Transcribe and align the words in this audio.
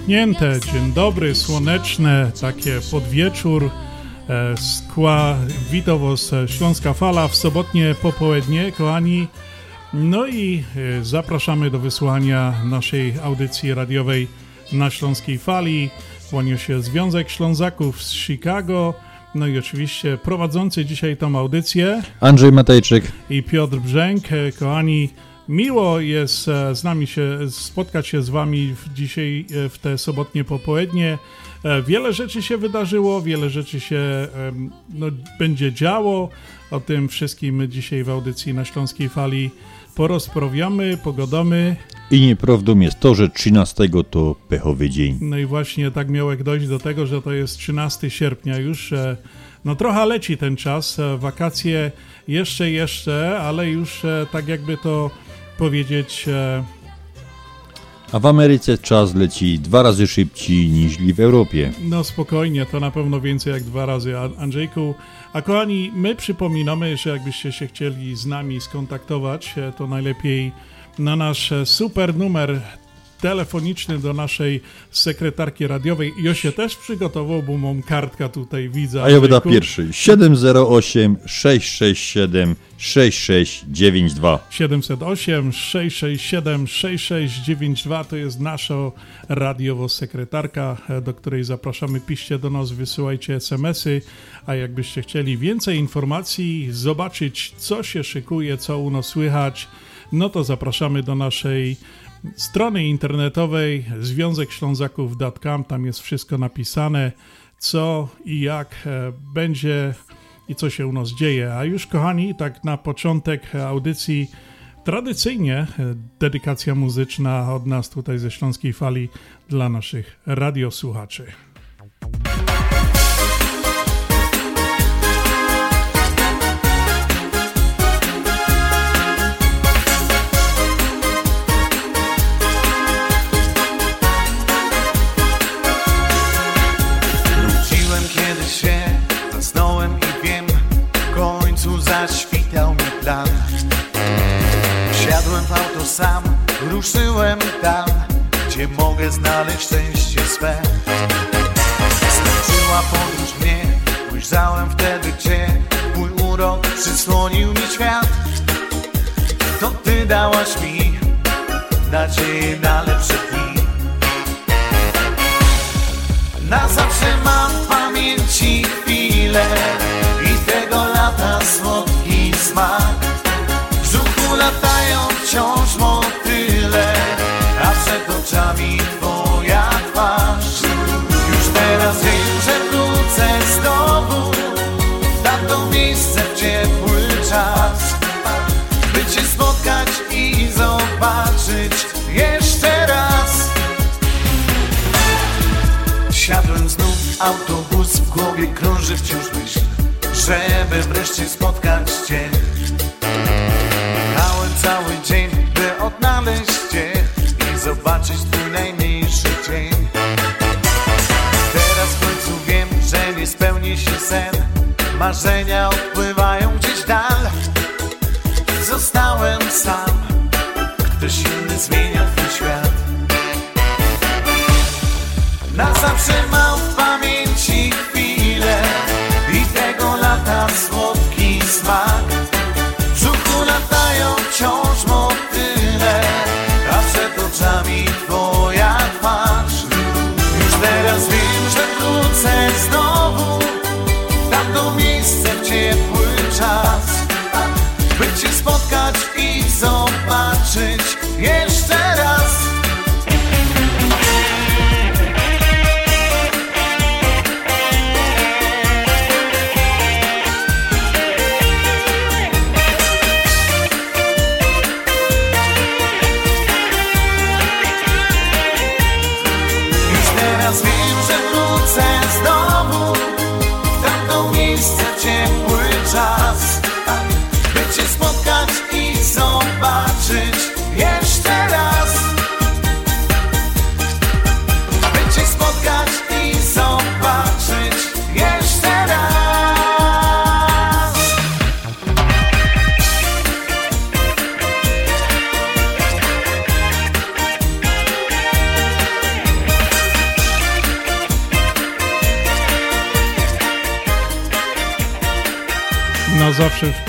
uśmiechnięte, 0.00 0.60
dzień 0.72 0.92
dobry, 0.92 1.34
słoneczne, 1.34 2.30
takie 2.40 2.80
podwieczór. 2.90 3.70
e, 4.28 4.54
Skła 4.56 5.36
Witowo 5.70 6.16
z 6.16 6.50
Śląska 6.50 6.92
Fala 6.94 7.28
w 7.28 7.36
sobotnie 7.36 7.94
popołudnie, 8.02 8.72
kochani. 8.72 9.26
No 9.94 10.26
i 10.26 10.64
e, 11.00 11.04
zapraszamy 11.04 11.70
do 11.70 11.78
wysłania 11.78 12.54
naszej 12.64 13.14
audycji 13.22 13.74
radiowej 13.74 14.28
na 14.72 14.90
Śląskiej 14.90 15.38
Fali. 15.38 15.90
Kłania 16.30 16.58
się 16.58 16.82
Związek 16.82 17.30
Ślązaków 17.30 18.02
z 18.02 18.12
Chicago. 18.12 18.94
No 19.34 19.46
i 19.46 19.58
oczywiście 19.58 20.18
prowadzący 20.18 20.84
dzisiaj 20.84 21.16
tą 21.16 21.38
audycję 21.38 22.02
Andrzej 22.20 22.52
Matejczyk. 22.52 23.12
i 23.30 23.42
Piotr 23.42 23.76
Brzęk. 23.76 24.32
E, 24.32 24.52
Kochani, 24.52 25.08
miło 25.50 26.00
jest 26.00 26.48
e, 26.48 26.74
z 26.74 26.84
nami 26.84 27.06
się, 27.06 27.38
spotkać 27.50 28.06
się 28.06 28.22
z 28.22 28.28
wami 28.28 28.74
w 28.74 28.94
dzisiaj 28.94 29.46
e, 29.66 29.68
w 29.68 29.78
te 29.78 29.98
sobotnie 29.98 30.44
popołudnie. 30.44 31.18
E, 31.64 31.82
Wiele 31.82 32.12
rzeczy 32.12 32.42
się 32.42 32.56
wydarzyło, 32.56 33.22
wiele 33.22 33.50
rzeczy 33.50 33.80
się 33.80 34.28
no, 34.94 35.06
będzie 35.38 35.72
działo. 35.72 36.28
O 36.70 36.80
tym 36.80 37.08
wszystkim 37.08 37.68
dzisiaj 37.68 38.04
w 38.04 38.10
audycji 38.10 38.54
na 38.54 38.64
Śląskiej 38.64 39.08
Fali 39.08 39.50
porozprawiamy, 39.94 40.98
pogodomy. 41.04 41.76
I 42.10 42.20
nieprawdą 42.20 42.80
jest 42.80 43.00
to, 43.00 43.14
że 43.14 43.28
13 43.28 43.88
to 44.10 44.36
pechowy 44.48 44.90
dzień. 44.90 45.18
No 45.20 45.38
i 45.38 45.46
właśnie 45.46 45.90
tak 45.90 46.10
miało 46.10 46.30
jak 46.30 46.42
dojść 46.42 46.68
do 46.68 46.78
tego, 46.78 47.06
że 47.06 47.22
to 47.22 47.32
jest 47.32 47.58
13 47.58 48.10
sierpnia 48.10 48.58
już. 48.58 48.94
No 49.64 49.76
trochę 49.76 50.06
leci 50.06 50.36
ten 50.36 50.56
czas, 50.56 51.00
wakacje 51.18 51.92
jeszcze, 52.28 52.70
jeszcze, 52.70 53.40
ale 53.40 53.70
już 53.70 54.02
tak 54.32 54.48
jakby 54.48 54.76
to 54.76 55.10
powiedzieć, 55.60 56.28
e, 56.28 56.64
A 58.12 58.18
w 58.18 58.26
Ameryce 58.26 58.78
czas 58.78 59.14
leci 59.14 59.58
dwa 59.58 59.82
razy 59.82 60.06
szybciej 60.06 60.68
niż 60.68 60.98
w 60.98 61.20
Europie. 61.20 61.72
no 61.82 62.04
spokojnie, 62.04 62.66
to 62.66 62.80
na 62.80 62.90
pewno 62.90 63.20
więcej 63.20 63.52
jak 63.52 63.62
dwa 63.62 63.86
razy. 63.86 64.18
Andrzejku, 64.18 64.94
a 65.32 65.42
kochani, 65.42 65.92
my 65.94 66.14
przypominamy, 66.14 66.96
że 66.96 67.10
jakbyście 67.10 67.52
się 67.52 67.66
chcieli 67.66 68.16
z 68.16 68.26
nami 68.26 68.60
skontaktować, 68.60 69.54
e, 69.58 69.72
to 69.72 69.86
najlepiej 69.86 70.52
na 70.98 71.16
nasz 71.16 71.52
e, 71.52 71.66
super 71.66 72.16
numer 72.16 72.60
telefoniczny 73.20 73.98
do 73.98 74.14
naszej 74.14 74.60
sekretarki 74.90 75.66
radiowej. 75.66 76.12
Josie 76.22 76.52
też 76.52 76.76
przygotował, 76.76 77.42
bo 77.42 77.58
mam 77.58 77.82
kartka 77.82 78.28
tutaj, 78.28 78.68
widzę. 78.68 79.02
A 79.02 79.10
ja 79.10 79.16
Andrzejku. 79.16 79.50
pierwszy. 79.50 79.88
708 79.92 81.16
667 81.26 82.56
6692. 82.78 84.38
708 84.50 85.52
667 85.52 86.66
6692 86.66 88.04
to 88.04 88.16
jest 88.16 88.40
nasza 88.40 88.74
radiowo 89.28 89.88
sekretarka, 89.88 90.76
do 91.02 91.14
której 91.14 91.44
zapraszamy. 91.44 92.00
Piszcie 92.00 92.38
do 92.38 92.50
nas, 92.50 92.72
wysyłajcie 92.72 93.34
SMS-y, 93.34 94.02
a 94.46 94.54
jakbyście 94.54 95.02
chcieli 95.02 95.38
więcej 95.38 95.78
informacji, 95.78 96.68
zobaczyć 96.70 97.54
co 97.56 97.82
się 97.82 98.04
szykuje, 98.04 98.56
co 98.56 98.78
u 98.78 98.90
nas 98.90 99.06
słychać, 99.06 99.68
no 100.12 100.28
to 100.28 100.44
zapraszamy 100.44 101.02
do 101.02 101.14
naszej 101.14 101.76
strony 102.36 102.86
internetowej 102.86 103.84
związekślązaków.com, 104.00 105.64
tam 105.64 105.86
jest 105.86 106.00
wszystko 106.00 106.38
napisane, 106.38 107.12
co 107.58 108.08
i 108.24 108.40
jak 108.40 108.74
e, 108.86 109.12
będzie 109.34 109.94
i 110.48 110.54
co 110.54 110.70
się 110.70 110.86
u 110.86 110.92
nas 110.92 111.08
dzieje. 111.08 111.54
A 111.54 111.64
już, 111.64 111.86
kochani, 111.86 112.34
tak 112.34 112.64
na 112.64 112.76
początek 112.76 113.54
audycji, 113.54 114.30
tradycyjnie 114.84 115.56
e, 115.56 115.66
dedykacja 116.20 116.74
muzyczna 116.74 117.54
od 117.54 117.66
nas 117.66 117.90
tutaj 117.90 118.18
ze 118.18 118.30
Śląskiej 118.30 118.72
Fali 118.72 119.08
dla 119.48 119.68
naszych 119.68 120.20
radiosłuchaczy. 120.26 121.26
Sam, 145.90 146.22
ruszyłem 146.70 147.38
tam 147.62 147.86
Gdzie 148.48 148.68
mogę 148.68 149.10
znaleźć 149.10 149.62
szczęście 149.62 150.20
swe. 150.20 150.56
Zmęczyła 152.16 152.82
podróż 152.90 153.34
mnie 153.40 153.66
Ujrzałem 154.12 154.70
wtedy 154.70 155.12
Cię. 155.18 155.46
Mój 155.96 156.10
urok 156.10 156.66
przysłonił 156.66 157.48
mi 157.48 157.66
świat. 157.74 158.06
To 159.60 159.70
Ty 159.70 160.06
dałaś 160.06 160.60
mi 160.62 160.98
Nadzieję 161.92 162.56
na 162.62 162.82
lepsze 162.82 163.14
dni. 163.14 163.62
Na 166.48 166.68
zawsze 166.68 167.16
mam 167.24 167.50
w 167.50 167.66
pamięci 167.66 168.62
chwilę 168.64 169.46
I 170.24 170.50
tego 170.50 170.84
lata 170.84 171.38
słodki 171.44 172.32
smak 172.36 173.09
wciąż 175.30 175.76
motyle 175.76 176.92
A 177.62 177.70
przed 177.70 178.10
oczami 178.10 178.78
twoja 178.78 179.70
twarz. 179.92 180.62
Już 181.28 181.54
teraz 181.54 182.04
wiem, 182.04 182.40
że 182.44 182.70
wrócę 182.70 183.28
znowu 183.60 184.30
W 185.20 185.22
tamto 185.22 185.66
miejsce 185.66 186.20
w 186.20 186.40
ciepły 186.40 187.08
czas. 187.28 187.94
By 188.94 189.04
cię 189.04 189.22
spotkać 189.22 189.88
i 190.10 190.48
zobaczyć 190.56 191.86
jeszcze 192.12 192.86
raz. 192.86 193.50
Siadłem 196.10 196.68
znów 196.68 196.96
autobus, 197.18 197.96
w 197.96 198.10
głowie 198.10 198.46
krąży 198.46 198.96
wciąż 198.96 199.32
myśl 199.34 199.60
Żeby 200.14 200.82
wreszcie 200.82 201.28
spotkać 201.28 201.90
Cię 202.08 202.39
zobaczyć 208.00 208.30
Twój 208.30 208.52
najmniejszy 208.52 209.28
dzień. 209.48 209.88
Teraz 211.52 211.94
w 211.94 212.00
końcu 212.00 212.44
wiem, 212.46 212.68
że 212.86 213.20
nie 213.20 213.26
spełni 213.26 213.78
się 213.78 213.90
sen 213.90 214.34
Marzenia 214.98 215.68
odpływają 215.68 215.89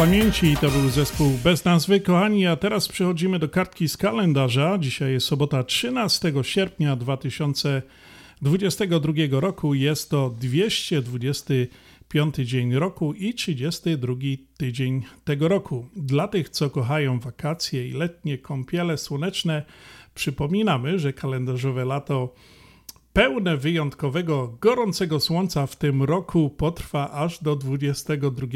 pamięci 0.02 0.58
to 0.62 0.70
był 0.70 0.90
zespół 0.90 1.32
bez 1.44 1.66
nazwy. 1.66 2.00
Kochani, 2.00 2.48
a 2.48 2.56
teraz 2.56 2.88
przechodzimy 2.88 3.40
do 3.40 3.50
kartki 3.50 3.90
z 3.90 3.98
kalendarza. 3.98 4.78
Dzisiaj 4.78 5.12
jest 5.12 5.28
sobota 5.28 5.64
13 5.64 6.34
sierpnia 6.42 6.96
2022 6.96 9.14
roku. 9.32 9.74
Jest 9.74 10.10
to 10.10 10.36
225 10.40 12.36
dzień 12.36 12.76
roku 12.76 13.14
i 13.14 13.34
32 13.34 14.14
tydzień 14.58 15.04
tego 15.24 15.48
roku. 15.48 15.88
Dla 15.96 16.28
tych, 16.28 16.50
co 16.50 16.70
kochają 16.70 17.20
wakacje 17.20 17.88
i 17.88 17.92
letnie 17.92 18.38
kąpiele 18.38 18.98
słoneczne, 18.98 19.66
przypominamy, 20.16 21.00
że 21.00 21.14
kalendarzowe 21.14 21.86
lato 21.86 22.34
pełne 23.14 23.58
wyjątkowego, 23.58 24.58
gorącego 24.62 25.20
słońca 25.20 25.68
w 25.68 25.76
tym 25.76 26.04
roku 26.04 26.50
potrwa 26.50 27.12
aż 27.12 27.44
do 27.44 27.56
22 27.56 28.48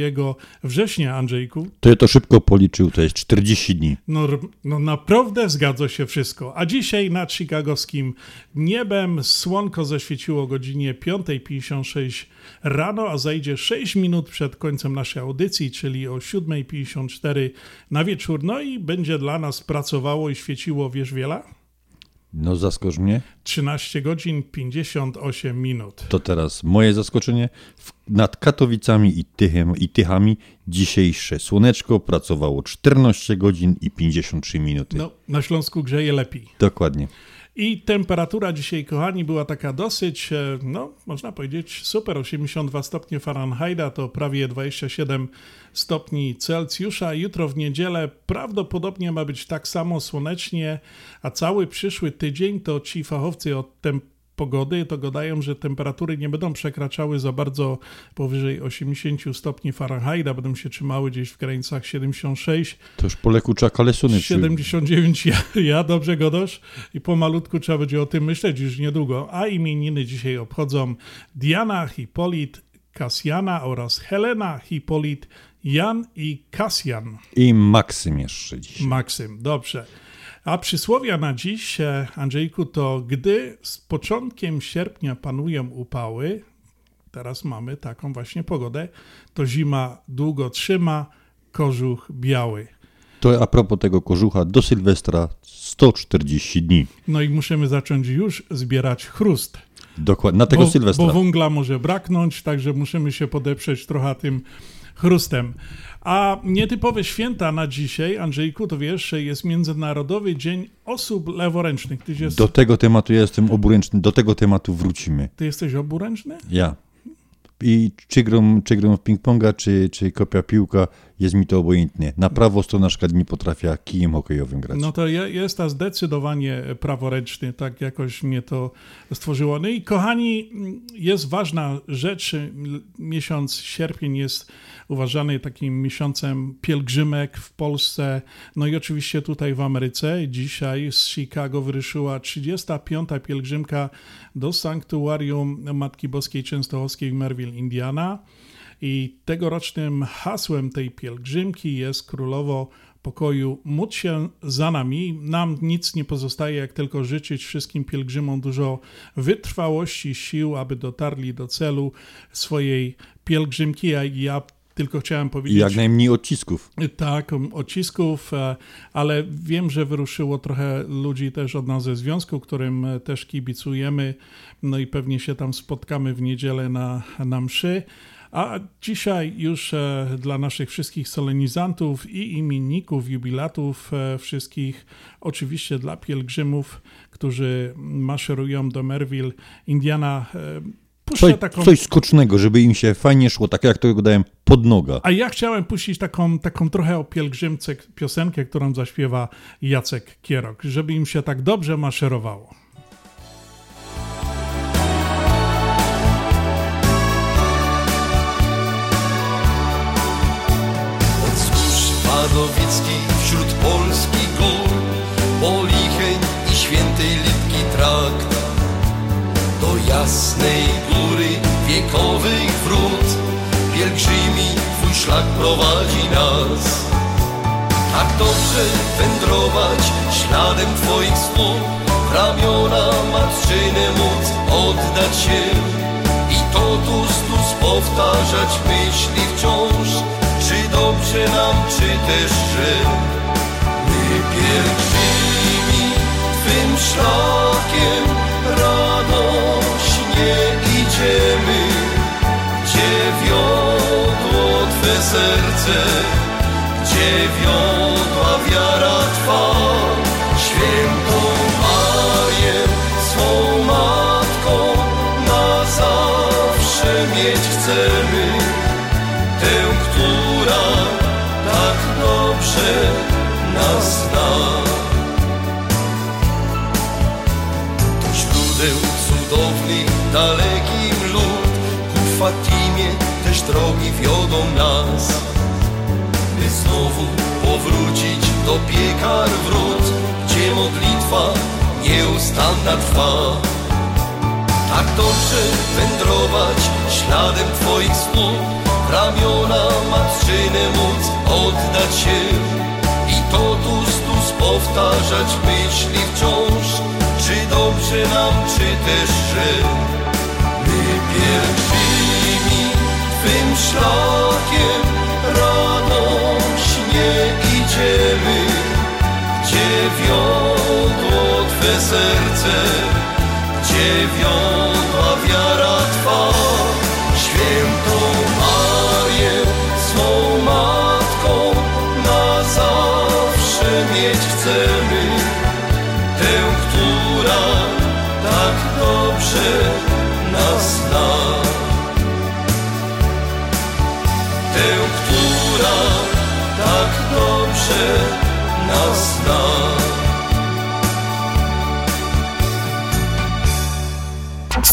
września, 0.63 1.15
Andrzejku. 1.15 1.67
To 1.79 1.89
ja 1.89 1.95
to 1.95 2.07
szybko 2.07 2.41
policzył, 2.41 2.91
to 2.91 3.01
jest 3.01 3.15
40 3.15 3.75
dni. 3.75 3.97
No, 4.07 4.27
no 4.63 4.79
naprawdę 4.79 5.49
zgadza 5.49 5.87
się 5.87 6.05
wszystko. 6.05 6.57
A 6.57 6.65
dzisiaj 6.65 7.11
nad 7.11 7.33
chicagowskim 7.33 8.13
niebem 8.55 9.23
słonko 9.23 9.85
zaświeciło 9.85 10.43
o 10.43 10.47
godzinie 10.47 10.93
5.56 10.93 12.25
rano, 12.63 13.09
a 13.09 13.17
zajdzie 13.17 13.57
6 13.57 13.95
minut 13.95 14.29
przed 14.29 14.55
końcem 14.55 14.93
naszej 14.93 15.21
audycji, 15.21 15.71
czyli 15.71 16.07
o 16.07 16.15
7.54 16.15 17.49
na 17.91 18.03
wieczór. 18.03 18.43
No 18.43 18.61
i 18.61 18.79
będzie 18.79 19.19
dla 19.19 19.39
nas 19.39 19.61
pracowało 19.61 20.29
i 20.29 20.35
świeciło, 20.35 20.89
wiesz 20.89 21.13
wiele? 21.13 21.54
No 22.35 22.55
zaskocz 22.55 22.97
mnie. 22.97 23.21
13 23.43 24.01
godzin 24.01 24.43
58 24.43 25.61
minut. 25.61 26.05
To 26.09 26.19
teraz 26.19 26.63
moje 26.63 26.93
zaskoczenie. 26.93 27.49
Nad 28.07 28.37
Katowicami 28.37 29.19
i, 29.19 29.25
Tychem, 29.25 29.77
i 29.77 29.89
Tychami 29.89 30.37
dzisiejsze 30.67 31.39
słoneczko 31.39 31.99
pracowało 31.99 32.63
14 32.63 33.37
godzin 33.37 33.75
i 33.81 33.91
53 33.91 34.59
minuty. 34.59 34.97
No, 34.97 35.11
na 35.27 35.41
Śląsku 35.41 35.83
grzeje 35.83 36.13
lepiej. 36.13 36.47
Dokładnie. 36.59 37.07
I 37.55 37.81
temperatura 37.81 38.53
dzisiaj, 38.53 38.85
kochani, 38.85 39.25
była 39.25 39.45
taka 39.45 39.73
dosyć, 39.73 40.33
e, 40.33 40.59
no, 40.63 40.93
można 41.05 41.31
powiedzieć, 41.31 41.81
super. 41.83 42.17
82 42.17 42.83
stopnie 42.83 43.19
Fahrenheita 43.19 43.89
to 43.89 44.09
prawie 44.09 44.47
27 44.47 45.27
stopni 45.75 46.35
Celsjusza. 46.35 47.13
Jutro 47.13 47.47
w 47.47 47.57
niedzielę 47.57 48.09
prawdopodobnie 48.25 49.11
ma 49.11 49.25
być 49.25 49.45
tak 49.45 49.67
samo 49.67 49.99
słonecznie, 49.99 50.79
a 51.21 51.31
cały 51.31 51.67
przyszły 51.67 52.11
tydzień 52.11 52.59
to 52.59 52.79
ci 52.79 53.03
fachowcy 53.03 53.57
od 53.57 53.81
temperatury 53.81 54.15
pogody, 54.35 54.85
to 54.85 54.97
gadają, 54.97 55.41
że 55.41 55.55
temperatury 55.55 56.17
nie 56.17 56.29
będą 56.29 56.53
przekraczały 56.53 57.19
za 57.19 57.31
bardzo 57.31 57.79
powyżej 58.15 58.61
80 58.61 59.21
stopni 59.33 59.71
Fahrenheita, 59.71 60.33
będą 60.33 60.55
się 60.55 60.69
trzymały 60.69 61.11
gdzieś 61.11 61.29
w 61.29 61.37
granicach 61.37 61.85
76. 61.85 62.77
To 62.97 63.05
już 63.05 63.15
po 63.15 63.29
leku 63.29 63.53
trzeba 63.53 63.69
kalesuny 63.69 64.21
79, 64.21 65.25
ja, 65.25 65.43
ja 65.55 65.83
dobrze 65.83 66.17
godasz 66.17 66.61
i 66.93 67.01
pomalutku 67.01 67.59
trzeba 67.59 67.77
będzie 67.77 68.01
o 68.01 68.05
tym 68.05 68.23
myśleć 68.23 68.59
już 68.59 68.79
niedługo. 68.79 69.27
A 69.31 69.47
imieniny 69.47 70.05
dzisiaj 70.05 70.37
obchodzą 70.37 70.95
Diana, 71.35 71.87
Hipolit, 71.87 72.61
Kasjana 72.93 73.63
oraz 73.63 73.99
Helena, 73.99 74.59
Hipolit, 74.59 75.27
Jan 75.65 76.05
i 76.15 76.43
Kasjan. 76.51 77.17
I 77.35 77.53
Maksym 77.53 78.19
jeszcze 78.19 78.59
dzisiaj. 78.59 78.87
Maksym, 78.87 79.37
dobrze. 79.41 79.85
A 80.43 80.57
przysłowia 80.57 81.17
na 81.17 81.33
dziś, 81.33 81.81
e, 81.81 82.07
Andrzejku, 82.15 82.65
to 82.65 83.03
gdy 83.07 83.57
z 83.61 83.77
początkiem 83.77 84.61
sierpnia 84.61 85.15
panują 85.15 85.67
upały, 85.67 86.43
teraz 87.11 87.43
mamy 87.43 87.77
taką 87.77 88.13
właśnie 88.13 88.43
pogodę, 88.43 88.87
to 89.33 89.45
zima 89.45 89.97
długo 90.07 90.49
trzyma, 90.49 91.05
kożuch 91.51 92.07
biały. 92.11 92.67
To 93.19 93.41
a 93.41 93.47
propos 93.47 93.79
tego 93.79 94.01
kożucha, 94.01 94.45
do 94.45 94.61
Sylwestra 94.61 95.29
140 95.41 96.61
dni. 96.61 96.85
No 97.07 97.21
i 97.21 97.29
musimy 97.29 97.67
zacząć 97.67 98.07
już 98.07 98.43
zbierać 98.51 99.05
chrust. 99.05 99.57
Dokładnie, 99.97 100.37
na 100.37 100.45
tego 100.45 100.63
bo, 100.63 100.69
Sylwestra. 100.69 101.05
Bo 101.05 101.13
węgla 101.13 101.49
może 101.49 101.79
braknąć, 101.79 102.41
także 102.41 102.73
musimy 102.73 103.11
się 103.11 103.27
podeprzeć 103.27 103.85
trochę 103.85 104.15
tym 104.15 104.41
chrustem. 104.95 105.53
A 106.01 106.37
nietypowe 106.43 107.03
święta 107.03 107.51
na 107.51 107.67
dzisiaj, 107.67 108.17
Andrzejku, 108.17 108.67
to 108.67 108.77
wiesz, 108.77 109.11
jest 109.11 109.43
Międzynarodowy 109.43 110.35
Dzień 110.35 110.69
Osób 110.85 111.27
Leworęcznych. 111.37 111.99
Jest... 112.19 112.37
Do 112.37 112.47
tego 112.47 112.77
tematu 112.77 113.13
ja 113.13 113.21
jestem 113.21 113.51
oburęczny, 113.51 114.01
do 114.01 114.11
tego 114.11 114.35
tematu 114.35 114.73
wrócimy. 114.73 115.29
Ty 115.35 115.45
jesteś 115.45 115.75
oburęczny? 115.75 116.37
Ja. 116.49 116.75
I 117.61 117.91
czy 118.07 118.23
gram, 118.23 118.61
czy 118.63 118.75
gram 118.75 118.97
w 118.97 118.99
ping-ponga, 118.99 119.55
czy, 119.55 119.89
czy 119.89 120.11
kopia 120.11 120.43
piłka, 120.43 120.87
jest 121.19 121.35
mi 121.35 121.47
to 121.47 121.59
obojętnie. 121.59 122.13
Na 122.17 122.29
prawo 122.29 122.63
to 122.63 122.79
na 122.79 122.87
przykład 122.87 123.13
nie 123.13 123.25
potrafię 123.25 123.77
kijem 123.83 124.13
hokejowym 124.13 124.61
grać. 124.61 124.79
No 124.81 124.91
to 124.91 125.07
jest 125.07 125.57
to 125.57 125.69
zdecydowanie 125.69 126.63
praworęczny, 126.79 127.53
tak 127.53 127.81
jakoś 127.81 128.23
mnie 128.23 128.41
to 128.41 128.71
stworzyło. 129.13 129.59
No 129.59 129.67
i 129.67 129.81
kochani, 129.81 130.51
jest 130.93 131.29
ważna 131.29 131.79
rzecz. 131.87 132.35
Miesiąc 132.99 133.55
sierpień 133.55 134.17
jest 134.17 134.51
uważany 134.87 135.39
takim 135.39 135.81
miesiącem 135.81 136.55
pielgrzymek 136.61 137.37
w 137.37 137.53
Polsce. 137.53 138.21
No 138.55 138.67
i 138.67 138.75
oczywiście 138.75 139.21
tutaj 139.21 139.53
w 139.53 139.61
Ameryce. 139.61 140.27
Dzisiaj 140.27 140.91
z 140.91 141.07
Chicago 141.07 141.61
wyruszyła 141.61 142.19
35. 142.19 143.09
pielgrzymka 143.27 143.89
do 144.35 144.53
sanktuarium 144.53 145.63
Matki 145.73 146.07
Boskiej 146.07 146.43
Częstochowskiej 146.43 147.11
w 147.11 147.13
Merville, 147.13 147.55
Indiana. 147.55 148.19
I 148.81 149.15
tegorocznym 149.25 150.03
hasłem 150.03 150.69
tej 150.69 150.91
pielgrzymki 150.91 151.77
jest 151.77 152.07
królowo 152.07 152.69
pokoju 153.01 153.59
módl 153.63 153.93
się 153.93 154.29
za 154.43 154.71
nami. 154.71 155.19
Nam 155.21 155.57
nic 155.61 155.95
nie 155.95 156.05
pozostaje, 156.05 156.55
jak 156.57 156.73
tylko 156.73 157.03
życzyć 157.03 157.45
wszystkim 157.45 157.83
pielgrzymom 157.83 158.41
dużo 158.41 158.79
wytrwałości, 159.17 160.15
sił, 160.15 160.55
aby 160.55 160.75
dotarli 160.75 161.33
do 161.33 161.47
celu 161.47 161.91
swojej 162.31 162.95
pielgrzymki. 163.25 163.95
A 163.95 164.03
ja 164.03 164.41
tylko 164.75 164.99
chciałem 164.99 165.29
powiedzieć. 165.29 165.59
Jak 165.59 165.75
najmniej 165.75 166.09
odcisków. 166.09 166.71
Tak, 166.97 167.31
odcisków, 167.53 168.33
e, 168.33 168.55
ale 168.93 169.23
wiem, 169.29 169.69
że 169.69 169.85
wyruszyło 169.85 170.37
trochę 170.37 170.83
ludzi 170.87 171.31
też 171.31 171.55
od 171.55 171.67
nas 171.67 171.83
ze 171.83 171.95
związku, 171.95 172.39
którym 172.39 172.85
e, 172.85 172.99
też 172.99 173.25
kibicujemy. 173.25 174.15
No 174.63 174.77
i 174.77 174.87
pewnie 174.87 175.19
się 175.19 175.35
tam 175.35 175.53
spotkamy 175.53 176.13
w 176.13 176.21
niedzielę 176.21 176.69
na, 176.69 177.03
na 177.19 177.41
mszy. 177.41 177.83
A 178.35 178.59
dzisiaj 178.81 179.33
już 179.37 179.73
e, 179.73 180.07
dla 180.19 180.37
naszych 180.37 180.69
wszystkich 180.69 181.07
solenizantów 181.07 182.09
i 182.09 182.37
imienników, 182.37 183.09
jubilatów, 183.09 183.91
wszystkich, 184.19 184.85
oczywiście 185.21 185.79
dla 185.79 185.97
pielgrzymów, 185.97 186.81
którzy 187.11 187.73
maszerują 187.77 188.69
do 188.69 188.83
Merville, 188.83 189.31
Indiana, 189.67 190.25
Coś, 191.17 191.37
taką... 191.39 191.63
coś 191.63 191.81
skocznego, 191.81 192.37
żeby 192.37 192.61
im 192.61 192.73
się 192.73 192.93
fajnie 192.93 193.29
szło, 193.29 193.47
tak 193.47 193.63
jak 193.63 193.77
to 193.77 193.93
dałem 193.93 194.23
pod 194.43 194.65
noga. 194.65 194.99
A 195.03 195.11
ja 195.11 195.29
chciałem 195.29 195.63
puścić 195.63 195.97
taką, 195.97 196.39
taką 196.39 196.69
trochę 196.69 196.97
o 196.97 197.03
pielgrzymce 197.03 197.75
piosenkę, 197.95 198.45
którą 198.45 198.73
zaśpiewa 198.73 199.29
Jacek 199.61 200.21
Kierok, 200.21 200.63
żeby 200.63 200.93
im 200.93 201.05
się 201.05 201.23
tak 201.23 201.41
dobrze 201.41 201.77
maszerowało. 201.77 202.64
Wśród 212.35 213.53
polskich 213.53 214.37
gór, 214.37 214.69
Policheń 215.41 216.19
i 216.51 216.55
Świętej 216.55 217.09
Lipki 217.09 217.63
trakt, 217.77 218.35
do 219.61 219.93
jasnej 219.93 220.63
wiekowych 221.67 222.51
wrót 222.63 223.07
Pielgrzymi 223.73 224.49
Twój 224.77 224.93
szlak 224.93 225.25
prowadzi 225.25 226.09
nas. 226.11 226.85
Tak 227.93 228.17
dobrze 228.19 228.63
wędrować 228.99 229.79
śladem 230.11 230.69
Twoich 230.75 231.17
stóp 231.17 231.61
W 232.09 232.13
ramiona 232.13 232.89
matczyne 233.11 233.91
móc 233.97 234.25
oddać 234.51 235.15
się. 235.17 235.41
I 236.29 236.53
to 236.53 236.59
tu 236.59 237.05
powtarzać 237.61 238.59
myśli 238.67 239.21
wciąż 239.35 239.87
Dobrze 240.71 241.25
nam, 241.25 241.55
czy 241.69 241.81
też 241.81 242.31
źle 242.31 242.75
My 243.87 244.19
pielgrzymi 244.31 245.85
Twym 246.41 246.77
szlakiem 246.77 248.05
radośnie 248.49 250.35
idziemy. 250.63 251.61
Gdzie 252.63 252.91
wiodło 253.23 254.67
Twe 254.81 254.95
serce, 255.01 255.77
gdzie 256.83 257.11
wiodła 257.41 258.39
wiara 258.49 258.74
Fatimie 282.25 282.89
też 283.23 283.41
drogi 283.41 283.91
wiodą 283.91 284.37
nas. 284.57 285.07
By 286.39 286.49
znowu 286.49 287.05
powrócić 287.43 288.21
do 288.45 288.53
piekar 288.69 289.29
wrót, 289.29 289.83
gdzie 290.25 290.55
modlitwa 290.55 291.23
nieustanna 291.83 292.77
trwa. 292.77 293.41
Tak 294.69 294.85
dobrze 294.97 295.41
wędrować 295.75 296.57
śladem 296.89 297.47
Twoich 297.61 297.95
stóp 297.95 298.39
W 298.87 298.93
ramiona 298.93 299.63
matczyne 299.91 300.69
móc 300.77 301.03
oddać 301.25 301.95
się 301.99 302.19
I 303.09 303.31
to 303.31 303.37
tus, 303.37 304.31
powtarzać 304.39 305.27
myśli 305.45 305.99
wciąż 306.15 306.67
Czy 307.25 307.55
dobrze 307.55 308.13
nam, 308.13 308.33
czy 308.55 308.65
też 308.85 309.09
że 309.09 309.67
My 310.67 310.99
pierwszymi 311.13 311.74
Twym 313.25 313.55
szlakiem 313.55 314.81
radośnie 315.25 317.11
idziemy 317.57 318.37
Gdzie 319.43 319.69
wiodło 319.99 321.45
Twe 321.49 321.81
serce 321.81 322.55
gdzie 323.61 324.07
wiodła 324.17 324.94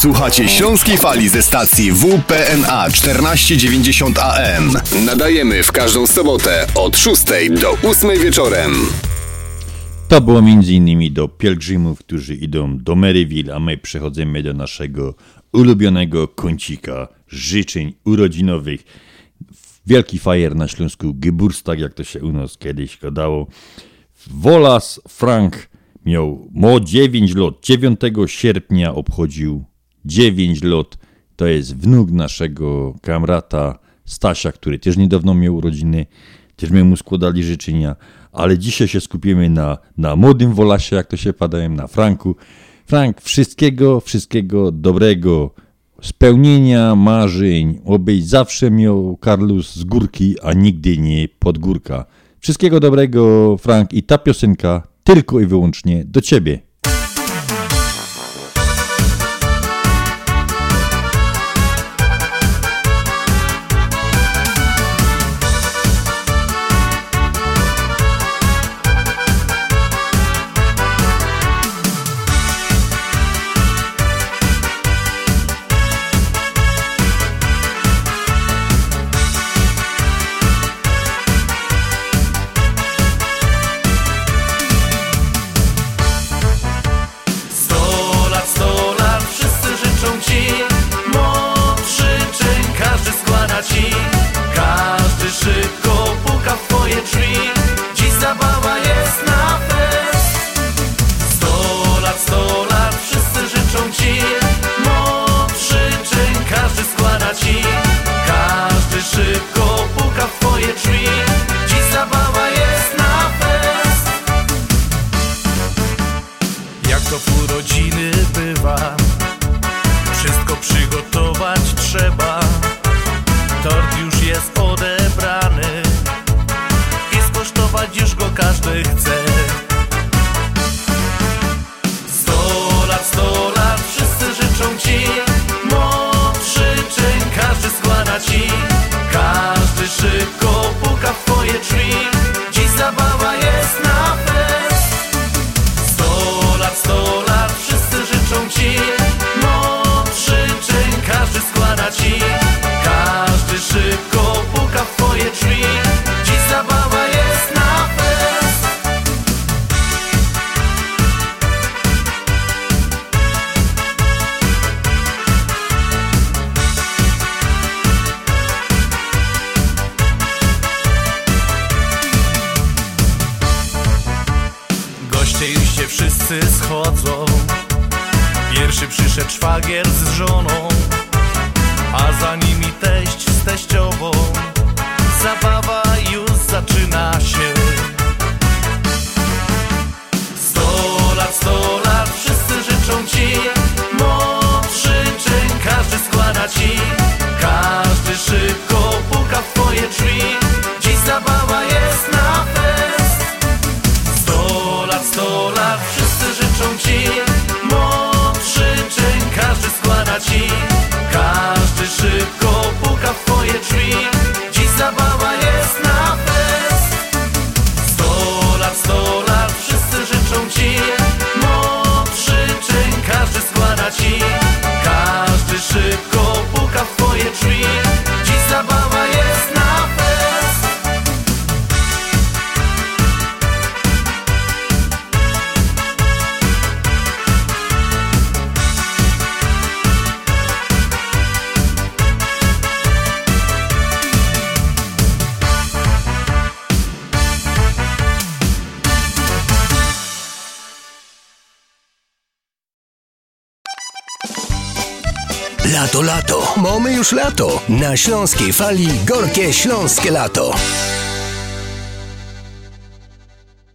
Słuchacie 0.02 0.48
Śląskiej 0.48 0.96
Fali 0.96 1.28
ze 1.28 1.42
stacji 1.42 1.92
WPNA 1.92 2.90
1490 2.90 4.18
AM. 4.18 4.72
Nadajemy 5.06 5.62
w 5.62 5.72
każdą 5.72 6.06
sobotę 6.06 6.66
od 6.74 6.96
6 6.96 7.22
do 7.60 7.90
8 7.90 8.10
wieczorem. 8.22 8.72
To 10.08 10.20
było 10.20 10.42
między 10.42 10.72
innymi 10.72 11.10
do 11.10 11.28
pielgrzymów, 11.28 11.98
którzy 11.98 12.34
idą 12.34 12.78
do 12.78 12.96
Maryville, 12.96 13.54
a 13.54 13.60
my 13.60 13.78
przechodzimy 13.78 14.42
do 14.42 14.52
naszego 14.52 15.14
ulubionego 15.52 16.28
kącika 16.28 17.08
życzeń 17.28 17.94
urodzinowych. 18.04 18.84
Wielki 19.86 20.18
fajer 20.18 20.56
na 20.56 20.68
Śląsku, 20.68 21.14
Geburstag, 21.14 21.78
jak 21.78 21.94
to 21.94 22.04
się 22.04 22.20
u 22.20 22.32
nas 22.32 22.58
kiedyś 22.58 22.98
gadało. 22.98 23.46
Wolas 24.30 25.00
Frank 25.08 25.68
miał 26.06 26.48
mo 26.52 26.80
9 26.80 27.34
lat, 27.34 27.54
9 27.62 28.00
sierpnia 28.26 28.94
obchodził 28.94 29.64
9 30.04 30.62
lat. 30.62 30.98
To 31.36 31.46
jest 31.46 31.76
wnuk 31.76 32.10
naszego 32.10 32.94
kamrata 33.02 33.78
Stasia, 34.04 34.52
który 34.52 34.78
też 34.78 34.96
niedawno 34.96 35.34
miał 35.34 35.56
urodziny. 35.56 36.06
Też 36.56 36.70
my 36.70 36.84
mu 36.84 36.96
składali 36.96 37.42
życzenia, 37.42 37.96
ale 38.32 38.58
dzisiaj 38.58 38.88
się 38.88 39.00
skupimy 39.00 39.48
na, 39.48 39.78
na 39.96 40.16
młodym 40.16 40.54
Wolasie, 40.54 40.96
jak 40.96 41.06
to 41.06 41.16
się 41.16 41.32
padają, 41.32 41.70
na 41.70 41.86
Franku. 41.86 42.36
Frank, 42.86 43.20
wszystkiego, 43.20 44.00
wszystkiego 44.00 44.72
dobrego, 44.72 45.54
spełnienia 46.02 46.96
marzeń, 46.96 47.80
obyś 47.84 48.24
zawsze 48.24 48.70
miał 48.70 49.16
Karlus 49.16 49.74
z 49.74 49.84
górki, 49.84 50.36
a 50.42 50.52
nigdy 50.52 50.98
nie 50.98 51.28
pod 51.28 51.58
górka. 51.58 52.06
Wszystkiego 52.40 52.80
dobrego, 52.80 53.56
Frank, 53.58 53.92
i 53.92 54.02
ta 54.02 54.18
piosenka 54.18 54.82
tylko 55.04 55.40
i 55.40 55.46
wyłącznie 55.46 56.04
do 56.04 56.20
ciebie. 56.20 56.71
Lato. 257.12 257.60
Na 257.68 257.96
Śląskiej 257.96 258.52
Fali 258.52 258.88
gorkie 259.06 259.52
śląskie 259.52 260.10
lato. 260.10 260.54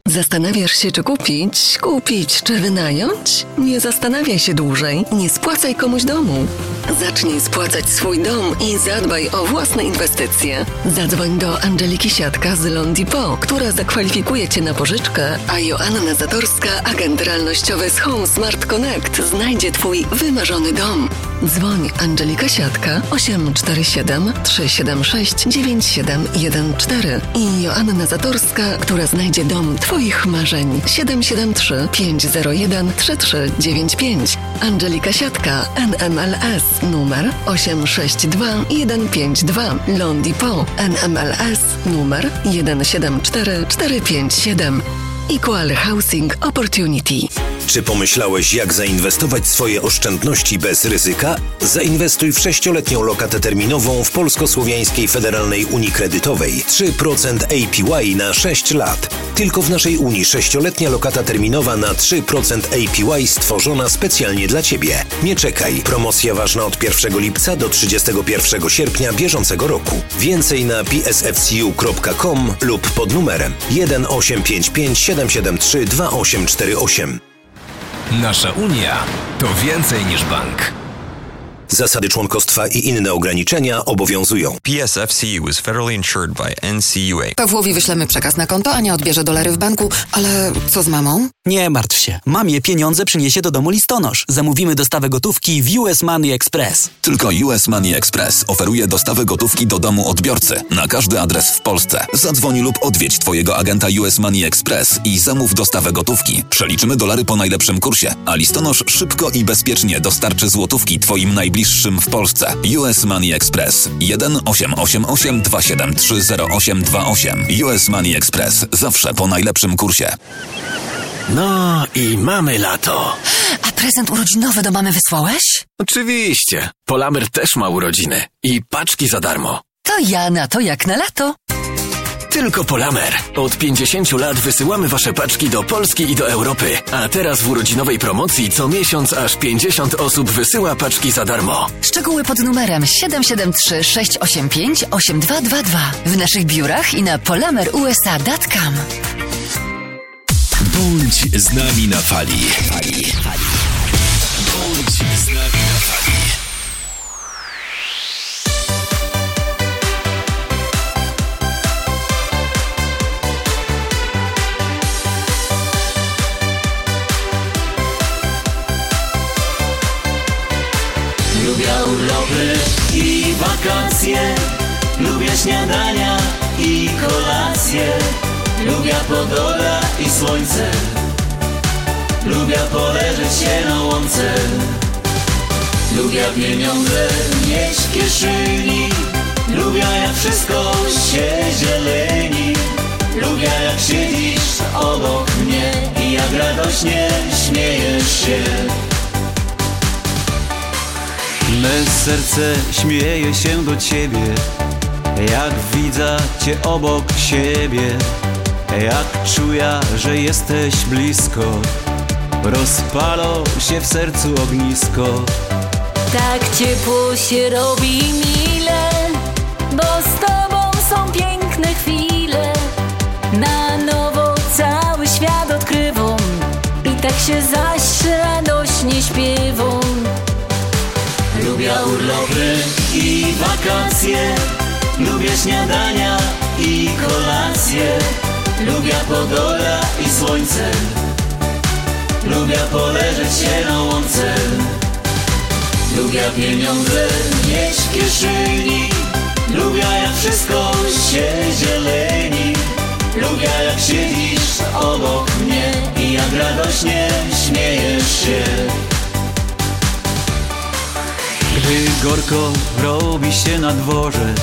Zastanawiasz 0.08 0.72
się, 0.72 0.92
czy 0.92 1.04
kupić, 1.04 1.78
kupić, 1.82 2.44
czy 2.44 2.60
wynająć? 2.60 3.46
Nie 3.58 3.80
zastanawiaj 3.80 4.40
się 4.40 4.54
dłużej, 4.54 5.06
nie 5.12 5.30
spłacaj 5.30 5.76
komuś 5.76 6.04
domu. 6.04 6.48
Zacznij 6.96 7.42
spłacać 7.42 7.90
swój 7.90 8.20
dom 8.20 8.56
i 8.60 8.78
zadbaj 8.78 9.30
o 9.30 9.46
własne 9.46 9.84
inwestycje. 9.84 10.66
Zadzwoń 10.86 11.38
do 11.40 11.62
Angeliki 11.62 12.10
Siatka 12.10 12.56
z 12.56 12.66
Londipo, 12.66 13.38
która 13.40 13.72
zakwalifikuje 13.72 14.48
Cię 14.50 14.62
na 14.62 14.74
pożyczkę, 14.74 15.38
a 15.48 15.60
Joanna 15.60 16.14
Zatorska, 16.14 16.70
agent 16.84 17.22
realnościowy 17.22 17.90
z 17.90 18.00
Home 18.00 18.28
Smart 18.28 18.66
Connect, 18.66 19.18
znajdzie 19.30 19.72
Twój 19.72 20.06
wymarzony 20.12 20.74
dom. 20.74 21.10
Dzwoń 21.46 21.90
Angelika 22.00 22.50
Siatka 22.50 23.02
847 23.12 24.34
376 24.44 25.36
9714 25.48 27.22
i 27.36 27.62
Joanna 27.62 28.06
Zatorska, 28.06 28.78
która 28.78 29.08
znajdzie 29.08 29.46
dom 29.46 29.78
Twoich 29.78 30.26
marzeń 30.26 30.82
773 30.86 31.88
501 31.92 32.92
3395. 32.98 34.38
Angelika 34.62 35.14
Siatka 35.14 35.66
NMLS 35.76 36.77
numer 36.82 37.34
862 37.46 38.66
152 38.70 39.80
Londipo 39.98 40.66
NMLS 40.78 41.60
numer 41.86 42.32
174457 42.44 44.82
Equal 45.30 45.76
Housing 45.76 46.32
Opportunity. 46.42 47.30
Czy 47.68 47.84
pomyślałeś, 47.84 48.54
jak 48.54 48.74
zainwestować 48.74 49.48
swoje 49.48 49.82
oszczędności 49.82 50.60
bez 50.60 50.86
ryzyka? 50.86 51.36
Zainwestuj 51.62 52.34
w 52.34 52.40
sześcioletnią 52.40 53.04
lokatę 53.04 53.40
terminową 53.40 54.04
w 54.04 54.12
Polsko-Słowiańskiej 54.12 55.08
Federalnej 55.08 55.66
Unii 55.66 55.92
Kredytowej. 55.92 56.64
3% 56.70 57.44
APY 57.44 58.16
na 58.16 58.34
6 58.34 58.72
lat. 58.74 59.10
Tylko 59.36 59.62
w 59.62 59.70
naszej 59.70 59.98
Unii 59.98 60.26
sześcioletnia 60.26 60.90
lokata 60.90 61.24
terminowa 61.24 61.78
na 61.78 61.94
3% 61.94 62.60
APY 62.66 63.28
stworzona 63.28 63.90
specjalnie 63.90 64.48
dla 64.48 64.62
Ciebie. 64.62 65.06
Nie 65.24 65.36
czekaj. 65.36 65.82
Promocja 65.86 66.34
ważna 66.34 66.66
od 66.66 66.84
1 66.84 67.20
lipca 67.20 67.56
do 67.56 67.70
31 67.70 68.70
sierpnia 68.70 69.14
bieżącego 69.14 69.68
roku. 69.68 70.02
Więcej 70.20 70.66
na 70.66 70.84
psfcu.com 70.84 72.54
lub 72.62 72.92
pod 72.92 73.14
numerem 73.14 73.54
1855 73.70 75.00
773 75.00 75.86
2848. 75.86 77.37
Nasza 78.12 78.52
Unia 78.52 78.96
to 79.40 79.48
więcej 79.64 80.06
niż 80.06 80.24
bank. 80.24 80.87
Zasady 81.70 82.10
członkostwa 82.10 82.68
i 82.68 82.88
inne 82.88 83.14
ograniczenia 83.14 83.86
obowiązują. 83.86 84.58
PSFCU 84.64 85.50
is 85.50 85.60
federally 85.60 85.96
insured 85.96 86.32
by 86.32 86.74
NCUA. 86.74 87.26
Pawłowi 87.36 87.74
wyślemy 87.74 88.08
przekaz 88.08 88.38
na 88.38 88.48
konto, 88.48 88.72
Ania 88.72 88.94
odbierze 88.94 89.24
dolary 89.24 89.52
w 89.52 89.58
banku, 89.58 89.90
ale 90.12 90.52
co 90.72 90.84
z 90.84 90.88
mamą? 90.88 91.30
Nie 91.46 91.70
martw 91.70 91.98
się. 91.98 92.20
Mamie 92.26 92.62
pieniądze 92.62 93.06
przyniesie 93.06 93.42
do 93.42 93.52
domu 93.52 93.70
listonosz. 93.70 94.26
Zamówimy 94.28 94.76
dostawę 94.76 95.10
gotówki 95.10 95.64
w 95.64 95.80
US 95.80 96.04
Money 96.04 96.32
Express. 96.32 96.90
Tylko 97.02 97.30
US 97.46 97.68
Money 97.68 97.94
Express 97.94 98.46
oferuje 98.48 98.88
dostawę 98.88 99.26
gotówki 99.26 99.68
do 99.68 99.80
domu 99.80 100.10
odbiorcy 100.10 100.62
na 100.72 100.88
każdy 100.88 101.20
adres 101.20 101.50
w 101.50 101.62
Polsce. 101.62 102.06
Zadzwoń 102.14 102.60
lub 102.60 102.76
odwiedź 102.82 103.20
Twojego 103.20 103.58
agenta 103.58 103.88
US 104.00 104.20
Money 104.20 104.44
Express 104.44 105.00
i 105.06 105.20
zamów 105.20 105.54
dostawę 105.54 105.92
gotówki. 105.92 106.44
Przeliczymy 106.50 106.96
dolary 106.96 107.26
po 107.26 107.36
najlepszym 107.36 107.80
kursie, 107.80 108.14
a 108.26 108.36
listonosz 108.36 108.84
szybko 108.88 109.30
i 109.30 109.44
bezpiecznie 109.46 110.00
dostarczy 110.00 110.50
złotówki 110.50 111.00
Twoim 111.00 111.34
najbliższym 111.34 111.57
w 112.02 112.10
Polsce. 112.10 112.54
US 112.78 113.06
Money 113.06 113.34
Express 113.34 113.90
1 114.00 114.40
888 114.46 115.42
273 115.42 116.16
0828. 116.16 117.48
US 117.66 117.90
Money 117.90 118.16
Express 118.16 118.66
zawsze 118.72 119.14
po 119.14 119.28
najlepszym 119.28 119.78
kursie. 119.78 120.16
No 121.30 121.84
i 121.96 122.18
mamy 122.18 122.60
lato. 122.60 123.18
A 123.62 123.72
prezent 123.72 124.10
urodzinowy 124.10 124.62
do 124.62 124.72
mamy 124.72 124.92
wysłałeś? 124.92 125.66
Oczywiście. 125.82 126.70
Polamer 126.86 127.30
też 127.30 127.56
ma 127.56 127.70
urodziny. 127.70 128.24
I 128.44 128.62
paczki 128.70 129.08
za 129.08 129.20
darmo. 129.20 129.62
To 129.84 129.94
ja 130.00 130.30
na 130.30 130.48
to 130.48 130.60
jak 130.60 130.88
na 130.88 130.98
lato. 130.98 131.36
Tylko 132.30 132.64
Polamer. 132.64 133.14
Od 133.36 133.58
50 133.58 134.12
lat 134.12 134.40
wysyłamy 134.40 134.88
wasze 134.88 135.14
paczki 135.14 135.50
do 135.50 135.64
Polski 135.64 136.12
i 136.12 136.16
do 136.16 136.30
Europy. 136.30 136.78
A 136.92 137.10
teraz 137.10 137.42
w 137.42 137.50
urodzinowej 137.50 138.00
promocji 138.00 138.50
co 138.50 138.68
miesiąc 138.68 139.14
aż 139.14 139.36
50 139.36 139.94
osób 139.94 140.30
wysyła 140.30 140.76
paczki 140.76 141.12
za 141.12 141.26
darmo. 141.26 141.68
Szczegóły 141.82 142.24
pod 142.24 142.40
numerem 142.40 142.86
773 142.86 143.84
685 143.84 144.84
8222 144.92 145.92
w 146.06 146.18
naszych 146.18 146.46
biurach 146.46 146.94
i 146.94 147.04
na 147.04 147.20
polamerusa.com. 147.20 148.74
Bądź 150.62 151.42
z 151.42 151.54
nami 151.54 151.88
na 151.88 151.98
fali. 151.98 152.46
Bądź 154.48 154.96
z 154.96 155.28
nami 155.28 155.38
na 155.38 155.80
fali. 155.80 156.07
Wakacje. 173.40 174.36
Lubię 175.00 175.38
śniadania 175.44 176.18
i 176.60 176.90
kolacje. 177.08 177.88
Lubię 178.66 178.96
pogoda 179.10 179.80
i 180.00 180.10
słońce. 180.10 180.72
Lubię 182.26 182.58
poleżeć 182.72 183.34
się 183.40 183.70
na 183.70 183.82
łące. 183.82 184.34
Lubię 185.98 186.26
pieniądze 186.36 187.08
mieć 187.48 187.78
w 187.78 187.94
kieszeni. 187.94 188.90
Lubię 189.56 189.80
jak 189.80 190.16
wszystko 190.16 190.74
się 191.12 191.28
zieleni. 191.60 192.54
Lubię 193.22 193.52
jak 193.64 193.80
siedzisz 193.80 194.62
obok 194.76 195.32
mnie 195.46 195.72
I 196.02 196.12
jak 196.12 196.34
radośnie 196.34 197.10
śmiejesz 197.46 198.20
się 198.20 198.44
Me 201.48 201.86
serce 202.06 202.56
śmieje 202.72 203.34
się 203.34 203.64
do 203.64 203.78
ciebie, 203.78 204.36
jak 205.32 205.54
widzę 205.74 206.18
cię 206.46 206.58
obok 206.64 207.04
siebie, 207.18 207.98
jak 208.84 209.34
czuję, 209.36 209.80
że 209.96 210.18
jesteś 210.18 210.76
blisko, 210.76 211.42
rozpalo 212.44 213.44
się 213.60 213.82
w 213.82 213.86
sercu 213.86 214.36
ognisko. 214.44 215.06
Tak 216.14 216.58
ciepło 216.58 217.16
się 217.16 217.50
robi 217.50 218.02
mile, 218.14 218.90
bo 219.72 219.84
z 219.84 220.20
tobą 220.20 220.72
są 220.90 221.12
piękne 221.12 221.76
chwile. 221.76 222.54
Na 223.34 223.78
nowo 223.78 224.36
cały 224.58 225.08
świat 225.08 225.52
odkrywam 225.52 226.20
i 226.86 227.02
tak 227.02 227.20
się 227.28 227.42
zaś 227.42 228.12
radośnie 228.18 229.02
śpiewam. 229.02 229.87
Lubię 231.58 231.74
urlopy 231.86 232.56
i 232.94 233.26
wakacje. 233.40 234.36
Lubię 235.00 235.30
śniadania 235.44 236.18
i 236.60 236.90
kolacje. 237.08 237.98
Lubię 238.66 238.94
pogoda 239.08 239.82
i 240.06 240.10
słońce. 240.10 240.72
Lubię 242.24 242.58
poleżeć 242.72 243.34
się 243.40 243.70
na 243.70 243.82
łące. 243.82 244.36
Lubię 245.98 246.24
pieniądze 246.36 247.08
mieć 247.48 247.78
w 247.78 247.94
kieszeni. 247.94 248.90
Lubię 249.56 249.86
jak 250.04 250.16
wszystko 250.16 250.72
się 251.12 251.34
zieleni. 251.60 252.54
Lubię 253.16 253.52
jak 253.66 253.80
siedzisz 253.80 254.62
obok 254.82 255.32
mnie 255.46 255.72
I 256.00 256.14
jak 256.14 256.34
radośnie 256.34 257.10
śmiejesz 257.46 258.20
się 258.26 258.44
Gdy 261.58 261.86
gorko 262.04 262.52
robi 262.84 263.34
się 263.34 263.60
na 263.60 263.72
dworze, 263.72 264.34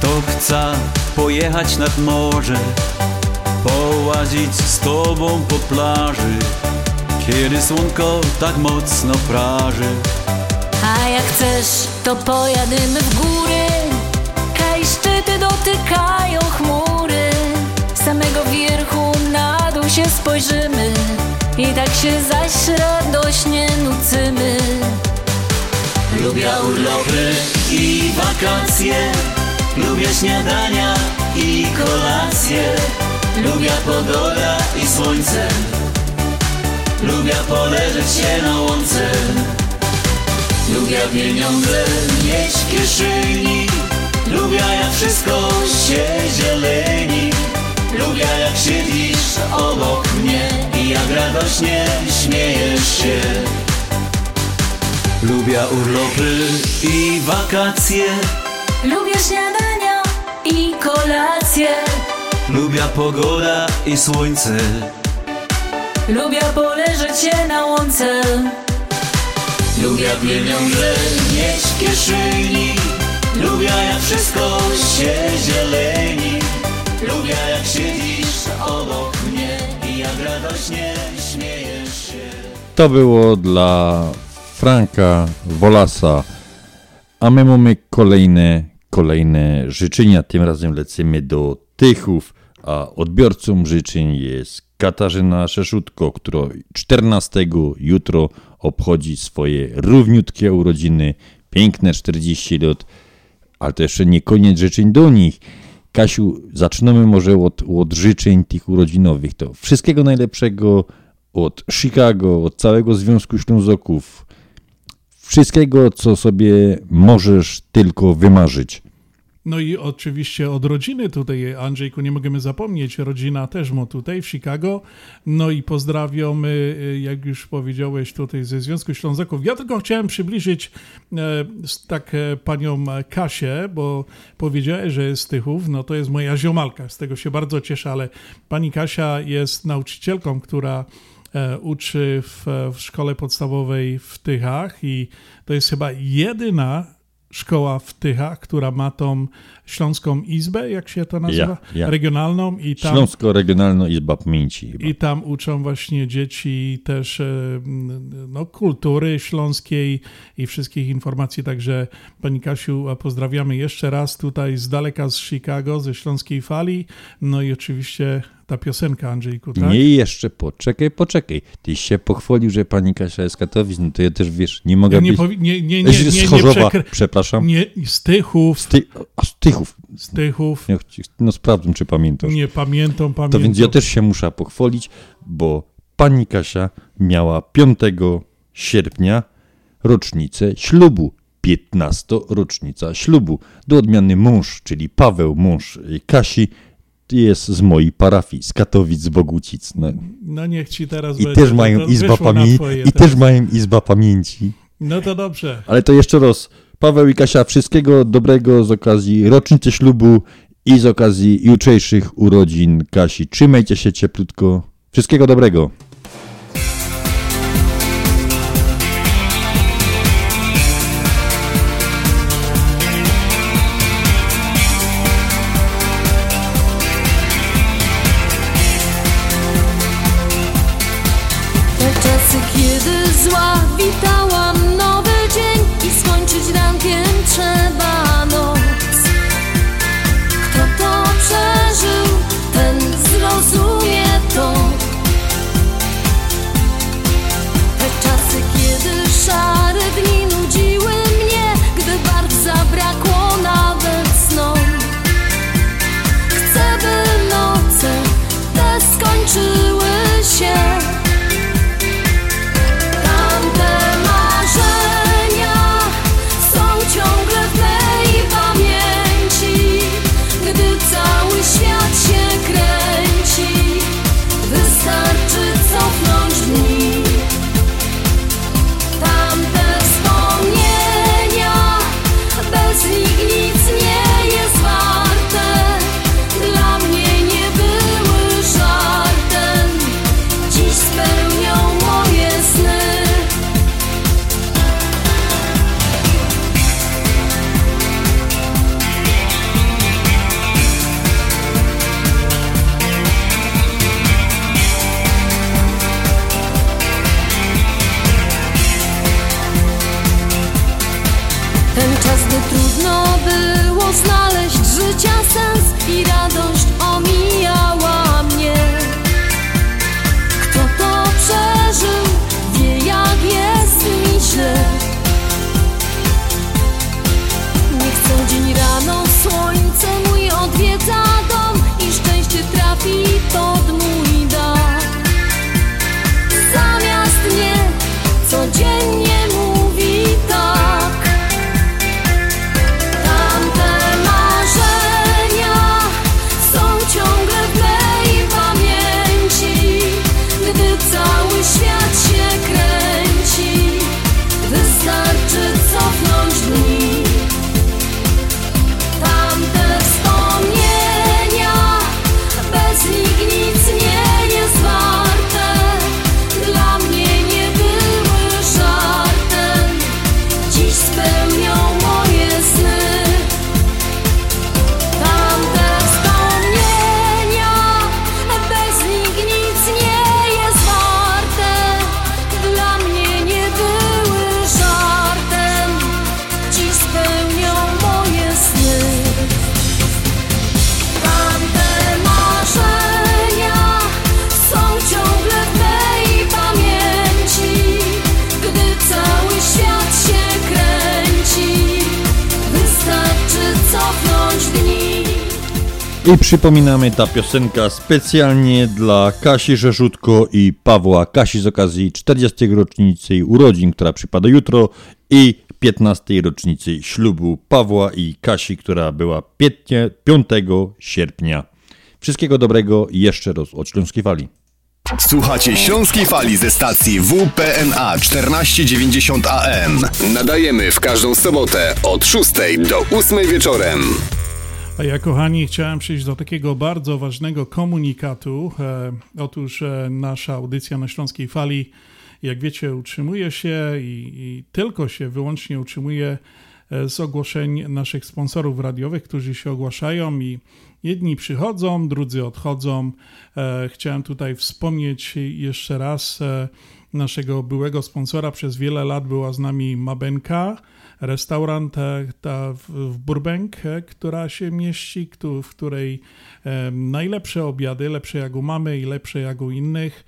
to 0.00 0.08
chcę 0.26 0.72
pojechać 1.16 1.76
nad 1.76 1.98
morze, 1.98 2.58
połazić 3.64 4.54
z 4.54 4.78
tobą 4.78 5.44
po 5.48 5.54
plaży, 5.54 6.38
kiedy 7.26 7.62
słonko 7.62 8.20
tak 8.40 8.56
mocno 8.56 9.14
praży. 9.28 9.88
A 10.82 11.08
jak 11.08 11.22
chcesz, 11.22 11.88
to 12.04 12.16
pojadymy 12.16 13.00
w 13.00 13.14
góry 13.14 13.66
Kaj 14.58 14.84
szczyty 14.84 15.38
dotykają 15.38 16.40
chmury. 16.40 17.30
Z 17.94 18.04
samego 18.04 18.44
wierchu 18.44 19.12
na 19.32 19.72
dół 19.74 19.88
się 19.88 20.04
spojrzymy 20.04 20.92
I 21.58 21.66
tak 21.66 21.88
się 21.88 22.22
zaś 22.22 22.78
radośnie 22.78 23.68
nucymy 23.84 24.56
Lubię 26.22 26.50
urlopy 26.68 27.32
i 27.70 28.10
wakacje. 28.16 29.12
Lubię 29.76 30.14
śniadania 30.20 30.94
i 31.36 31.66
kolacje. 31.78 32.74
Lubię 33.44 33.70
pogoda 33.86 34.58
i 34.82 34.86
słońce. 34.86 35.48
Lubię 37.02 37.34
poleżeć 37.48 38.12
się 38.12 38.42
na 38.42 38.60
łące. 38.60 39.10
Lubię 40.74 41.00
pieniądze 41.12 41.84
mieć 42.24 42.52
w 42.52 42.70
kieszeni. 42.70 43.66
Lubię 44.26 44.56
jak 44.56 44.92
wszystko 44.92 45.48
się 45.86 46.06
zieleni. 46.36 47.30
Lubię 47.98 48.28
jak 48.40 48.56
siedzisz 48.56 49.38
obok 49.52 50.08
mnie 50.22 50.48
I 50.80 50.88
jak 50.88 51.10
radośnie 51.10 51.86
śmiejesz 52.22 52.98
się 52.98 53.20
Lubię 55.28 55.60
urlopy 55.72 56.48
i 56.82 57.20
wakacje. 57.20 58.04
Lubię 58.84 59.18
śniadania 59.28 60.02
i 60.44 60.74
kolacje. 60.82 61.68
Lubię 62.48 62.82
pogoda 62.96 63.66
i 63.86 63.96
słońce. 63.96 64.56
Lubię 66.08 66.40
poleżeć 66.54 67.18
się 67.20 67.48
na 67.48 67.66
łące. 67.66 68.22
Lubię 69.82 70.10
pieniądze 70.22 70.94
mieć 71.34 71.62
w 71.62 71.80
kieszeni. 71.80 72.74
Lubię 73.42 73.72
jak 73.92 74.02
wszystko 74.02 74.58
się 74.96 75.14
zieleni. 75.46 76.38
Lubię 77.08 77.36
jak 77.50 77.66
siedzisz 77.66 78.44
obok 78.66 79.12
mnie 79.32 79.58
I 79.88 79.98
jak 79.98 80.20
radośnie 80.24 80.94
śmiejesz 81.32 82.06
się. 82.06 82.30
To 82.76 82.88
było 82.88 83.36
dla 83.36 84.02
Franka 84.64 85.26
Wolasa. 85.46 86.24
A 87.20 87.30
my 87.30 87.44
mamy 87.44 87.76
kolejne, 87.90 88.64
kolejne 88.90 89.70
życzenia. 89.70 90.22
Tym 90.22 90.42
razem 90.42 90.74
lecimy 90.74 91.22
do 91.22 91.56
Tychów, 91.76 92.34
a 92.62 92.90
odbiorcą 92.90 93.66
życzeń 93.66 94.16
jest 94.16 94.62
Katarzyna 94.76 95.48
Szeszutko, 95.48 96.12
która 96.12 96.40
14 96.72 97.46
jutro 97.78 98.28
obchodzi 98.58 99.16
swoje 99.16 99.68
równiutkie 99.74 100.52
urodziny, 100.52 101.14
piękne 101.50 101.92
40 101.92 102.58
lat, 102.58 102.86
ale 103.58 103.72
to 103.72 103.82
jeszcze 103.82 104.06
nie 104.06 104.20
koniec 104.20 104.58
życzeń 104.58 104.92
do 104.92 105.10
nich. 105.10 105.38
Kasiu, 105.92 106.42
zaczynamy 106.52 107.06
może 107.06 107.36
od, 107.36 107.62
od 107.76 107.92
życzeń 107.92 108.44
tych 108.44 108.68
urodzinowych. 108.68 109.34
To 109.34 109.52
wszystkiego 109.52 110.04
najlepszego 110.04 110.84
od 111.32 111.64
Chicago, 111.72 112.44
od 112.44 112.56
całego 112.56 112.94
Związku 112.94 113.38
Ślązoków. 113.38 114.26
Wszystkiego, 115.34 115.90
co 115.90 116.16
sobie 116.16 116.78
możesz 116.90 117.60
tylko 117.72 118.14
wymarzyć. 118.14 118.82
No 119.44 119.58
i 119.58 119.76
oczywiście 119.76 120.50
od 120.50 120.64
rodziny 120.64 121.10
tutaj, 121.10 121.54
Andrzejku, 121.54 122.00
nie 122.00 122.12
możemy 122.12 122.40
zapomnieć, 122.40 122.98
rodzina 122.98 123.46
też 123.46 123.70
ma 123.70 123.86
tutaj 123.86 124.22
w 124.22 124.28
Chicago. 124.28 124.82
No 125.26 125.50
i 125.50 125.62
pozdrawiamy, 125.62 126.76
jak 127.02 127.24
już 127.24 127.46
powiedziałeś, 127.46 128.12
tutaj 128.12 128.44
ze 128.44 128.60
Związku 128.60 128.94
Ślązaków. 128.94 129.44
Ja 129.44 129.56
tylko 129.56 129.78
chciałem 129.78 130.06
przybliżyć 130.06 130.70
e, 131.12 131.44
tak 131.86 132.14
e, 132.14 132.36
panią 132.36 132.84
Kasię, 133.10 133.68
bo 133.74 134.04
powiedziałeś, 134.38 134.92
że 134.92 135.02
jest 135.02 135.22
z 135.22 135.28
Tychów, 135.28 135.68
no 135.68 135.84
to 135.84 135.94
jest 135.94 136.10
moja 136.10 136.36
ziomalka, 136.36 136.88
z 136.88 136.98
tego 136.98 137.16
się 137.16 137.30
bardzo 137.30 137.60
cieszę, 137.60 137.92
ale 137.92 138.08
pani 138.48 138.72
Kasia 138.72 139.20
jest 139.20 139.64
nauczycielką, 139.64 140.40
która 140.40 140.84
uczy 141.60 142.22
w, 142.22 142.46
w 142.74 142.80
szkole 142.80 143.14
podstawowej 143.14 143.98
w 143.98 144.18
Tychach 144.18 144.78
i 144.82 145.08
to 145.44 145.54
jest 145.54 145.70
chyba 145.70 145.92
jedyna 145.92 146.86
szkoła 147.30 147.78
w 147.78 147.94
Tychach, 147.94 148.40
która 148.40 148.70
ma 148.70 148.90
tą 148.90 149.26
Śląską 149.66 150.22
Izbę, 150.22 150.70
jak 150.70 150.88
się 150.88 151.06
to 151.06 151.20
nazywa? 151.20 151.58
Ja, 151.74 151.80
ja. 151.80 151.90
Regionalną. 151.90 152.58
I 152.58 152.76
tam, 152.76 152.92
Śląsko-Regionalna 152.92 153.88
Izba 153.88 154.16
Pamięci. 154.16 154.72
Chyba. 154.72 154.86
I 154.86 154.94
tam 154.94 155.24
uczą 155.24 155.62
właśnie 155.62 156.06
dzieci 156.06 156.82
też 156.84 157.20
e, 157.20 157.60
no, 158.28 158.46
kultury 158.46 159.18
śląskiej 159.18 160.00
i 160.38 160.46
wszystkich 160.46 160.88
informacji. 160.88 161.44
Także 161.44 161.86
Pani 162.20 162.40
Kasiu, 162.40 162.86
pozdrawiamy 162.98 163.56
jeszcze 163.56 163.90
raz 163.90 164.16
tutaj 164.16 164.56
z 164.56 164.68
daleka 164.68 165.10
z 165.10 165.18
Chicago, 165.18 165.80
ze 165.80 165.94
Śląskiej 165.94 166.42
Fali. 166.42 166.86
No 167.20 167.42
i 167.42 167.52
oczywiście 167.52 168.22
ta 168.46 168.58
piosenka, 168.58 169.10
Andrzejku, 169.10 169.52
tak? 169.52 169.70
Nie 169.70 169.88
jeszcze, 169.90 170.30
poczekaj, 170.30 170.90
poczekaj. 170.90 171.42
Tyś 171.62 171.80
się 171.80 171.98
pochwalił, 171.98 172.50
że 172.50 172.64
pani 172.64 172.94
Kasia 172.94 173.22
jest 173.22 173.36
Katowic, 173.36 173.78
no 173.78 173.90
to 173.90 174.02
ja 174.02 174.10
też, 174.10 174.30
wiesz, 174.30 174.62
nie 174.64 174.76
mogę 174.76 174.96
ja 174.96 175.00
nie 175.00 175.10
być... 175.10 175.20
Powi- 175.20 175.38
nie, 175.38 175.62
nie, 175.62 175.82
nie, 175.82 175.82
nie, 175.82 176.10
z 176.10 176.22
nie, 176.22 176.26
Chorzowa, 176.28 176.68
przekry- 176.68 176.82
przepraszam. 176.90 177.46
Nie, 177.46 177.66
z 177.84 178.02
Tychów. 178.02 178.60
Z 178.60 178.66
ty... 178.66 178.82
A 179.16 179.24
z 179.24 179.38
Tychów. 179.58 179.76
Z 179.96 180.08
Tychów. 180.10 180.68
No, 181.20 181.32
sprawdzam, 181.32 181.74
czy 181.74 181.84
pamiętasz. 181.84 182.32
Nie 182.32 182.48
pamiętam, 182.48 183.14
pamiętam. 183.14 183.30
To 183.40 183.44
więc 183.44 183.58
ja 183.58 183.68
też 183.68 183.84
się 183.84 184.02
muszę 184.02 184.30
pochwalić, 184.30 184.90
bo 185.26 185.62
pani 185.96 186.26
Kasia 186.26 186.70
miała 187.00 187.42
5 187.42 187.78
sierpnia 188.52 189.22
rocznicę 189.84 190.52
ślubu. 190.56 191.12
15 191.40 192.18
rocznica 192.28 192.94
ślubu. 192.94 193.38
Do 193.68 193.76
odmiany 193.76 194.16
mąż, 194.16 194.62
czyli 194.62 194.88
Paweł, 194.88 195.34
mąż 195.34 195.78
Kasi, 196.06 196.48
jest 197.12 197.48
z 197.48 197.60
mojej 197.60 197.92
parafii, 197.92 198.42
z 198.42 198.52
Katowic, 198.52 199.00
z 199.00 199.08
Bogucic. 199.08 199.74
No, 199.74 199.92
No 200.22 200.46
niech 200.46 200.68
ci 200.68 200.88
teraz 200.88 201.20
I 201.20 201.24
będzie, 201.24 201.40
też 201.42 201.52
mają 201.52 201.86
izba 201.86 202.16
pamięci. 202.16 202.64
I 202.86 202.92
teraz. 202.92 202.92
też 202.92 203.14
mają 203.16 203.46
izba 203.52 203.80
pamięci. 203.80 204.52
No 204.80 205.00
to 205.00 205.14
dobrze. 205.14 205.62
Ale 205.66 205.82
to 205.82 205.92
jeszcze 205.92 206.18
raz, 206.18 206.48
Paweł 206.84 207.08
i 207.08 207.14
Kasia, 207.14 207.44
wszystkiego 207.44 208.04
dobrego 208.04 208.64
z 208.64 208.70
okazji 208.70 209.28
rocznicy 209.28 209.72
ślubu 209.72 210.22
i 210.66 210.78
z 210.78 210.86
okazji 210.86 211.46
jutrzejszych 211.46 212.18
urodzin 212.18 212.84
Kasi. 212.90 213.26
Trzymajcie 213.26 213.76
się 213.76 213.92
cieplutko. 213.92 214.62
Wszystkiego 214.92 215.26
dobrego. 215.26 215.70
I 406.06 406.18
przypominamy 406.18 406.90
ta 406.90 407.06
piosenka 407.06 407.70
specjalnie 407.70 408.66
dla 408.66 409.12
Kasi 409.20 409.56
Rzeszutko 409.56 410.28
i 410.32 410.52
Pawła 410.62 411.06
Kasi 411.06 411.40
z 411.40 411.46
okazji 411.46 411.92
40. 411.92 412.46
rocznicy 412.46 413.24
urodzin, 413.24 413.72
która 413.72 413.92
przypada 413.92 414.28
jutro 414.28 414.68
i 415.10 415.34
15. 415.58 416.04
rocznicy 416.24 416.82
ślubu 416.82 417.38
Pawła 417.48 417.90
i 417.92 418.14
Kasi, 418.20 418.56
która 418.56 418.92
była 418.92 419.22
5, 419.36 419.54
5 420.04 420.26
sierpnia. 420.78 421.44
Wszystkiego 422.00 422.38
dobrego 422.38 422.86
jeszcze 422.90 423.32
raz 423.32 423.54
od 423.54 423.68
Śląskiej 423.68 424.02
Fali. 424.02 424.28
Słuchacie 424.98 425.56
Śląskiej 425.56 426.06
Fali 426.06 426.36
ze 426.36 426.50
stacji 426.50 427.00
WPNA 427.00 427.98
1490 427.98 429.26
AM. 429.26 429.80
Nadajemy 430.14 430.72
w 430.72 430.80
każdą 430.80 431.14
sobotę 431.14 431.74
od 431.82 432.04
6 432.06 432.30
do 432.68 432.98
8 432.98 433.18
wieczorem. 433.30 433.94
A 434.78 434.84
ja, 434.84 434.98
kochani, 434.98 435.46
chciałem 435.46 435.78
przejść 435.78 436.04
do 436.04 436.16
takiego 436.16 436.54
bardzo 436.54 436.98
ważnego 436.98 437.46
komunikatu. 437.46 438.52
E, 438.58 438.92
otóż 439.18 439.62
e, 439.62 439.88
nasza 439.90 440.34
audycja 440.34 440.78
na 440.78 440.88
Śląskiej 440.88 441.28
Fali, 441.28 441.70
jak 442.22 442.40
wiecie, 442.40 442.74
utrzymuje 442.74 443.30
się 443.30 443.72
i, 443.80 444.12
i 444.14 444.44
tylko 444.52 444.88
się 444.88 445.08
wyłącznie 445.08 445.60
utrzymuje 445.60 446.18
e, 446.70 446.88
z 446.88 447.00
ogłoszeń 447.00 447.64
naszych 447.68 448.04
sponsorów 448.04 448.60
radiowych, 448.60 449.02
którzy 449.02 449.34
się 449.34 449.50
ogłaszają 449.50 450.20
i 450.20 450.38
jedni 450.82 451.16
przychodzą, 451.16 451.88
drudzy 451.88 452.24
odchodzą. 452.24 452.92
Chciałem 453.68 454.02
tutaj 454.02 454.36
wspomnieć 454.36 455.14
jeszcze 455.16 455.78
raz 455.78 456.20
naszego 456.92 457.42
byłego 457.42 457.82
sponsora. 457.82 458.30
Przez 458.30 458.56
wiele 458.56 458.84
lat 458.84 459.06
była 459.06 459.32
z 459.32 459.38
nami 459.38 459.76
Mabenka 459.76 460.56
restaurant 461.00 461.78
e, 461.78 462.06
ta 462.20 462.52
w 462.68 462.98
Burbank, 462.98 463.66
e, 463.66 463.82
która 463.82 464.28
się 464.28 464.50
mieści, 464.50 465.10
w 465.42 465.48
której 465.48 466.00
e, 466.44 466.70
najlepsze 466.70 467.44
obiady, 467.44 467.88
lepsze 467.88 468.18
jak 468.18 468.36
u 468.36 468.42
mamy 468.42 468.78
i 468.78 468.84
lepsze 468.84 469.20
jak 469.20 469.42
u 469.42 469.50
innych. 469.50 470.04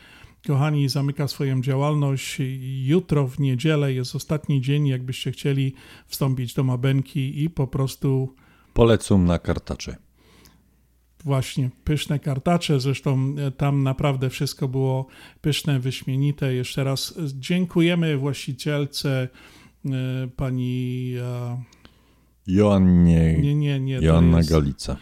Kochani, 0.47 0.89
zamyka 0.89 1.29
swoją 1.29 1.63
działalność. 1.63 2.37
Jutro 2.85 3.27
w 3.27 3.39
niedzielę 3.39 3.93
jest 3.93 4.15
ostatni 4.15 4.61
dzień, 4.61 4.87
jakbyście 4.87 5.33
chcieli 5.33 5.75
wstąpić 6.07 6.55
do 6.55 6.65
Mabenki 6.65 7.43
i 7.43 7.51
po 7.51 7.67
prostu. 7.67 8.35
Polecam 8.73 9.25
na 9.25 9.39
kartacze. 9.39 9.97
Właśnie, 11.25 11.71
pyszne 11.85 12.19
kartacze. 12.19 12.81
Zresztą 12.81 13.35
tam 13.57 13.83
naprawdę 13.83 14.31
wszystko 14.31 14.69
było 14.69 15.07
pyszne, 15.41 15.81
wyśmienite. 15.81 16.55
Jeszcze 16.55 16.85
raz 16.85 17.15
dziękujemy 17.27 18.17
właścicielce 18.17 19.29
E, 19.29 19.29
pani 20.37 21.15
Joannie, 22.47 23.39
nie, 23.39 23.55
nie, 23.55 23.81
nie, 23.81 23.95
Joanna 23.95 24.43
Galica. 24.43 24.97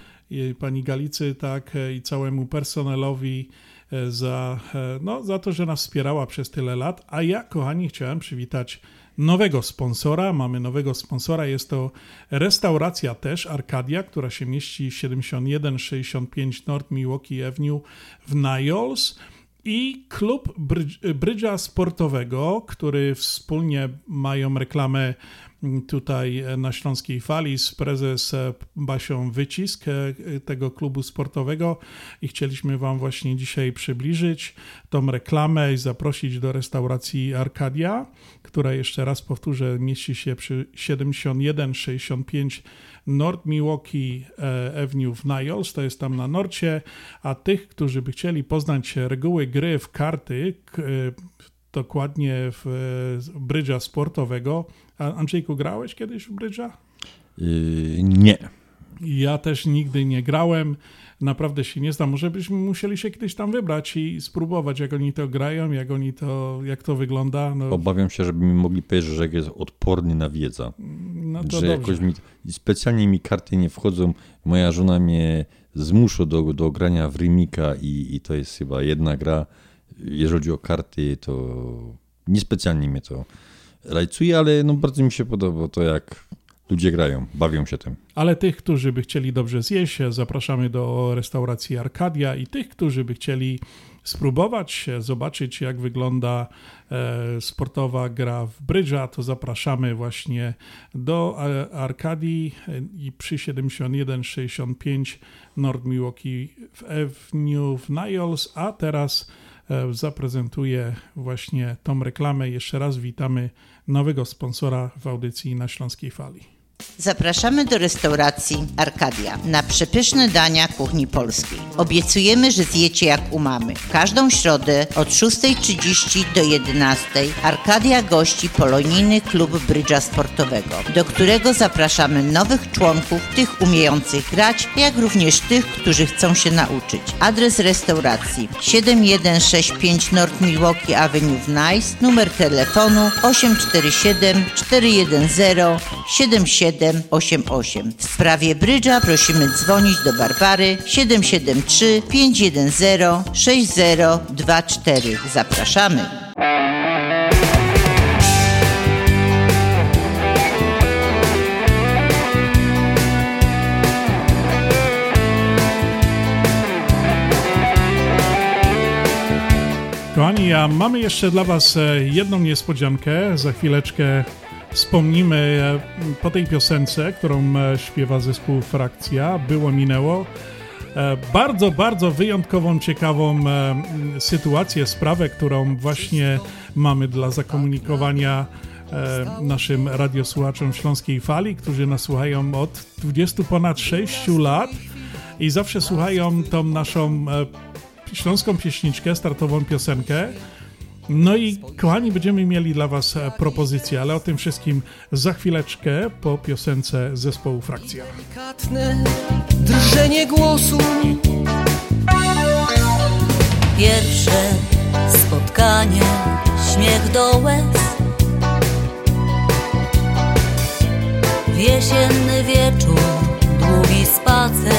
Pani 0.58 0.82
Galicy, 0.82 1.34
tak, 1.34 1.76
e, 1.76 1.94
i 1.94 2.02
całemu 2.02 2.46
personelowi 2.46 3.48
e, 3.92 4.10
za, 4.10 4.60
no, 5.00 5.22
za 5.22 5.38
to, 5.38 5.52
że 5.52 5.66
nas 5.66 5.80
wspierała 5.80 6.26
przez 6.26 6.50
tyle 6.50 6.76
lat. 6.76 7.04
A 7.08 7.22
ja, 7.22 7.42
kochani, 7.42 7.88
chciałem 7.88 8.18
przywitać 8.18 8.80
nowego 9.18 9.62
sponsora. 9.62 10.32
Mamy 10.32 10.60
nowego 10.60 10.94
sponsora. 10.94 11.46
Jest 11.46 11.70
to 11.70 11.90
restauracja 12.30 13.14
też 13.14 13.46
Arkadia, 13.46 14.02
która 14.02 14.30
się 14.30 14.46
mieści 14.46 14.90
7165 14.90 16.66
North 16.66 16.90
Milwaukee 16.90 17.44
Avenue 17.44 17.80
w 18.26 18.34
Niles 18.34 19.18
i 19.64 20.06
klub 20.08 20.54
brydża 21.14 21.58
sportowego, 21.58 22.64
który 22.68 23.14
wspólnie 23.14 23.88
mają 24.06 24.58
reklamę 24.58 25.14
tutaj 25.88 26.44
na 26.58 26.72
Śląskiej 26.72 27.20
Fali 27.20 27.58
z 27.58 27.74
prezes 27.74 28.32
Basią 28.76 29.30
Wycisk 29.30 29.84
e, 29.88 30.14
tego 30.40 30.70
klubu 30.70 31.02
sportowego. 31.02 31.78
I 32.22 32.28
chcieliśmy 32.28 32.78
Wam 32.78 32.98
właśnie 32.98 33.36
dzisiaj 33.36 33.72
przybliżyć 33.72 34.54
tą 34.90 35.10
reklamę 35.10 35.72
i 35.72 35.76
zaprosić 35.76 36.38
do 36.38 36.52
restauracji 36.52 37.34
Arkadia, 37.34 38.06
która 38.42 38.72
jeszcze 38.72 39.04
raz 39.04 39.22
powtórzę 39.22 39.78
mieści 39.78 40.14
się 40.14 40.36
przy 40.36 40.66
7165 40.74 42.62
North 43.06 43.46
Milwaukee 43.46 44.26
e, 44.38 44.82
Avenue 44.82 45.14
w 45.14 45.24
Niles, 45.24 45.72
to 45.72 45.82
jest 45.82 46.00
tam 46.00 46.16
na 46.16 46.28
norcie, 46.28 46.82
a 47.22 47.34
tych, 47.34 47.68
którzy 47.68 48.02
by 48.02 48.12
chcieli 48.12 48.44
poznać 48.44 48.96
reguły 48.96 49.46
gry 49.46 49.78
w 49.78 49.90
karty, 49.90 50.54
e, 50.78 50.82
dokładnie 51.72 52.34
w 52.52 52.66
e, 53.36 53.40
brydża 53.40 53.80
sportowego. 53.80 54.64
Andrzejku, 54.98 55.56
grałeś 55.56 55.94
kiedyś 55.94 56.24
w 56.26 56.32
brydża? 56.32 56.76
Yy, 57.38 58.02
nie. 58.02 58.38
Ja 59.00 59.38
też 59.38 59.66
nigdy 59.66 60.04
nie 60.04 60.22
grałem 60.22 60.76
naprawdę 61.20 61.64
się 61.64 61.80
nie 61.80 61.92
znam. 61.92 62.10
Może 62.10 62.30
byśmy 62.30 62.56
musieli 62.56 62.98
się 62.98 63.10
kiedyś 63.10 63.34
tam 63.34 63.52
wybrać 63.52 63.96
i 63.96 64.20
spróbować, 64.20 64.80
jak 64.80 64.92
oni 64.92 65.12
to 65.12 65.28
grają, 65.28 65.70
jak 65.70 65.90
oni 65.90 66.12
to, 66.12 66.60
jak 66.64 66.82
to 66.82 66.96
wygląda. 66.96 67.54
No. 67.54 67.70
Obawiam 67.70 68.10
się, 68.10 68.24
żeby 68.24 68.44
mi 68.44 68.54
mogli 68.54 68.82
powiedzieć, 68.82 69.10
że 69.10 69.26
jest 69.26 69.50
odporny 69.56 70.14
na 70.14 70.30
wiedzę. 70.30 70.72
No 71.14 71.42
że 71.42 71.48
dobrze. 71.48 71.66
jakoś 71.66 72.00
mi, 72.00 72.12
specjalnie 72.50 73.08
mi 73.08 73.20
karty 73.20 73.56
nie 73.56 73.68
wchodzą. 73.68 74.14
Moja 74.44 74.72
żona 74.72 75.00
mnie 75.00 75.44
zmusza 75.74 76.26
do, 76.26 76.52
do 76.52 76.70
grania 76.70 77.08
w 77.08 77.16
Rimika 77.16 77.74
i, 77.74 78.06
i 78.10 78.20
to 78.20 78.34
jest 78.34 78.58
chyba 78.58 78.82
jedna 78.82 79.16
gra. 79.16 79.46
Jeżeli 79.98 80.38
chodzi 80.38 80.50
o 80.50 80.58
karty, 80.58 81.16
to 81.16 81.64
niespecjalnie 82.28 82.88
mnie 82.88 83.00
to 83.00 83.24
rajcuje, 83.84 84.38
ale 84.38 84.64
no 84.64 84.74
bardzo 84.74 85.02
mi 85.02 85.12
się 85.12 85.24
podoba 85.24 85.68
to, 85.68 85.82
jak 85.82 86.26
ludzie 86.70 86.92
grają, 86.92 87.26
bawią 87.34 87.66
się 87.66 87.78
tym. 87.78 87.96
Ale 88.14 88.36
tych, 88.36 88.56
którzy 88.56 88.92
by 88.92 89.02
chcieli 89.02 89.32
dobrze 89.32 89.62
zjeść, 89.62 89.98
zapraszamy 90.10 90.70
do 90.70 91.14
restauracji 91.14 91.78
Arkadia 91.78 92.36
i 92.36 92.46
tych, 92.46 92.68
którzy 92.68 93.04
by 93.04 93.14
chcieli 93.14 93.58
spróbować, 94.04 94.86
zobaczyć 94.98 95.60
jak 95.60 95.80
wygląda 95.80 96.48
e, 96.90 97.40
sportowa 97.40 98.08
gra 98.08 98.46
w 98.46 98.62
brydża, 98.62 99.08
to 99.08 99.22
zapraszamy 99.22 99.94
właśnie 99.94 100.54
do 100.94 101.36
e, 101.38 101.70
Arkadii 101.70 102.54
i 102.98 103.12
przy 103.12 103.38
7165 103.38 105.20
North 105.56 105.84
Milwaukee 105.84 106.48
w 106.72 106.82
Avenue 106.82 107.78
w 107.78 107.90
Niles, 107.90 108.52
a 108.54 108.72
teraz 108.72 109.30
e, 109.70 109.94
zaprezentuję 109.94 110.94
właśnie 111.16 111.76
tą 111.82 112.04
reklamę. 112.04 112.50
Jeszcze 112.50 112.78
raz 112.78 112.98
witamy 112.98 113.50
nowego 113.88 114.24
sponsora 114.24 114.90
w 115.00 115.06
audycji 115.06 115.54
na 115.54 115.68
Śląskiej 115.68 116.10
Fali. 116.10 116.53
Zapraszamy 116.98 117.64
do 117.64 117.78
restauracji 117.78 118.66
Arkadia 118.76 119.38
na 119.44 119.62
przepyszne 119.62 120.28
dania 120.28 120.68
kuchni 120.68 121.06
polskiej. 121.06 121.58
Obiecujemy, 121.76 122.52
że 122.52 122.64
zjecie 122.64 123.06
jak 123.06 123.20
u 123.30 123.38
mamy. 123.38 123.74
Każdą 123.92 124.30
środę 124.30 124.86
od 124.96 125.08
6.30 125.08 126.24
do 126.34 126.40
11.00 126.40 127.28
Arkadia 127.42 128.02
gości 128.02 128.48
polonijny 128.48 129.20
klub 129.20 129.58
brydża 129.66 130.00
sportowego, 130.00 130.74
do 130.94 131.04
którego 131.04 131.54
zapraszamy 131.54 132.22
nowych 132.22 132.70
członków, 132.72 133.20
tych 133.36 133.62
umiejących 133.62 134.30
grać, 134.30 134.68
jak 134.76 134.98
również 134.98 135.40
tych, 135.40 135.66
którzy 135.66 136.06
chcą 136.06 136.34
się 136.34 136.50
nauczyć. 136.50 137.02
Adres 137.20 137.58
restauracji 137.58 138.48
7165 138.60 140.12
North 140.12 140.40
Milwaukee 140.40 140.94
Avenue 140.94 141.38
w 141.38 141.48
Nice, 141.48 141.96
numer 142.00 142.30
telefonu 142.30 143.10
847 143.22 144.44
410 144.54 145.82
77 146.08 146.73
788. 146.78 147.92
W 147.98 148.04
sprawie 148.04 148.54
brydża 148.54 149.00
prosimy 149.00 149.48
dzwonić 149.48 149.96
do 150.04 150.12
Barbary 150.12 150.78
773 150.86 152.02
510 152.08 152.72
6024. 153.32 155.18
Zapraszamy. 155.32 156.04
Kochani, 170.14 170.52
a 170.52 170.68
mamy 170.68 171.00
jeszcze 171.00 171.30
dla 171.30 171.44
Was 171.44 171.76
e, 171.76 171.80
jedną 172.04 172.38
niespodziankę. 172.38 173.38
Za 173.38 173.52
chwileczkę 173.52 174.24
wspomnimy 174.74 175.36
e, 175.36 176.14
po 176.22 176.30
tej 176.30 176.46
piosence, 176.46 177.12
którą 177.12 177.56
e, 177.56 177.78
śpiewa 177.78 178.20
zespół 178.20 178.60
Frakcja, 178.60 179.38
było 179.38 179.72
minęło. 179.72 180.26
E, 180.96 181.16
bardzo, 181.32 181.70
bardzo 181.70 182.10
wyjątkową, 182.10 182.78
ciekawą 182.78 183.44
sytuację, 184.18 184.86
sprawę, 184.86 185.28
którą 185.28 185.76
właśnie 185.76 186.38
mamy 186.74 187.08
dla 187.08 187.30
zakomunikowania 187.30 188.46
naszym 189.40 189.88
radiosłuchaczom 189.88 190.72
Śląskiej 190.72 191.20
Fali, 191.20 191.56
którzy 191.56 191.86
nas 191.86 192.02
słuchają 192.02 192.54
od 192.54 192.86
20 192.98 193.42
ponad 193.42 193.80
6 193.80 194.28
lat 194.38 194.70
i 195.40 195.50
zawsze 195.50 195.80
słuchają 195.80 196.42
tą 196.42 196.62
naszą 196.64 197.26
śląską 198.12 198.56
pieśniczkę, 198.56 199.16
startową 199.16 199.64
piosenkę. 199.64 200.28
No 201.08 201.36
i 201.36 201.58
kochani, 201.76 202.12
będziemy 202.12 202.46
mieli 202.46 202.74
dla 202.74 202.88
Was 202.88 203.16
e, 203.16 203.30
propozycje, 203.38 204.00
ale 204.00 204.14
o 204.14 204.20
tym 204.20 204.36
wszystkim 204.36 204.82
za 205.12 205.32
chwileczkę 205.32 206.10
po 206.20 206.38
piosence 206.38 207.10
zespołu 207.14 207.60
Frakcja. 207.60 208.04
Delikatne 208.04 209.04
drżenie 209.50 210.26
głosu. 210.26 210.78
Pierwsze 213.78 214.54
spotkanie, 215.08 216.02
śmiech 216.72 217.12
do 217.12 217.38
łez. 217.38 217.64
Jesienny 221.56 222.44
wieczór, 222.44 223.00
długi 223.60 224.06
spacer. 224.06 224.74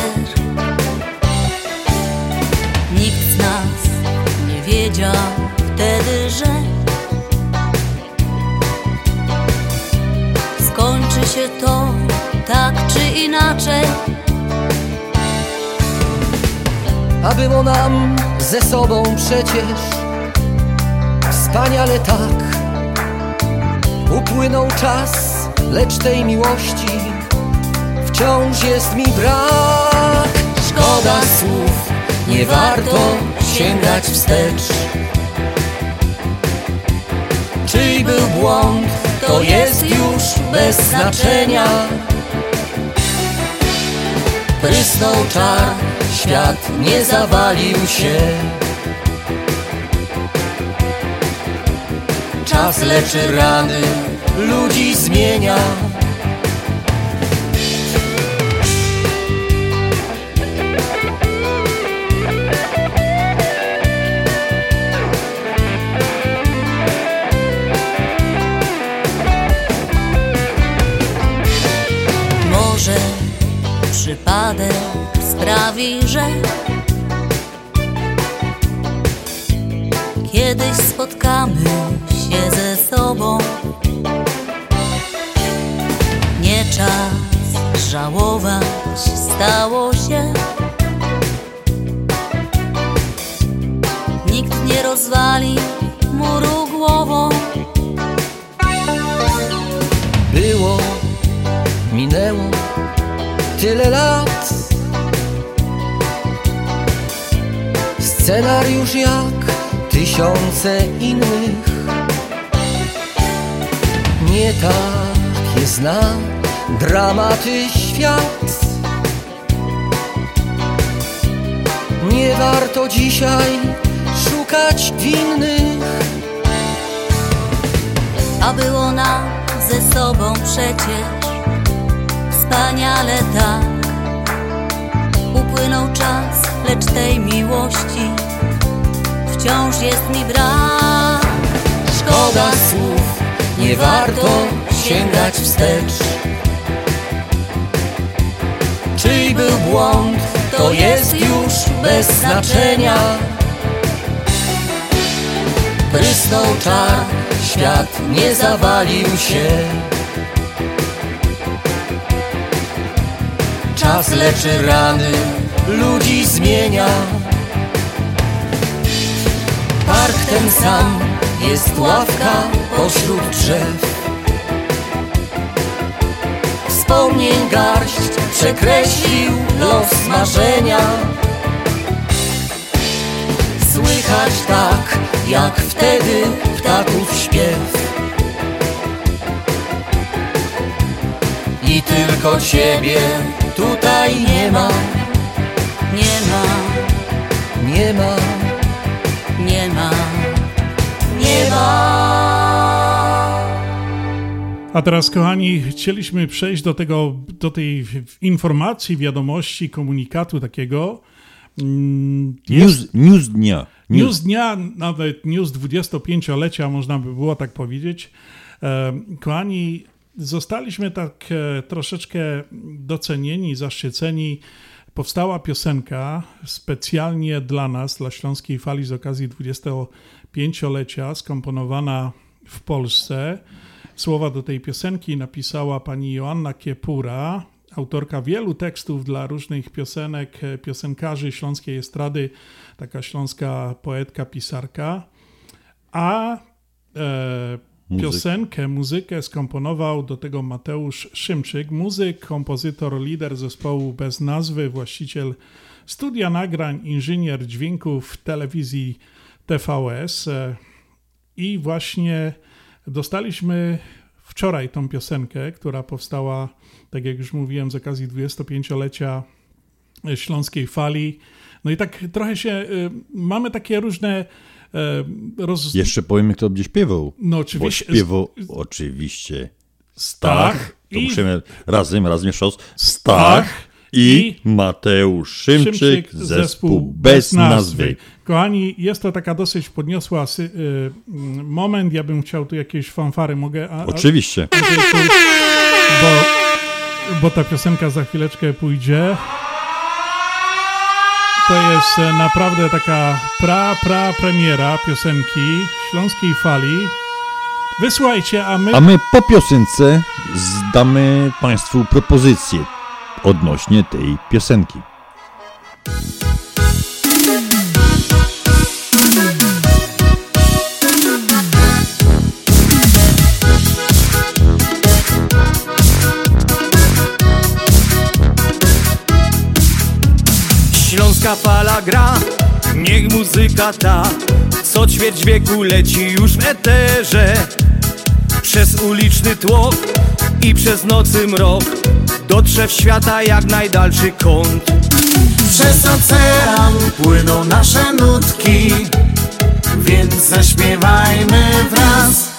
Nikt 2.99 3.35
z 3.35 3.37
nas 3.37 3.89
nie 4.47 4.61
wiedział 4.61 5.44
wtedy, 5.75 6.29
że 6.29 6.45
Skończy 10.67 11.27
się 11.33 11.49
to 11.65 11.87
tak 12.47 12.87
czy 12.93 13.19
inaczej. 13.19 13.83
A 17.23 17.35
było 17.35 17.63
nam 17.63 18.15
ze 18.39 18.61
sobą 18.61 19.03
przecież 19.15 19.79
Wspaniale 21.31 21.99
tak. 21.99 22.57
Upłynął 24.17 24.67
czas, 24.81 25.35
lecz 25.71 25.97
tej 25.97 26.25
miłości 26.25 26.99
Wciąż 28.05 28.63
jest 28.63 28.95
mi 28.95 29.05
brak. 29.07 30.29
Szkoda 30.69 31.21
słów, 31.39 31.89
nie 32.27 32.45
warto 32.45 32.97
sięgać 33.55 34.03
wstecz 34.03 35.04
Czyj 37.75 38.03
był 38.03 38.27
błąd, 38.27 38.87
to 39.27 39.41
jest 39.41 39.83
już 39.83 40.23
bez 40.51 40.75
znaczenia. 40.75 41.65
Prysnął 44.61 45.15
czar, 45.33 45.69
świat 46.15 46.69
nie 46.79 47.05
zawalił 47.05 47.77
się. 47.87 48.19
Czas 52.45 52.81
leczy 52.81 53.35
rany, 53.35 53.81
ludzi 54.37 54.95
zmienia 54.95 55.57
przypadek 74.45 74.73
sprawi, 75.31 76.07
że 76.07 76.25
kiedyś 80.31 80.77
spotkamy 80.89 81.55
się 82.09 82.51
ze 82.51 82.95
sobą. 82.95 83.37
Nie 86.41 86.65
czas 86.65 87.89
żałować, 87.89 88.65
stało 88.97 89.93
się. 89.93 90.33
Nikt 94.31 94.65
nie 94.65 94.83
rozwali 94.83 95.55
muru 96.13 96.67
głową. 96.67 97.29
Było, 100.33 100.77
minęło 101.93 102.55
tyle 103.65 103.89
lat 103.89 104.24
Scenariusz 108.25 108.95
jak 108.95 109.53
tysiące 109.89 110.85
innych. 110.99 111.65
Nie 114.31 114.53
takie 114.53 115.67
zna 115.67 115.99
dramaty 116.79 117.69
świat. 117.69 118.45
Nie 122.11 122.35
warto 122.35 122.87
dzisiaj 122.87 123.59
szukać 124.29 124.93
winnych. 124.99 125.83
A 128.41 128.53
było 128.53 128.91
nam 128.91 129.23
ze 129.69 129.93
sobą 129.99 130.33
przecież 130.33 131.05
wspaniale 132.31 133.17
tak. 133.17 133.65
Upłynął 135.33 135.87
czas, 135.93 136.41
lecz 136.69 136.85
tej 136.85 137.19
miłości 137.19 137.84
wciąż 139.45 139.81
jest 139.81 140.09
mi 140.09 140.25
brak. 140.25 141.25
Szkoda 141.99 142.51
słów, 142.69 143.23
nie 143.57 143.75
warto 143.75 144.27
sięgać 144.85 145.33
wstecz. 145.33 145.93
Czyj 148.97 149.35
był 149.35 149.57
błąd, 149.57 150.19
to 150.57 150.71
jest 150.71 151.13
już 151.13 151.53
bez 151.83 152.07
znaczenia. 152.07 152.97
Prysnął 155.91 156.45
czar, 156.63 156.99
świat 157.51 157.99
nie 158.11 158.35
zawalił 158.35 159.07
się. 159.17 159.49
Czas 163.75 164.09
leczy 164.09 164.61
rany, 164.67 165.11
ludzi 165.67 166.25
zmienia 166.25 166.87
Park 169.87 170.25
ten 170.29 170.51
sam, 170.51 170.99
jest 171.41 171.79
ławka 171.79 172.43
pośród 172.77 173.29
drzew. 173.29 173.95
Wspomnień 176.67 177.49
garść 177.51 177.99
przekreślił 178.31 179.31
los 179.59 180.07
marzenia. 180.07 180.79
Słychać 183.73 184.33
tak, 184.47 184.97
jak 185.27 185.55
wtedy 185.55 186.23
ptaków 186.57 187.13
śpiew. 187.23 187.85
I 191.63 191.81
tylko 191.81 192.41
ciebie 192.41 192.97
tutaj 193.55 194.15
nie 194.21 194.51
ma. 194.51 194.69
Nie 195.93 196.19
ma, 196.31 196.45
Nie 197.73 197.93
ma, 197.93 198.14
A 204.75 204.81
teraz, 204.81 205.09
kochani, 205.09 205.61
chcieliśmy 205.61 206.27
przejść 206.27 206.63
do 206.63 206.73
tego, 206.73 207.15
do 207.39 207.51
tej 207.51 207.85
informacji, 208.21 208.97
wiadomości, 208.97 209.69
komunikatu 209.69 210.39
takiego. 210.39 211.01
Mm, 211.61 212.35
News, 212.49 212.93
news 212.93 213.29
dnia. 213.29 213.67
News 213.89 214.19
dnia, 214.21 214.57
nawet 214.75 215.25
news 215.25 215.51
25-lecia, 215.51 216.69
można 216.69 216.99
by 216.99 217.13
było 217.13 217.35
tak 217.35 217.53
powiedzieć. 217.53 218.11
E, 218.63 218.93
Kochani, 219.21 219.83
zostaliśmy 220.17 220.91
tak 220.91 221.25
e, 221.31 221.61
troszeczkę 221.63 222.19
docenieni, 222.79 223.55
zaszczyceni. 223.55 224.39
Powstała 224.93 225.39
piosenka 225.39 226.23
specjalnie 226.45 227.41
dla 227.41 227.67
nas, 227.67 227.97
dla 227.97 228.11
Śląskiej 228.11 228.59
Fali 228.59 228.83
z 228.83 228.91
okazji 228.91 229.29
25-lecia, 230.35 231.15
skomponowana 231.15 232.11
w 232.47 232.61
Polsce. 232.61 233.39
Słowa 233.95 234.29
do 234.29 234.43
tej 234.43 234.59
piosenki 234.59 235.17
napisała 235.17 235.79
pani 235.79 236.13
Joanna 236.13 236.53
Kiepura, 236.53 237.45
autorka 237.75 238.21
wielu 238.21 238.53
tekstów 238.53 239.05
dla 239.05 239.27
różnych 239.27 239.69
piosenek, 239.69 240.39
piosenkarzy 240.61 241.31
śląskiej 241.31 241.77
estrady, 241.77 242.29
taka 242.77 243.01
śląska 243.01 243.75
poetka, 243.81 244.25
pisarka. 244.25 245.03
A 245.91 246.37
e, 246.95 247.59
piosenkę, 248.01 248.67
muzykę 248.67 249.21
skomponował 249.21 250.03
do 250.03 250.17
tego 250.17 250.41
Mateusz 250.41 251.09
Szymczyk, 251.13 251.71
muzyk, 251.71 252.25
kompozytor, 252.25 253.01
lider 253.01 253.35
zespołu 253.35 253.93
bez 253.93 254.21
nazwy, 254.21 254.69
właściciel 254.69 255.35
studia 255.85 256.29
nagrań, 256.29 256.79
inżynier 256.83 257.47
dźwięków 257.47 258.17
telewizji 258.17 258.99
TVS. 259.45 260.27
E, 260.27 260.55
I 261.37 261.59
właśnie 261.59 262.33
dostaliśmy 262.87 263.77
wczoraj 264.23 264.69
tą 264.69 264.89
piosenkę, 264.89 265.51
która 265.51 265.83
powstała, 265.83 266.49
tak 266.89 267.05
jak 267.05 267.17
już 267.17 267.33
mówiłem, 267.33 267.71
z 267.71 267.75
okazji 267.75 268.07
25-lecia 268.07 269.23
Śląskiej 270.15 270.67
Fali. 270.67 271.19
No 271.63 271.71
i 271.71 271.77
tak 271.77 272.05
trochę 272.13 272.37
się, 272.37 272.49
y, 272.49 272.89
mamy 273.13 273.51
takie 273.51 273.79
różne 273.79 274.25
e, 274.73 275.03
roz... 275.37 275.73
Jeszcze 275.73 276.01
powiemy, 276.03 276.33
kto 276.33 276.49
będzie 276.49 276.63
śpiewał. 276.63 277.13
No 277.19 277.37
oczywiście. 277.37 277.85
Bo 277.85 277.93
śpiewał 277.93 278.29
oczywiście 278.47 279.49
Stach 279.95 280.55
Stach. 280.55 280.75
To 280.91 280.99
i- 280.99 281.03
musimy 281.03 281.41
razem, 281.67 282.07
razem 282.07 282.27
jeszcze 282.27 282.45
raz. 282.45 282.57
Stach 282.75 283.67
i 283.97 284.35
Mateusz 284.45 285.29
Szymczyk, 285.31 286.09
zespół 286.13 286.93
bez 286.95 287.33
nazwy. 287.33 287.95
Kochani, 288.23 288.75
jest 288.77 289.01
to 289.01 289.11
taka 289.11 289.35
dosyć 289.35 289.69
podniosła 289.69 290.25
sy- 290.25 290.49
y, 290.55 290.91
moment. 291.43 291.93
Ja 291.93 292.03
bym 292.03 292.21
chciał 292.21 292.45
tu 292.45 292.55
jakieś 292.55 292.89
fanfary, 292.91 293.35
mogę? 293.35 293.69
A, 293.71 293.81
a- 293.81 293.85
Oczywiście. 293.85 294.47
Bo, 296.01 296.07
bo 297.21 297.29
ta 297.29 297.43
piosenka 297.43 297.89
za 297.89 298.03
chwileczkę 298.03 298.53
pójdzie. 298.53 299.17
To 301.47 301.71
jest 301.71 301.99
e, 301.99 302.13
naprawdę 302.13 302.69
taka 302.69 303.19
pra, 303.39 303.75
pra 303.83 304.13
premiera 304.21 304.77
piosenki 304.85 305.67
Śląskiej 305.91 306.33
Fali. 306.43 306.87
Wysłuchajcie, 307.81 308.45
a 308.45 308.57
my... 308.57 308.71
A 308.75 308.81
my 308.81 308.97
po 309.11 309.21
piosence 309.21 310.01
zdamy 310.35 311.31
Państwu 311.41 311.85
propozycję 311.85 312.59
odnośnie 313.25 313.83
tej 313.83 314.17
piosenki. 314.29 314.79
Śląska 330.89 331.35
fala 331.35 331.81
gra, 331.81 332.13
niech 332.75 333.11
muzyka 333.11 333.73
ta 333.73 334.03
Co 334.63 334.87
ćwierć 334.87 335.25
wieku 335.25 335.63
leci 335.63 336.01
już 336.01 336.37
w 336.37 336.47
eterze 336.47 337.33
Przez 338.41 338.81
uliczny 338.81 339.35
tłok 339.35 339.75
i 340.41 340.53
przez 340.53 340.83
nocy 340.83 341.27
mrok 341.27 341.63
Dotrze 342.27 342.67
w 342.67 342.71
świata 342.71 343.23
jak 343.23 343.45
najdalszy 343.45 344.11
kąt. 344.11 344.71
Przez 345.49 345.85
ocean 345.85 346.73
płyną 347.03 347.43
nasze 347.43 347.93
nutki, 347.93 348.71
więc 349.77 350.13
zaśpiewajmy 350.29 351.51
wraz. 351.71 352.29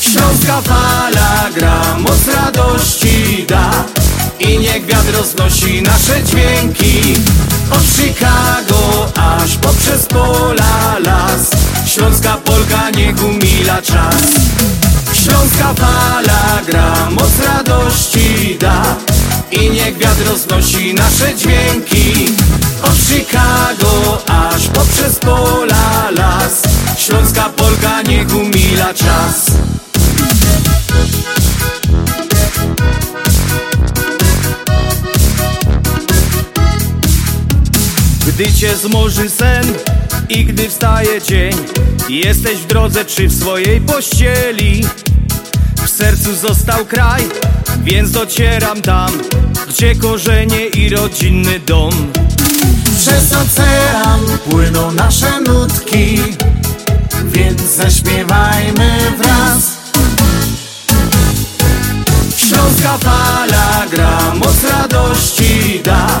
Śląska 0.00 0.60
fala 0.60 1.50
gra, 1.54 1.98
moc 1.98 2.28
radości 2.34 3.44
da 3.48 3.70
I 4.40 4.58
niech 4.58 4.86
wiatr 4.86 5.12
roznosi 5.16 5.82
nasze 5.82 6.24
dźwięki. 6.24 7.14
Od 7.70 7.82
Chicago 7.82 9.12
aż 9.16 9.56
poprzez 9.56 10.06
pola 10.06 10.98
las 11.04 11.50
Śląska 11.86 12.36
Polka 12.36 12.90
niech 12.90 13.24
umila 13.24 13.82
czas 13.82 14.16
Śląska 15.26 15.74
fala 15.74 16.62
gra, 16.66 17.10
moc 17.10 17.40
radości 17.46 18.58
da. 18.60 18.96
I 19.52 19.70
niech 19.70 19.98
wiatr 19.98 20.28
roznosi 20.28 20.94
nasze 20.94 21.34
dźwięki. 21.34 22.32
Od 22.82 22.96
Chicago 22.96 24.22
aż 24.26 24.66
poprzez 24.66 25.18
pola 25.18 26.10
las. 26.10 26.62
Śląska 26.98 27.48
Polka 27.48 28.02
niech 28.02 28.36
umila 28.36 28.94
czas. 28.94 29.46
Gdy 38.26 38.52
cię 38.52 38.76
zmoży 38.76 39.30
sen 39.30 39.95
i 40.28 40.44
gdy 40.44 40.68
wstaje 40.68 41.22
dzień 41.22 41.52
Jesteś 42.08 42.58
w 42.58 42.66
drodze 42.66 43.04
czy 43.04 43.28
w 43.28 43.40
swojej 43.40 43.80
pościeli? 43.80 44.84
W 45.86 45.90
sercu 45.90 46.34
został 46.34 46.84
kraj, 46.84 47.22
więc 47.84 48.10
docieram 48.10 48.82
tam 48.82 49.10
Gdzie 49.68 49.94
korzenie 49.94 50.66
i 50.66 50.88
rodzinny 50.88 51.60
dom? 51.60 52.12
Przez 52.98 53.32
ocean 53.32 54.20
płyną 54.50 54.92
nasze 54.92 55.40
nutki, 55.40 56.18
więc 57.24 57.62
zaśpiewajmy 57.62 59.12
wraz. 59.18 59.76
Śląska 62.36 62.98
fala 62.98 63.86
gra, 63.90 64.34
moc 64.34 64.64
radości 64.64 65.80
da 65.84 66.20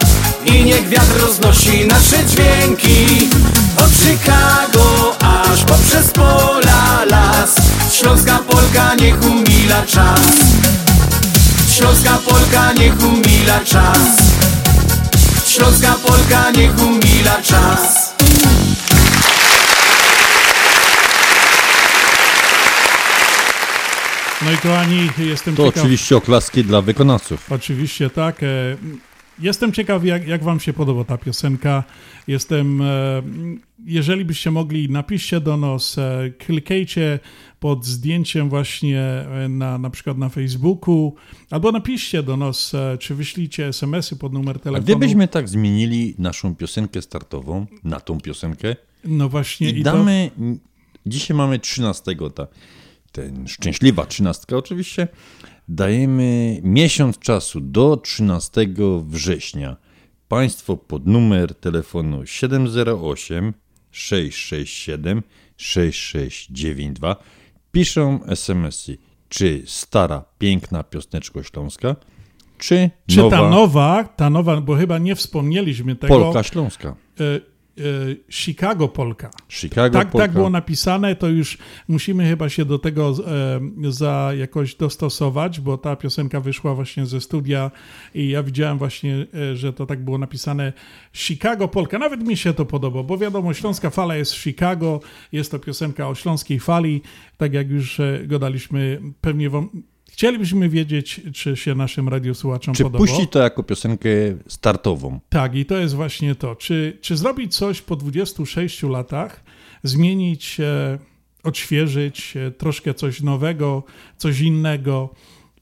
I 0.45 0.63
niech 0.65 0.89
wiatr 0.89 1.21
roznosi 1.21 1.87
nasze 1.87 2.25
dźwięki. 2.25 3.29
Od 3.77 3.91
Chicago 3.91 5.15
aż 5.19 5.63
poprzez 5.63 6.11
pola 6.11 7.05
las. 7.05 7.55
Śląska 7.93 8.39
Polka 8.47 8.95
niech 8.95 9.23
umila 9.23 9.85
czas. 9.85 10.21
Śląska 11.75 12.17
Polka 12.29 12.73
niech 12.73 12.93
umila 13.03 13.59
czas. 13.65 13.99
Śląska 15.47 15.95
Polka 16.07 16.51
niech 16.51 16.79
umila 16.79 17.41
czas. 17.41 18.11
No 24.41 24.51
i 24.51 24.57
kochani, 24.57 25.09
jestem 25.17 25.55
To 25.55 25.65
ciekaw... 25.65 25.83
oczywiście 25.83 26.17
oklaski 26.17 26.63
dla 26.63 26.81
wykonawców. 26.81 27.51
Oczywiście, 27.51 28.09
tak. 28.09 28.35
Jestem 29.41 29.71
ciekaw, 29.73 30.05
jak, 30.05 30.27
jak 30.27 30.43
Wam 30.43 30.59
się 30.59 30.73
podoba 30.73 31.03
ta 31.03 31.17
piosenka. 31.17 31.83
Jestem, 32.27 32.81
e, 32.81 33.21
jeżeli 33.85 34.25
byście 34.25 34.51
mogli, 34.51 34.89
napiszcie 34.89 35.39
do 35.41 35.57
nas, 35.57 35.97
e, 35.97 36.29
klikajcie 36.37 37.19
pod 37.59 37.85
zdjęciem 37.85 38.49
właśnie 38.49 38.99
e, 38.99 39.47
na, 39.49 39.77
na 39.77 39.89
przykład 39.89 40.17
na 40.17 40.29
Facebooku, 40.29 41.15
albo 41.51 41.71
napiszcie 41.71 42.23
do 42.23 42.37
nas, 42.37 42.73
czy 42.99 43.15
wyślijcie 43.15 43.67
SMS-y 43.67 44.15
pod 44.15 44.33
numer 44.33 44.55
A 44.55 44.59
telefonu. 44.59 44.83
gdybyśmy 44.83 45.27
tak 45.27 45.49
zmienili 45.49 46.15
naszą 46.17 46.55
piosenkę 46.55 47.01
startową 47.01 47.65
na 47.83 47.99
tą 47.99 48.19
piosenkę 48.21 48.75
No 49.05 49.29
właśnie. 49.29 49.69
i 49.69 49.79
i 49.79 49.83
to- 49.83 49.91
damy, 49.91 50.31
dzisiaj 51.05 51.37
mamy 51.37 51.59
13, 51.59 52.15
ta, 52.35 52.47
ten 53.11 53.47
szczęśliwa 53.47 54.05
13 54.05 54.57
oczywiście, 54.57 55.07
dajemy 55.75 56.61
miesiąc 56.63 57.19
czasu 57.19 57.61
do 57.61 57.97
13 57.97 58.67
września. 59.05 59.77
Państwo 60.27 60.77
pod 60.77 61.07
numer 61.07 61.55
telefonu 61.55 62.25
708 62.25 63.53
667 63.91 65.23
6692 65.57 67.15
piszą 67.71 68.19
SMS-y, 68.25 68.97
czy 69.29 69.63
stara, 69.65 70.25
piękna 70.37 70.83
piosneczko 70.83 71.43
śląska, 71.43 71.95
czy, 72.57 72.89
Czy 73.07 73.17
nowa, 73.17 73.37
ta 73.37 73.49
nowa, 73.49 74.03
ta 74.03 74.29
nowa, 74.29 74.61
bo 74.61 74.75
chyba 74.75 74.97
nie 74.97 75.15
wspomnieliśmy 75.15 75.95
tego. 75.95 76.19
Polka 76.19 76.43
śląska. 76.43 76.95
E, 77.19 77.50
Chicago 78.29 78.87
Polka. 78.87 79.29
Chicago 79.49 79.99
tak, 79.99 80.09
Polka. 80.09 80.27
tak 80.27 80.33
było 80.33 80.49
napisane, 80.49 81.15
to 81.15 81.27
już 81.27 81.57
musimy 81.87 82.29
chyba 82.29 82.49
się 82.49 82.65
do 82.65 82.79
tego 82.79 83.13
e, 83.87 83.91
za 83.91 84.31
jakoś 84.37 84.75
dostosować, 84.75 85.59
bo 85.59 85.77
ta 85.77 85.95
piosenka 85.95 86.39
wyszła 86.39 86.75
właśnie 86.75 87.05
ze 87.05 87.21
studia 87.21 87.71
i 88.15 88.29
ja 88.29 88.43
widziałem 88.43 88.77
właśnie, 88.77 89.25
e, 89.33 89.55
że 89.55 89.73
to 89.73 89.85
tak 89.85 90.03
było 90.03 90.17
napisane 90.17 90.73
Chicago 91.13 91.67
Polka. 91.67 91.99
Nawet 91.99 92.27
mi 92.27 92.37
się 92.37 92.53
to 92.53 92.65
podoba, 92.65 93.03
bo 93.03 93.17
wiadomo, 93.17 93.53
Śląska 93.53 93.89
Fala 93.89 94.15
jest 94.15 94.33
w 94.33 94.37
Chicago, 94.37 94.99
jest 95.31 95.51
to 95.51 95.59
piosenka 95.59 96.07
o 96.07 96.15
śląskiej 96.15 96.59
fali, 96.59 97.01
tak 97.37 97.53
jak 97.53 97.69
już 97.69 97.99
e, 97.99 98.21
gadaliśmy, 98.25 99.01
pewnie 99.21 99.49
wam... 99.49 99.69
Chcielibyśmy 100.11 100.69
wiedzieć, 100.69 101.21
czy 101.33 101.55
się 101.57 101.75
naszym 101.75 102.09
radiosłuchaczom 102.09 102.73
Czy 102.73 102.83
podoba. 102.83 103.05
puści 103.05 103.27
to 103.27 103.39
jako 103.39 103.63
piosenkę 103.63 104.09
startową? 104.47 105.19
Tak, 105.29 105.55
i 105.55 105.65
to 105.65 105.77
jest 105.77 105.95
właśnie 105.95 106.35
to. 106.35 106.55
Czy, 106.55 106.97
czy 107.01 107.17
zrobić 107.17 107.55
coś 107.55 107.81
po 107.81 107.95
26 107.95 108.83
latach, 108.83 109.43
zmienić, 109.83 110.59
e, 110.59 110.99
odświeżyć, 111.43 112.33
troszkę 112.57 112.93
coś 112.93 113.21
nowego, 113.21 113.83
coś 114.17 114.39
innego. 114.39 115.09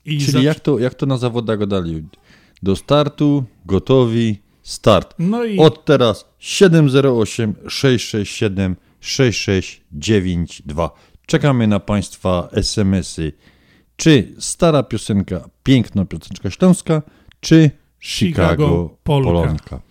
I 0.05 0.19
Czyli 0.19 0.31
zac- 0.37 0.41
jak 0.43 0.59
to, 0.59 0.79
jak 0.79 0.93
to 0.93 1.05
na 1.05 1.17
zawodach 1.17 1.59
gadali? 1.59 2.03
Do 2.63 2.75
startu, 2.75 3.43
gotowi, 3.65 4.39
start. 4.63 5.15
No 5.19 5.43
i- 5.45 5.57
Od 5.59 5.85
teraz 5.85 6.25
708 6.39 7.55
667 7.67 8.75
6692. 9.01 10.91
Czekamy 11.25 11.67
na 11.67 11.79
Państwa 11.79 12.49
SMS-y. 12.51 13.33
Czy 13.99 14.35
stara 14.39 14.83
piosenka, 14.83 15.49
piękna 15.63 16.05
piosenka 16.05 16.49
śląska, 16.49 17.01
czy 17.39 17.71
Chicago, 17.99 18.47
Chicago 18.47 18.97
Polka. 19.03 19.29
Polonka. 19.29 19.81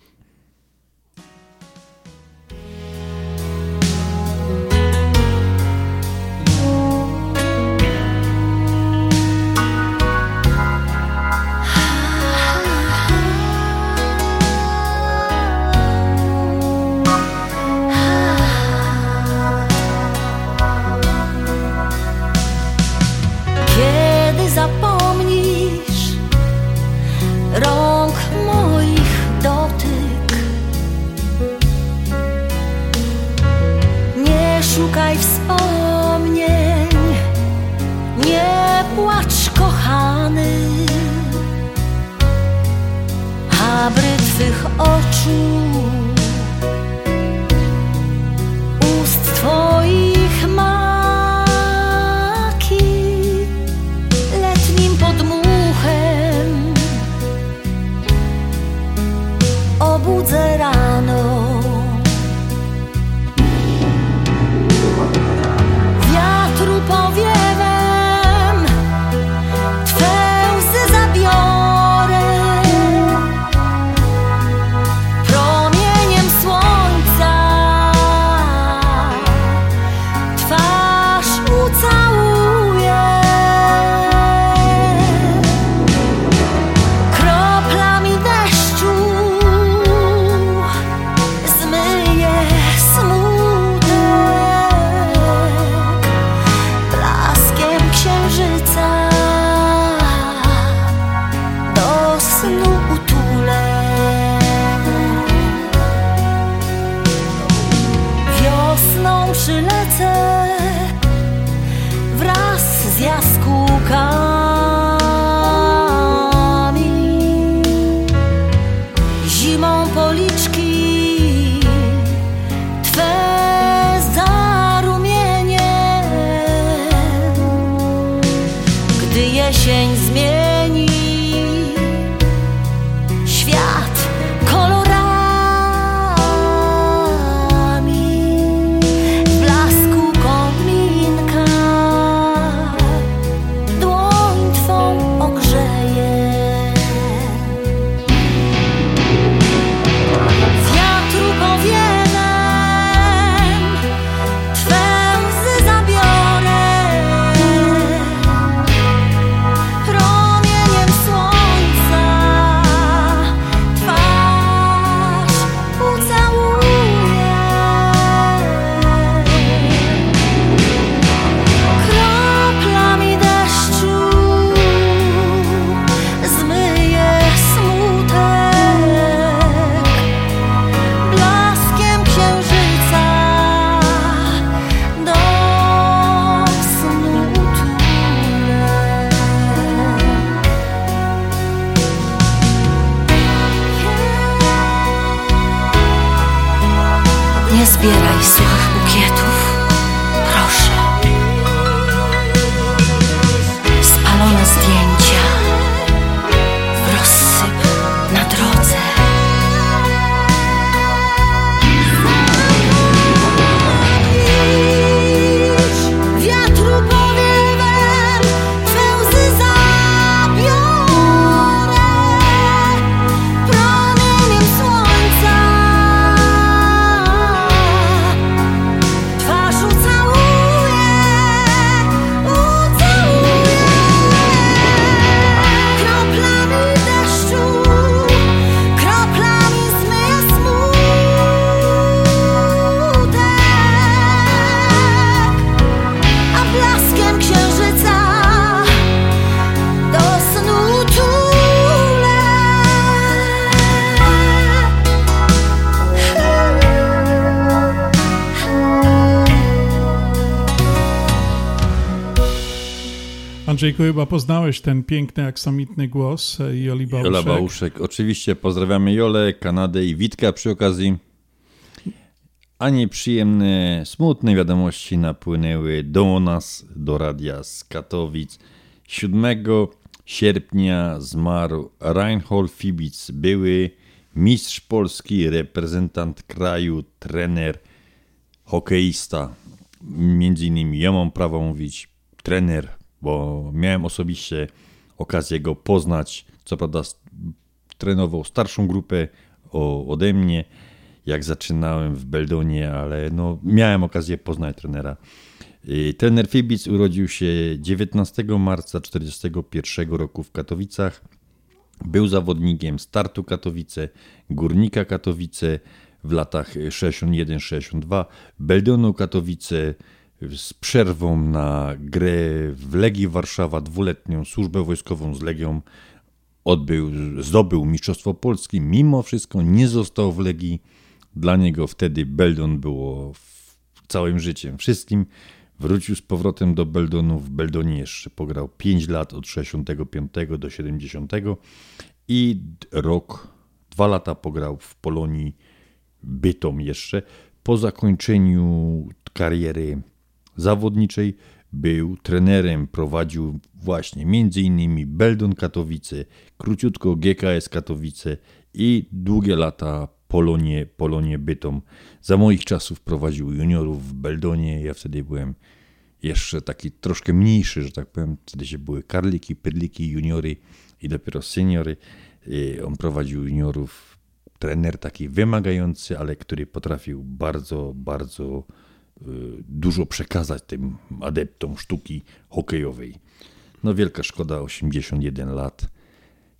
Andrzejku, 263.59 263.83
chyba 263.83 264.05
poznałeś 264.05 264.61
ten 264.61 264.83
piękny, 264.83 265.25
aksamitny 265.25 265.87
głos 265.87 266.41
e, 266.41 266.57
Joli 266.57 266.87
Bałuszek. 266.87 267.13
Jola 267.13 267.23
Bałuszek. 267.23 267.81
Oczywiście 267.81 268.35
pozdrawiamy 268.35 268.93
Jolę, 268.93 269.33
Kanadę 269.33 269.85
i 269.85 269.95
Witka 269.95 270.33
przy 270.33 270.49
okazji. 270.49 270.97
A 272.59 272.69
nieprzyjemne, 272.69 273.81
smutne 273.85 274.35
wiadomości 274.35 274.97
napłynęły 274.97 275.83
do 275.83 276.19
nas, 276.19 276.65
do 276.75 276.97
radia 276.97 277.43
z 277.43 277.63
Katowic. 277.63 278.39
7 278.87 279.25
sierpnia 280.05 280.99
zmarł 280.99 281.71
Reinhold 281.79 282.51
Fibic, 282.51 283.11
były 283.11 283.71
mistrz 284.15 284.61
Polski, 284.61 285.29
reprezentant 285.29 286.23
kraju, 286.23 286.83
trener, 286.99 287.59
hokeista. 288.43 289.33
Między 289.91 290.45
innymi 290.45 290.79
ja 290.79 290.91
mam 290.91 291.11
prawo 291.11 291.41
mówić 291.41 291.89
trener, 292.23 292.78
bo 293.01 293.43
miałem 293.53 293.85
osobiście 293.85 294.47
okazję 294.97 295.39
go 295.39 295.55
poznać. 295.55 296.25
Co 296.45 296.57
prawda 296.57 296.81
trenował 297.77 298.23
starszą 298.23 298.67
grupę 298.67 299.07
ode 299.87 300.13
mnie, 300.13 300.45
jak 301.05 301.23
zaczynałem 301.23 301.95
w 301.95 302.05
Beldonie, 302.05 302.71
ale 302.71 303.09
no, 303.09 303.39
miałem 303.43 303.83
okazję 303.83 304.17
poznać 304.17 304.57
trenera. 304.57 304.97
Trener 305.97 306.27
Fibic 306.27 306.67
urodził 306.67 307.07
się 307.07 307.25
19 307.59 308.23
marca 308.23 308.79
1941 308.79 309.95
roku 309.95 310.23
w 310.23 310.31
Katowicach. 310.31 311.01
Był 311.85 312.07
zawodnikiem 312.07 312.79
Startu 312.79 313.23
Katowice, 313.23 313.89
Górnika 314.29 314.85
Katowice 314.85 315.59
w 316.03 316.11
latach 316.11 316.55
61-62, 316.55 318.05
Beldonu 318.39 318.93
Katowice 318.93 319.75
z 320.37 320.53
przerwą 320.53 321.21
na 321.21 321.73
grę 321.79 322.51
w 322.51 322.75
Legii 322.75 323.07
Warszawa, 323.07 323.61
dwuletnią 323.61 324.25
służbę 324.25 324.63
wojskową 324.63 325.15
z 325.15 325.21
Legią. 325.21 325.61
Odbył, 326.45 326.91
zdobył 327.23 327.65
Mistrzostwo 327.65 328.13
Polski, 328.13 328.61
mimo 328.61 329.03
wszystko 329.03 329.41
nie 329.41 329.67
został 329.67 330.11
w 330.11 330.19
Legii. 330.19 330.61
Dla 331.15 331.35
niego 331.35 331.67
wtedy 331.67 332.05
Beldon 332.05 332.59
było 332.59 333.13
całym 333.87 334.19
życiem, 334.19 334.57
wszystkim. 334.57 335.05
Wrócił 335.59 335.95
z 335.95 336.01
powrotem 336.01 336.55
do 336.55 336.65
Beldonu. 336.65 337.19
W 337.19 337.29
Beldonie 337.29 337.77
jeszcze 337.77 338.09
pograł 338.09 338.49
5 338.49 338.87
lat 338.87 339.13
od 339.13 339.27
65 339.27 340.11
do 340.39 340.49
70 340.49 341.11
i 342.07 342.41
rok, 342.71 343.27
dwa 343.69 343.87
lata 343.87 344.15
pograł 344.15 344.57
w 344.57 344.75
Polonii 344.75 345.35
Bytom 346.03 346.61
jeszcze. 346.61 347.01
Po 347.43 347.57
zakończeniu 347.57 348.87
kariery 349.13 349.81
zawodniczej 350.39 351.17
był 351.53 351.97
trenerem, 351.97 352.67
prowadził 352.67 353.39
właśnie 353.55 354.03
m.in. 354.03 354.97
Beldon 354.97 355.35
Katowice, 355.35 356.05
króciutko 356.37 356.95
GKS 356.95 357.49
Katowice 357.49 358.17
i 358.53 358.89
długie 358.91 359.35
lata 359.35 359.87
Polonie, 360.07 360.65
Polonie 360.65 361.19
Bytom. 361.19 361.61
Za 362.01 362.17
moich 362.17 362.45
czasów 362.45 362.81
prowadził 362.81 363.33
juniorów 363.33 363.89
w 363.89 363.93
Beldonie. 363.93 364.61
Ja 364.61 364.73
wtedy 364.73 365.03
byłem 365.03 365.35
jeszcze 366.03 366.41
taki 366.41 366.71
troszkę 366.71 367.13
mniejszy, 367.13 367.63
że 367.63 367.71
tak 367.71 367.87
powiem. 367.87 368.17
Wtedy 368.25 368.45
się 368.45 368.57
były 368.57 368.83
karliki, 368.83 369.35
pydliki, 369.35 369.89
juniory 369.89 370.35
i 370.81 370.89
dopiero 370.89 371.21
seniory. 371.21 371.77
On 372.65 372.77
prowadził 372.77 373.23
juniorów. 373.23 373.99
Trener 374.39 374.77
taki 374.77 375.09
wymagający, 375.09 375.99
ale 375.99 376.15
który 376.15 376.47
potrafił 376.47 377.03
bardzo, 377.03 377.73
bardzo 377.75 378.43
y, 378.49 378.68
dużo 379.39 379.85
przekazać 379.85 380.43
tym 380.47 380.77
adeptom 381.01 381.57
sztuki 381.57 382.03
hokejowej. 382.29 382.95
No 383.63 383.75
wielka 383.75 384.03
szkoda, 384.03 384.41
81 384.41 385.29
lat. 385.29 385.67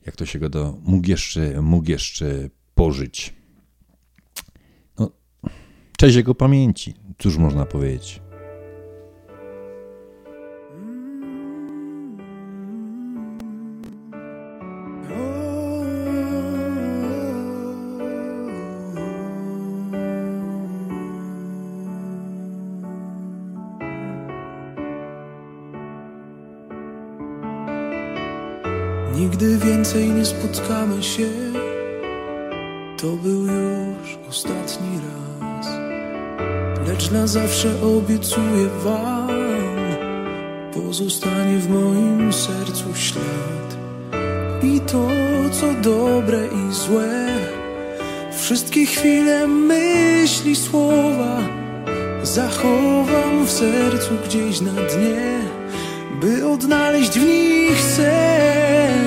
Jak 0.05 0.15
to 0.15 0.25
się 0.25 0.39
go 0.39 0.77
mógł 0.83 1.09
jeszcze, 1.09 1.61
mógł 1.61 1.91
jeszcze 1.91 2.49
pożyć. 2.75 3.33
Cześć 5.97 6.15
jego 6.15 6.35
pamięci. 6.35 6.93
Cóż 7.17 7.37
można 7.37 7.65
powiedzieć? 7.65 8.21
Więcej 29.93 30.09
nie 30.09 30.25
spotkamy 30.25 31.03
się. 31.03 31.29
To 32.97 33.07
był 33.07 33.41
już 33.45 34.17
ostatni 34.29 34.99
raz. 34.99 35.67
Lecz 36.87 37.11
na 37.11 37.27
zawsze 37.27 37.69
obiecuję 37.97 38.67
wam 38.83 39.29
Pozostanie 40.73 41.57
w 41.57 41.69
moim 41.69 42.33
sercu 42.33 42.95
ślad 42.95 43.77
I 44.63 44.79
to, 44.79 45.07
co 45.51 45.73
dobre 45.73 46.47
i 46.47 46.73
złe 46.73 47.37
Wszystkie 48.37 48.85
chwile, 48.85 49.47
myśli, 49.47 50.55
słowa 50.55 51.41
Zachowam 52.23 53.45
w 53.45 53.51
sercu 53.51 54.11
gdzieś 54.25 54.61
na 54.61 54.71
dnie 54.71 55.39
By 56.21 56.47
odnaleźć 56.47 57.19
w 57.19 57.25
nich 57.25 57.81
sens 57.81 58.98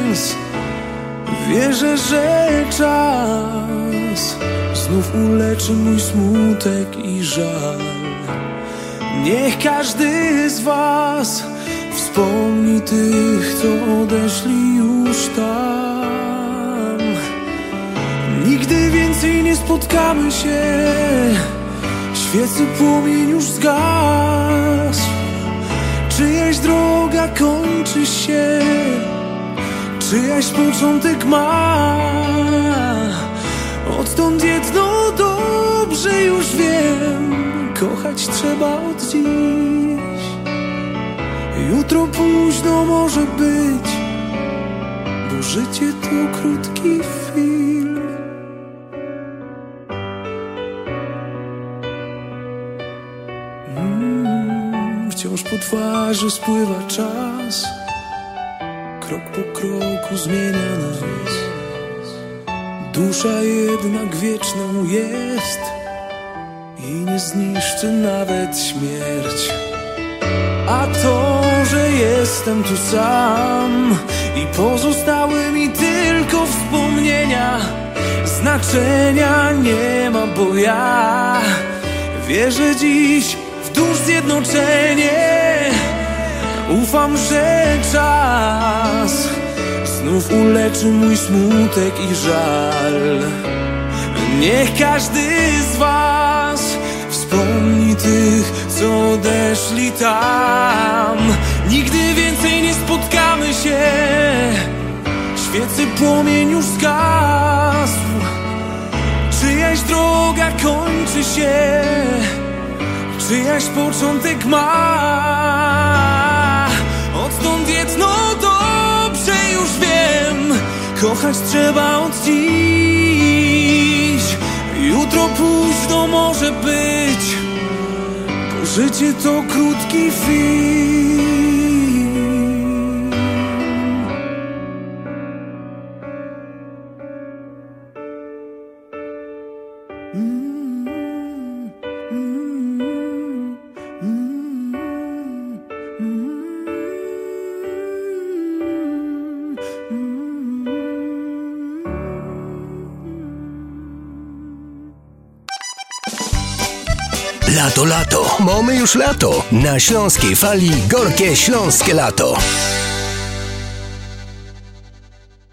Wierzę, 1.52 1.96
że 1.96 2.48
czas 2.78 4.36
znów 4.74 5.14
uleczy 5.14 5.72
mój 5.72 6.00
smutek 6.00 7.04
i 7.04 7.22
żal. 7.22 7.78
Niech 9.24 9.58
każdy 9.58 10.50
z 10.50 10.60
Was 10.60 11.44
wspomni 11.94 12.80
tych, 12.80 13.54
co 13.62 14.02
odeszli 14.02 14.76
już 14.76 15.16
tam. 15.36 16.98
Nigdy 18.46 18.90
więcej 18.90 19.42
nie 19.42 19.56
spotkamy 19.56 20.32
się, 20.32 20.62
świecy 22.14 22.66
płomień 22.78 23.30
już 23.30 23.44
zgasł. 23.44 25.08
Czyjaś 26.16 26.58
droga 26.58 27.28
kończy 27.28 28.06
się, 28.06 28.60
czyjaś 30.12 30.46
początek 30.46 31.24
ma. 31.24 31.98
Odtąd 34.00 34.44
jedno 34.44 35.12
dobrze 35.18 36.22
już 36.22 36.56
wiem. 36.56 37.34
Kochać 37.80 38.28
trzeba 38.28 38.74
od 38.74 39.02
dziś. 39.02 40.22
Jutro 41.70 42.06
późno 42.06 42.84
może 42.84 43.20
być 43.20 43.88
Bo 45.30 45.42
życie 45.42 45.92
to 46.02 46.38
krótki 46.38 47.00
film. 47.34 48.00
Mm, 53.76 55.10
Wciąż 55.10 55.42
po 55.42 55.58
twarzy 55.58 56.30
spływa 56.30 56.82
czas. 56.88 57.64
Krok 59.00 59.22
po 59.22 59.60
kroku 59.60 59.91
zmienia 60.16 60.76
nas 60.78 61.02
Dusza 62.92 63.42
jednak 63.42 64.16
wieczną 64.16 64.84
jest 64.84 65.60
i 66.78 66.92
nie 66.92 67.18
zniszczy 67.18 67.92
nawet 67.92 68.58
śmierć. 68.58 69.50
A 70.68 70.86
to, 71.02 71.42
że 71.70 71.90
jestem 71.90 72.62
tu 72.62 72.76
sam 72.76 73.98
i 74.36 74.56
pozostały 74.56 75.52
mi 75.52 75.68
tylko 75.68 76.46
wspomnienia, 76.46 77.58
znaczenia 78.24 79.52
nie 79.52 80.10
ma, 80.10 80.26
bo 80.26 80.54
ja 80.54 81.40
wierzę 82.28 82.76
dziś 82.76 83.36
w 83.64 83.72
dusz 83.72 83.96
zjednoczenie. 83.96 85.70
Ufam, 86.82 87.16
że 87.16 87.66
czas 87.92 89.41
znów 90.02 90.32
uleczy 90.32 90.86
mój 90.86 91.16
smutek 91.16 91.94
i 92.10 92.14
żal. 92.14 93.20
Niech 94.40 94.78
każdy 94.78 95.20
z 95.72 95.76
Was 95.76 96.76
wspomni 97.10 97.96
tych, 97.96 98.66
co 98.68 99.10
odeszli 99.10 99.92
tam. 99.92 101.18
Nigdy 101.68 102.14
więcej 102.14 102.62
nie 102.62 102.74
spotkamy 102.74 103.54
się, 103.54 103.78
świecy 105.36 105.86
płomień 105.98 106.50
już 106.50 106.64
zgasł. 106.64 108.12
Czyjaś 109.40 109.80
droga 109.80 110.52
kończy 110.62 111.24
się, 111.24 111.82
czyjaś 113.28 113.64
początek 113.64 114.44
ma. 114.44 116.11
Kochać 121.02 121.36
trzeba 121.48 121.98
od 121.98 122.24
dziś. 122.24 122.36
Jutro 124.80 125.28
późno 125.28 126.06
może 126.06 126.52
być 126.52 127.36
Bo 128.60 128.66
życie 128.66 129.14
to 129.22 129.42
krótki 129.48 130.10
film 130.10 131.41
Lato. 157.92 158.36
Mamy 158.40 158.76
już 158.76 158.94
lato. 158.94 159.44
Na 159.52 159.80
Śląskiej 159.80 160.36
Fali 160.36 160.70
gorkie 160.88 161.36
śląskie 161.36 161.94
lato. 161.94 162.36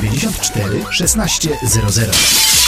94 0.00 0.92
1600. 0.92 2.67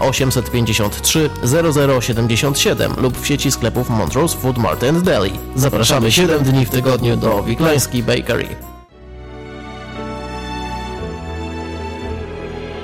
853 0.00 1.30
0077 2.00 2.92
lub 2.96 3.18
w 3.18 3.26
sieci 3.26 3.50
sklepów 3.50 3.90
Montrose 3.90 4.38
Food 4.38 4.58
Mart 4.58 4.84
and 4.84 4.98
Deli. 4.98 5.32
Zapraszamy 5.54 6.12
7 6.12 6.44
dni 6.44 6.66
w 6.66 6.70
tygodniu 6.70 7.16
do 7.16 7.42
Wiklański 7.42 8.02
Bakery. 8.02 8.73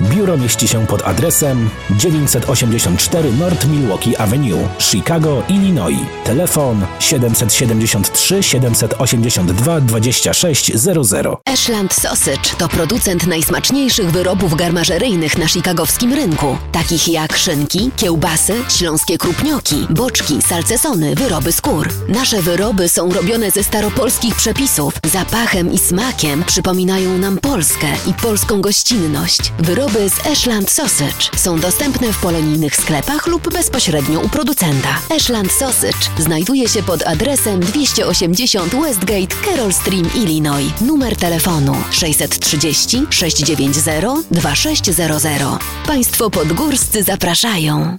Biuro 0.00 0.36
mieści 0.36 0.68
się 0.68 0.86
pod 0.86 1.02
adresem 1.02 1.70
984 1.90 3.32
North 3.32 3.66
Milwaukee 3.66 4.16
Avenue, 4.16 4.68
Chicago, 4.78 5.42
Illinois. 5.48 5.98
Telefon 6.24 6.86
773 6.98 8.42
782 8.42 9.80
2600. 9.80 11.26
Ashland 11.44 11.94
Sausage 11.94 12.50
to 12.58 12.68
producent 12.68 13.26
najsmaczniejszych 13.26 14.10
wyrobów 14.10 14.54
garmażeryjnych 14.54 15.38
na 15.38 15.46
chicagowskim 15.46 16.12
rynku, 16.12 16.56
takich 16.72 17.08
jak 17.08 17.36
szynki, 17.36 17.90
kiełbasy, 17.96 18.54
śląskie 18.68 19.18
krupnioki, 19.18 19.86
boczki, 19.90 20.42
salcesony, 20.42 21.14
wyroby 21.14 21.52
skór. 21.52 21.88
Nasze 22.08 22.42
wyroby 22.42 22.88
są 22.88 23.12
robione 23.12 23.50
ze 23.50 23.64
staropolskich 23.64 24.36
przepisów. 24.36 24.94
Zapachem 25.12 25.72
i 25.72 25.78
smakiem 25.78 26.44
przypominają 26.44 27.18
nam 27.18 27.38
Polskę 27.38 27.86
i 28.06 28.14
polską 28.14 28.60
gościnność. 28.60 29.52
Wyroby 29.64 30.10
z 30.10 30.26
Ashland 30.26 30.70
Sausage 30.70 31.30
są 31.36 31.60
dostępne 31.60 32.12
w 32.12 32.18
polonijnych 32.18 32.76
sklepach 32.76 33.26
lub 33.26 33.52
bezpośrednio 33.52 34.20
u 34.20 34.28
producenta. 34.28 34.98
Ashland 35.16 35.52
Sausage 35.52 35.98
znajduje 36.18 36.68
się 36.68 36.82
pod 36.82 37.02
adresem 37.06 37.60
280 37.60 38.74
Westgate, 38.74 39.36
Carroll 39.44 39.72
Stream, 39.72 40.14
Illinois. 40.14 40.80
Numer 40.80 41.16
telefonu 41.16 41.76
630 41.90 43.06
690 43.10 44.26
2600. 44.30 45.42
Państwo 45.86 46.30
podgórscy 46.30 47.02
zapraszają. 47.02 47.96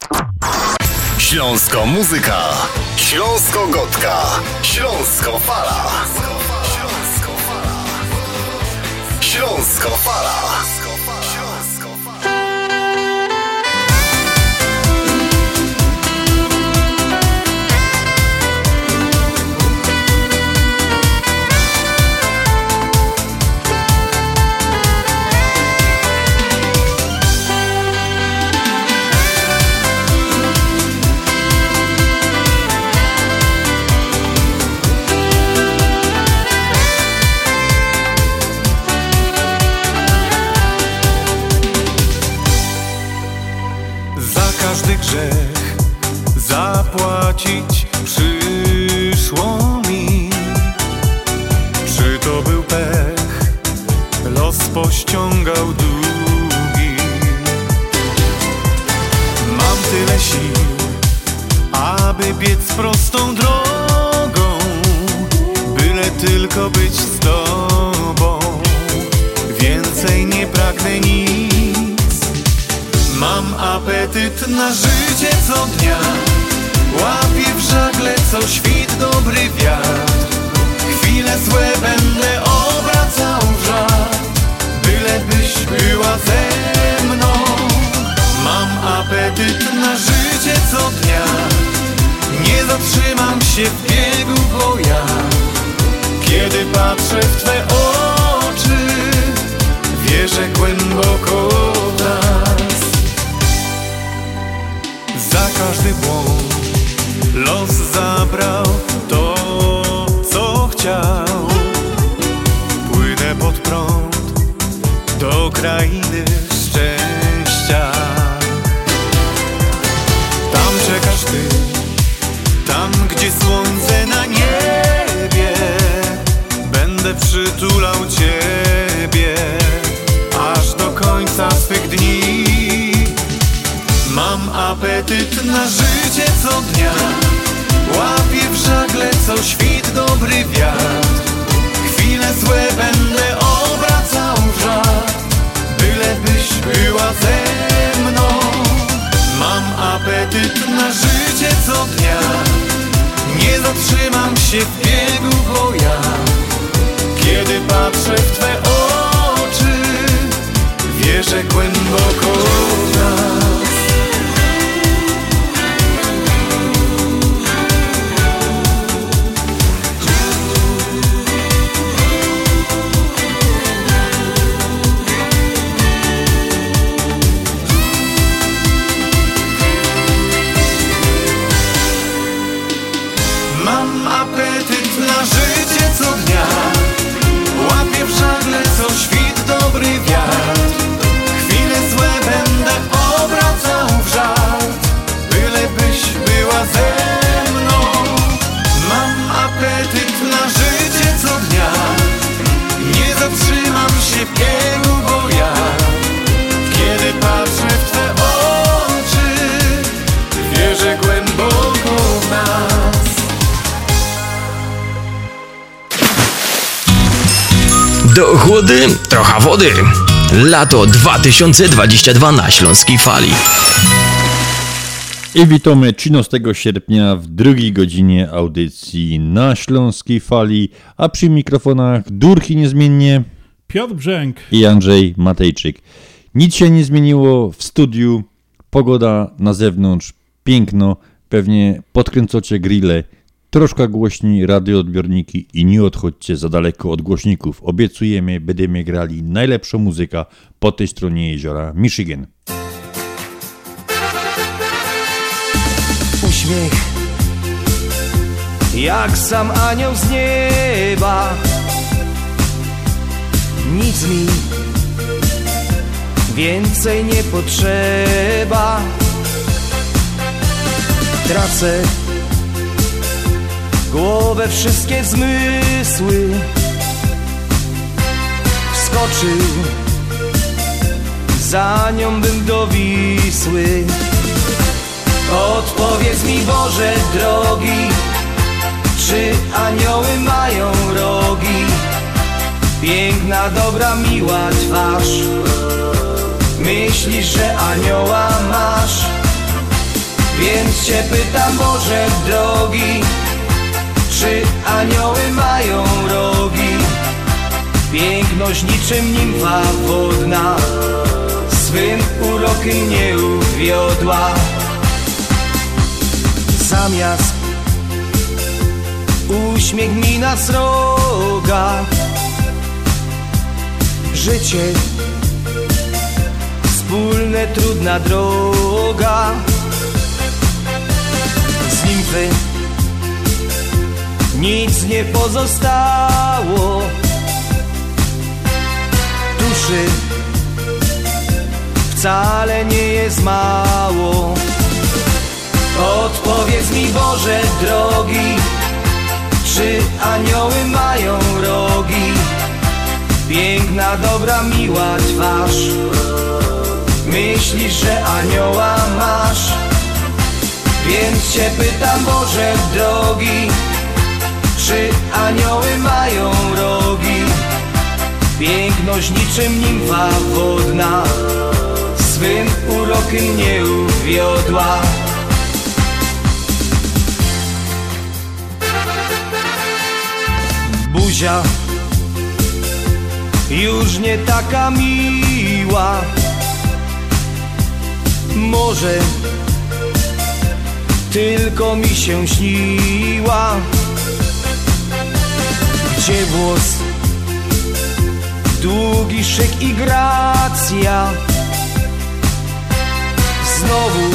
Śląsko 1.18 1.86
muzyka, 1.86 2.40
Śląsko 2.98 3.68
gotka, 3.68 4.40
Śląsko 4.64 5.40
fala. 5.40 5.92
Śląsko 9.22 9.90
fala. 9.90 10.36
każdy 10.56 10.75
zapłacić 47.36 47.86
przyszło 48.06 49.82
mi. 49.90 50.30
Czy 51.98 52.20
to 52.20 52.42
był 52.42 52.64
pech, 52.64 53.42
los 54.26 54.58
pościągał 54.58 55.74
długi. 55.74 56.96
Mam 59.58 59.78
tyle 59.92 60.20
sił, 60.20 60.76
aby 61.72 62.34
biec 62.34 62.74
prostą 62.78 63.36
drogą, 63.36 64.58
byle 65.78 66.04
tylko 66.12 66.70
być 66.70 66.94
z 66.94 67.20
tobą. 67.20 68.40
Więcej 69.60 70.26
nie 70.26 70.48
pragnę 70.48 71.00
nic. 71.00 72.26
Mam 73.16 73.54
apetyt 73.54 74.48
na 74.48 74.74
życie 74.74 75.30
co 75.48 75.68
dnia 75.78 76.00
Łapię 77.02 77.54
w 77.58 77.62
żagle 77.72 78.16
co 78.32 78.48
świt 78.48 78.98
dobry 79.00 79.50
wiatr. 79.50 80.26
Chwile 81.02 81.40
złe 81.40 81.72
będę 81.82 82.44
obracał 82.44 83.42
w 83.60 83.66
żart 83.66 84.18
Byle 84.84 85.20
byś 85.20 85.54
była 85.66 86.18
ze 86.18 87.04
mną. 87.04 87.34
Mam 88.44 88.70
apetyt 89.00 89.74
na 89.76 89.96
życie 89.96 90.60
co 90.72 90.92
dnia. 90.92 91.26
Nie 92.46 92.66
zatrzymam 92.66 93.42
się 93.42 93.66
w 93.66 93.82
biegu, 93.84 94.42
bo 94.52 94.78
ja 94.80 95.06
Kiedy 96.26 96.66
patrzę 96.66 97.22
w 97.22 97.44
Twe 97.44 97.64
oczy 97.68 98.78
Wierzę 100.02 100.50
głęboko 100.50 101.50
w 101.98 102.00
nas. 102.00 102.82
Za 105.32 105.48
każdy 105.60 105.94
błąd 105.94 106.65
los 107.36 107.70
zabrał 107.70 108.66
to, 109.10 109.36
co 110.32 110.70
chciał. 110.72 111.48
Płynę 112.92 113.36
pod 113.40 113.56
prąd 113.56 114.18
do 115.20 115.52
krainy 115.54 116.26
szczęścia. 116.50 117.92
Tam 120.54 120.74
czekasz 120.88 121.24
ty, 121.24 121.50
tam 122.68 122.92
gdzie 123.10 123.32
słońce 123.32 124.06
na 124.06 124.26
niebie. 124.26 125.54
Będę 126.72 127.16
przytulał 127.16 127.96
ciebie 127.96 129.15
Mam 134.16 134.50
apetyt 134.50 135.46
na 135.46 135.68
życie 135.68 136.32
co 136.44 136.62
dnia. 136.62 136.94
Łapię 137.98 138.50
w 138.52 138.56
żagle 138.56 139.10
co 139.28 139.44
świt 139.44 139.92
dobry 139.96 140.46
wiatr. 140.46 141.08
Chwile 141.92 142.34
złe 142.34 142.68
będę 142.78 143.40
obracał 143.40 144.36
w 144.56 144.62
żart 144.62 145.14
Bylebyś 145.78 146.54
była 146.54 147.14
ze 147.22 148.02
mną. 148.02 148.28
Mam 149.40 149.64
apetyt 149.94 150.70
na 150.70 150.92
życie 150.92 151.56
co 151.66 151.86
dnia. 151.86 152.20
Nie 153.40 153.60
zatrzymam 153.60 154.38
się 154.38 154.60
w 154.60 154.78
biegu, 154.86 155.36
bo 155.54 155.76
ja 155.76 156.02
Kiedy 157.24 157.62
patrzę 157.68 158.18
w 158.18 158.32
Twe 158.32 158.62
oczy 158.62 159.82
Wierzę 161.00 161.44
głęboko 161.44 162.40
w 162.92 162.98
nas 162.98 163.45
biegu, 204.40 204.96
bo 205.06 205.30
ja 205.30 205.54
Kiedy 206.72 207.14
patrzę 207.20 207.78
w 207.78 207.92
Twe 207.92 208.14
oczy 208.14 209.28
Wierzę 210.52 210.98
głęboko 211.02 212.20
w 212.22 212.32
nas 212.32 213.06
Do 218.16 218.38
chłody 218.38 218.88
trochę 219.10 219.40
wody. 219.40 219.72
Lato 220.34 220.86
2022 220.86 222.32
na 222.32 222.52
Śląskiej 222.52 222.98
Fali. 222.98 223.32
I 225.36 225.48
witamy 225.48 225.94
13 225.94 226.40
sierpnia 226.54 227.16
w 227.16 227.28
drugiej 227.28 227.74
godzinie 227.74 228.30
audycji 228.32 229.20
na 229.20 229.56
Śląskiej 229.56 230.20
Fali, 230.20 230.70
a 230.98 231.10
przy 231.10 231.30
mikrofonach 231.30 232.04
Durki 232.12 232.56
niezmiennie 232.56 233.24
Piotr 233.76 233.94
Brzęk 233.94 234.38
i 234.52 234.66
Andrzej 234.66 235.14
Matejczyk. 235.18 235.82
Nic 236.36 236.56
się 236.56 236.70
nie 236.70 236.84
zmieniło 236.84 237.52
w 237.52 237.64
studiu, 237.64 238.24
pogoda 238.70 239.32
na 239.40 239.54
zewnątrz, 239.54 240.14
piękno, 240.44 240.98
pewnie 241.30 241.82
podkręcocie 241.94 242.60
grille, 242.60 243.04
troszkę 243.50 243.88
głośniej 243.88 244.46
radioodbiorniki 244.46 245.48
i 245.54 245.66
nie 245.66 245.84
odchodźcie 245.84 246.38
za 246.38 246.50
daleko 246.50 246.92
od 246.92 247.02
głośników. 247.02 247.64
Obiecujemy, 247.64 248.40
będziemy 248.40 248.84
grali 248.84 249.24
najlepszą 249.24 249.80
muzykę 249.80 250.26
po 250.60 250.72
tej 250.72 250.88
stronie 250.88 251.32
jeziora 251.32 251.74
Michigan. 251.74 252.28
uśmiech 256.30 256.74
Jak 258.76 259.18
sam 259.18 259.52
anioł 259.52 259.96
z 259.96 260.12
nieba 260.12 261.38
Nic 263.72 264.04
mi 264.08 264.26
więcej 266.36 267.06
nie 267.06 267.24
potrzeba. 267.24 268.82
Tracę 271.28 271.82
głowę, 273.92 274.48
wszystkie 274.50 275.04
zmysły. 275.04 276.30
Wskoczył 278.74 279.40
za 281.40 281.92
nią 281.98 282.22
bym 282.22 282.46
do 282.46 282.68
Wisły. 282.68 283.84
Odpowiedz 285.58 286.24
mi 286.24 286.40
Boże 286.40 286.94
drogi 287.14 287.88
Czy 289.08 289.32
anioły 289.56 290.20
mają 290.20 290.72
rogi? 290.96 291.75
Piękna, 292.86 293.50
dobra, 293.50 293.96
miła 293.96 294.50
twarz 294.50 295.10
Myślisz, 296.60 297.26
że 297.26 297.58
anioła 297.58 298.30
masz? 298.50 299.06
Więc 300.40 300.86
cię 300.86 301.04
pytam 301.10 301.58
Boże 301.58 302.06
drogi 302.28 303.02
Czy 304.20 304.42
anioły 304.66 305.32
mają 305.32 305.84
rogi? 306.10 306.78
Piękność 307.92 308.64
niczym 308.64 309.14
nimfa 309.14 309.62
wodna 309.88 310.56
Swym 311.50 312.00
urokiem 312.34 312.90
nie 312.90 313.18
uwiodła 313.18 314.30
Zamiast 316.60 317.34
uśmiech 319.56 319.96
mi 319.96 320.20
na 320.20 320.38
sroga 320.38 321.86
Życie. 324.26 324.74
Wspólne 326.64 327.48
trudna 327.48 328.00
droga. 328.00 329.32
Z 331.70 331.86
nimfy 331.86 332.30
Nic 334.40 334.84
nie 334.84 335.04
pozostało. 335.06 336.82
Duszy 339.40 339.86
Wcale 341.96 342.66
nie 342.66 342.88
jest 342.88 343.24
mało. 343.24 344.34
Odpowiedz 346.06 346.72
mi 346.72 346.88
Boże 346.88 347.42
drogi 347.62 348.36
Czy 349.56 349.82
anioły 350.02 350.66
mają 350.66 351.20
rogi? 351.42 352.35
Piękna, 353.30 353.98
dobra, 353.98 354.44
miła 354.44 354.98
twarz 354.98 355.56
Myślisz, 357.08 357.74
że 357.74 358.06
anioła 358.06 358.76
masz? 358.98 359.54
Więc 360.88 361.34
cię 361.34 361.50
pytam 361.58 362.06
Boże 362.06 362.54
drogi 362.74 363.48
Czy 364.68 364.90
anioły 365.14 365.78
mają 365.78 366.32
rogi? 366.56 367.24
Piękność 368.40 369.12
niczym 369.12 369.60
nimfa 369.60 370.10
wodna 370.34 371.04
Swym 371.98 372.48
urokiem 372.70 373.38
nie 373.38 373.64
uwiodła 373.66 374.82
Buzia 380.94 381.44
już 383.50 384.00
nie 384.00 384.18
taka 384.18 384.72
miła. 384.72 386.02
Może 388.36 389.00
tylko 391.12 391.76
mi 391.76 391.90
się 391.90 392.28
śniła. 392.28 393.56
Gdzie 395.98 396.26
włos, 396.26 396.76
długi 398.62 399.24
szyk 399.24 399.62
i 399.62 399.74
gracja. 399.74 401.08
Znowu 403.58 404.10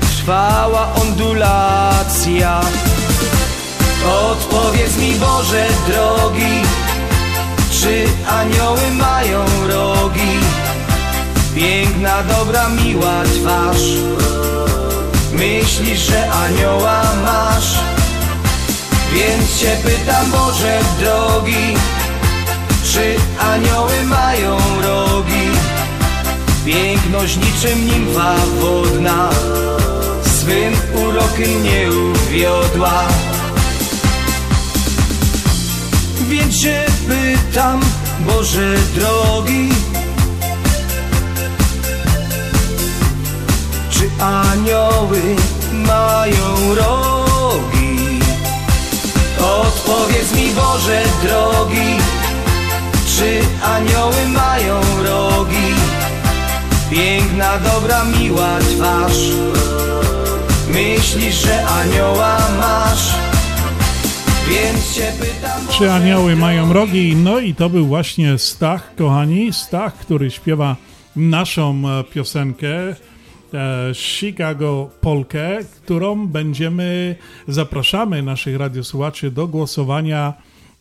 trwała 0.00 0.94
ondulacja. 0.94 2.60
Odpowiedz 4.30 4.96
mi 4.96 5.14
Boże 5.14 5.66
drogi 5.88 6.85
Czy 7.86 8.30
anioły 8.30 8.90
mają 8.98 9.44
rogi? 9.68 10.40
Piękna, 11.54 12.22
dobra, 12.22 12.68
miła 12.68 13.22
twarz 13.24 13.82
Myślisz, 15.32 15.98
że 15.98 16.30
anioła 16.30 17.02
masz? 17.24 17.78
Więc 19.12 19.58
cię 19.58 19.76
pytam 19.84 20.30
Boże 20.30 20.80
drogi 21.00 21.74
Czy 22.92 23.16
anioły 23.40 24.02
mają 24.04 24.58
rogi? 24.82 25.50
Piękność 26.64 27.36
niczym 27.36 27.86
nimfa 27.86 28.34
wodna 28.60 29.30
Swym 30.24 30.72
urokiem 30.94 31.62
nie 31.62 31.90
uwiodła 31.90 33.02
Więc 36.28 36.60
się 36.60 36.84
pytam, 37.08 37.80
Boże 38.20 38.74
drogi 38.94 39.68
Czy 43.90 44.10
anioły 44.24 45.20
mają 45.72 46.74
rogi? 46.74 48.20
Odpowiedz 49.40 50.32
mi 50.32 50.50
Boże 50.54 51.02
drogi 51.22 51.96
Czy 53.16 53.40
anioły 53.66 54.26
mają 54.28 54.80
rogi? 55.04 55.74
Piękna, 56.90 57.58
dobra, 57.58 58.04
miła 58.04 58.58
twarz 58.58 59.18
Myślisz, 60.68 61.34
że 61.34 61.66
anioła 61.66 62.38
masz 62.60 63.15
Czy 65.78 65.92
anioły 65.92 66.36
mają 66.36 66.72
rogi? 66.72 67.16
No 67.16 67.40
i 67.40 67.54
to 67.54 67.68
był 67.70 67.86
właśnie 67.86 68.38
Stach, 68.38 68.94
kochani. 68.94 69.52
Stach, 69.52 69.94
który 69.94 70.30
śpiewa 70.30 70.76
naszą 71.16 71.82
e, 71.88 72.04
piosenkę 72.04 72.68
e, 72.88 72.94
Chicago 73.94 74.90
Polkę, 75.00 75.58
którą 75.76 76.26
będziemy, 76.26 77.16
zapraszamy 77.48 78.22
naszych 78.22 78.56
radiosłuchaczy 78.56 79.30
do 79.30 79.46
głosowania 79.46 80.34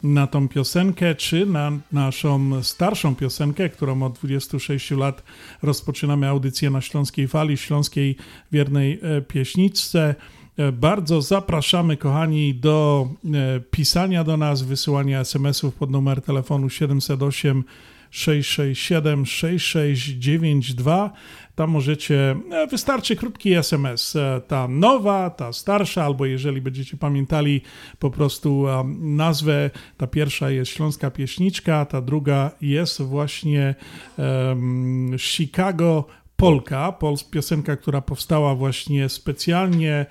na 0.04 0.28
tą 0.28 0.48
piosenkę, 0.48 1.16
czy 1.16 1.46
na 1.46 1.72
naszą 1.92 2.64
starszą 2.64 3.16
piosenkę, 3.16 3.70
którą 3.70 4.04
od 4.04 4.14
26 4.14 4.92
lat 4.92 5.24
rozpoczynamy 5.64 6.28
audycję 6.28 6.70
na 6.70 6.82
Śląskiej 6.82 7.28
Fali, 7.28 7.58
Śląskiej 7.58 8.16
Wiernej 8.52 9.00
e, 9.02 9.22
Pieśniczce. 9.22 10.16
E, 10.58 10.72
Bardzo 10.72 11.22
zapraszamy, 11.22 11.98
kochani, 11.98 12.56
do 12.56 13.08
e, 13.34 13.60
pisania 13.60 14.24
do 14.24 14.38
nas, 14.38 14.62
wysyłania 14.62 15.20
SMS-ów 15.20 15.76
pod 15.76 15.92
numer 15.92 16.22
telefonu 16.22 16.70
708 16.70 17.64
667 18.12 19.26
6692. 19.26 21.12
Tam 21.56 21.70
możecie, 21.70 22.36
e, 22.52 22.68
wystarczy 22.68 23.16
krótki 23.16 23.54
SMS, 23.54 24.18
ta 24.48 24.68
nowa, 24.68 25.30
ta 25.30 25.54
starsza, 25.54 26.04
albo 26.04 26.26
jeżeli 26.26 26.62
będziecie 26.62 26.98
pamiętali 26.98 27.62
po 28.00 28.10
prostu 28.12 28.66
nazwę, 29.00 29.70
ta 29.98 30.08
pierwsza 30.08 30.50
jest 30.50 30.72
Śląska 30.72 31.12
Pieśniczka, 31.12 31.86
ta 31.86 32.02
druga 32.02 32.52
jest 32.62 33.02
właśnie 33.02 33.76
em, 34.18 35.16
Chicago 35.20 36.06
Polka, 36.36 36.94
pols- 37.00 37.30
piosenka, 37.30 37.76
która 37.78 38.02
powstała 38.02 38.56
właśnie 38.56 39.10
specjalnie 39.10 40.06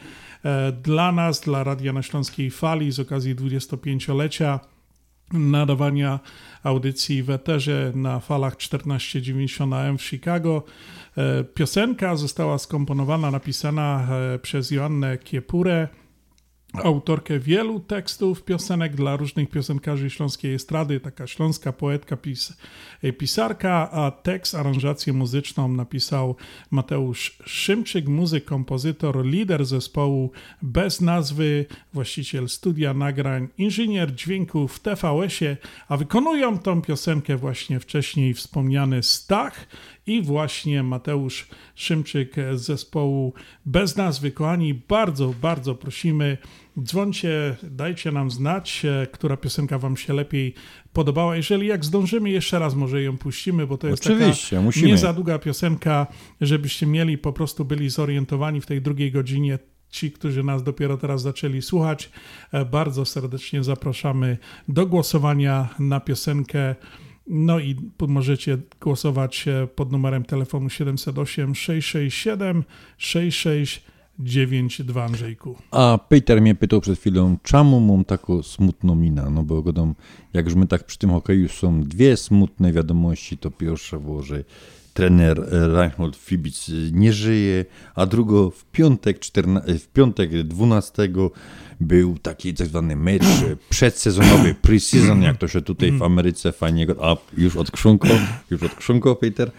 dla 0.82 1.12
nas, 1.12 1.40
dla 1.40 1.64
Radia 1.64 1.92
na 1.92 2.02
Śląskiej 2.02 2.50
Fali 2.50 2.92
z 2.92 3.00
okazji 3.00 3.36
25-lecia 3.36 4.60
nadawania 5.32 6.20
audycji 6.62 7.22
w 7.22 7.30
eterze 7.30 7.92
na 7.94 8.20
falach 8.20 8.56
1490 8.56 9.72
AM 9.72 9.98
w 9.98 10.02
Chicago. 10.02 10.62
E, 11.16 11.44
Piosenka 11.44 12.16
została 12.16 12.58
skomponowana, 12.58 13.30
napisana 13.30 14.06
e, 14.34 14.38
przez 14.38 14.70
Joannę 14.70 15.18
Kiepurę, 15.18 15.88
autorkę 16.82 17.38
wielu 17.38 17.80
tekstów 17.80 18.42
piosenek 18.42 18.96
dla 18.96 19.16
różnych 19.16 19.50
piosenkarzy 19.50 20.10
śląskiej 20.10 20.54
estrady, 20.54 21.00
taka 21.00 21.26
śląska 21.26 21.72
poetka, 21.72 22.16
pis, 22.16 22.56
e, 23.02 23.12
pisarka, 23.12 23.90
a 23.90 24.10
tekst, 24.10 24.54
aranżację 24.54 25.12
muzyczną 25.12 25.68
napisał 25.68 26.36
Mateusz 26.70 27.38
Szymczyk, 27.46 28.08
muzyk, 28.08 28.44
kompozytor, 28.44 29.26
lider 29.26 29.64
zespołu 29.64 30.30
bez 30.62 31.00
nazwy, 31.00 31.66
właściciel 31.92 32.48
studia 32.48 32.94
nagrań, 32.94 33.48
inżynier 33.58 34.14
dźwięku 34.14 34.68
w 34.68 34.80
TVS-ie, 34.80 35.56
a 35.88 35.96
wykonują 35.96 36.58
tą 36.58 36.82
piosenkę 36.82 37.36
właśnie 37.36 37.80
wcześniej 37.80 38.34
wspomniany 38.34 39.02
Stach 39.02 39.66
i 40.06 40.22
właśnie 40.22 40.82
Mateusz 40.82 41.48
Szymczyk 41.74 42.34
z 42.54 42.60
zespołu 42.60 43.32
bez 43.66 43.96
nazwy. 43.96 44.30
Kochani, 44.30 44.74
bardzo, 44.74 45.34
bardzo 45.42 45.74
prosimy, 45.74 46.38
dzwońcie, 46.82 47.56
dajcie 47.62 48.12
nam 48.12 48.30
znać, 48.30 48.84
e, 48.84 49.06
która 49.06 49.36
piosenka 49.36 49.78
wam 49.78 49.96
się 49.96 50.12
lepiej 50.12 50.54
podobała. 50.92 51.36
Jeżeli 51.36 51.66
jak 51.66 51.84
zdążymy, 51.84 52.30
jeszcze 52.30 52.58
raz 52.58 52.74
może 52.74 53.02
ją 53.02 53.18
puścimy, 53.18 53.66
bo 53.66 53.78
to 53.78 53.88
jest 53.88 54.06
Oczywiście, 54.06 54.56
taka 54.56 54.62
musimy. 54.62 54.88
nie 54.88 54.98
za 54.98 55.12
długa 55.12 55.38
piosenka, 55.38 56.06
żebyście 56.40 56.86
mieli, 56.86 57.18
po 57.18 57.32
prostu 57.32 57.64
byli 57.64 57.90
zorientowani 57.90 58.60
w 58.60 58.66
tej 58.66 58.82
drugiej 58.82 59.12
godzinie. 59.12 59.58
Ci, 59.90 60.12
którzy 60.12 60.42
nas 60.42 60.62
dopiero 60.62 60.96
teraz 60.96 61.22
zaczęli 61.22 61.62
słuchać, 61.62 62.10
e, 62.52 62.64
bardzo 62.64 63.04
serdecznie 63.04 63.64
zapraszamy 63.64 64.38
do 64.68 64.86
głosowania 64.86 65.68
na 65.78 66.00
piosenkę. 66.00 66.74
No 67.26 67.58
i 67.58 67.76
możecie 68.08 68.58
głosować 68.80 69.48
e, 69.48 69.66
pod 69.66 69.92
numerem 69.92 70.24
telefonu 70.24 70.70
708 70.70 71.54
667 71.54 72.64
6692 74.18 75.04
Andrzejku. 75.04 75.56
A 75.70 75.98
Peter 76.08 76.42
mnie 76.42 76.54
pytał 76.54 76.80
przed 76.80 76.98
chwilą, 76.98 77.36
czemu 77.42 77.80
mam 77.80 78.04
taką 78.04 78.42
smutną 78.42 78.94
minę? 78.94 79.30
No 79.30 79.42
bo 79.42 79.62
godą, 79.62 79.94
jak 80.32 80.44
już 80.44 80.54
my 80.54 80.66
tak 80.66 80.84
przy 80.84 80.98
tym 80.98 81.10
hokeju 81.10 81.48
są 81.48 81.82
dwie 81.82 82.16
smutne 82.16 82.72
wiadomości, 82.72 83.38
to 83.38 83.50
pierwsza 83.50 83.98
było, 83.98 84.22
że 84.22 84.44
trener 84.94 85.48
Reinhold 85.50 86.16
Fibic 86.16 86.70
nie 86.92 87.12
żyje, 87.12 87.64
a 87.94 88.06
drugo 88.06 88.50
w 88.50 88.64
piątek, 88.64 89.18
14, 89.18 89.78
w 89.78 89.88
piątek 89.88 90.42
12 90.42 91.08
był 91.80 92.18
taki 92.18 92.54
tak 92.54 92.66
zwany 92.66 92.96
mecz 92.96 93.22
e, 93.22 93.56
przedsezonowy, 93.70 94.54
pre-season, 94.62 95.22
jak 95.22 95.36
to 95.36 95.48
się 95.48 95.60
tutaj 95.62 95.92
w 95.92 96.02
Ameryce 96.02 96.52
fajnie, 96.52 96.86
a 97.02 97.16
już 97.36 97.56
od 97.56 97.70
Krzunko, 97.70 98.08
już 98.50 98.62
od 98.62 98.74
Krzunko, 98.74 99.16
Peter, 99.16 99.50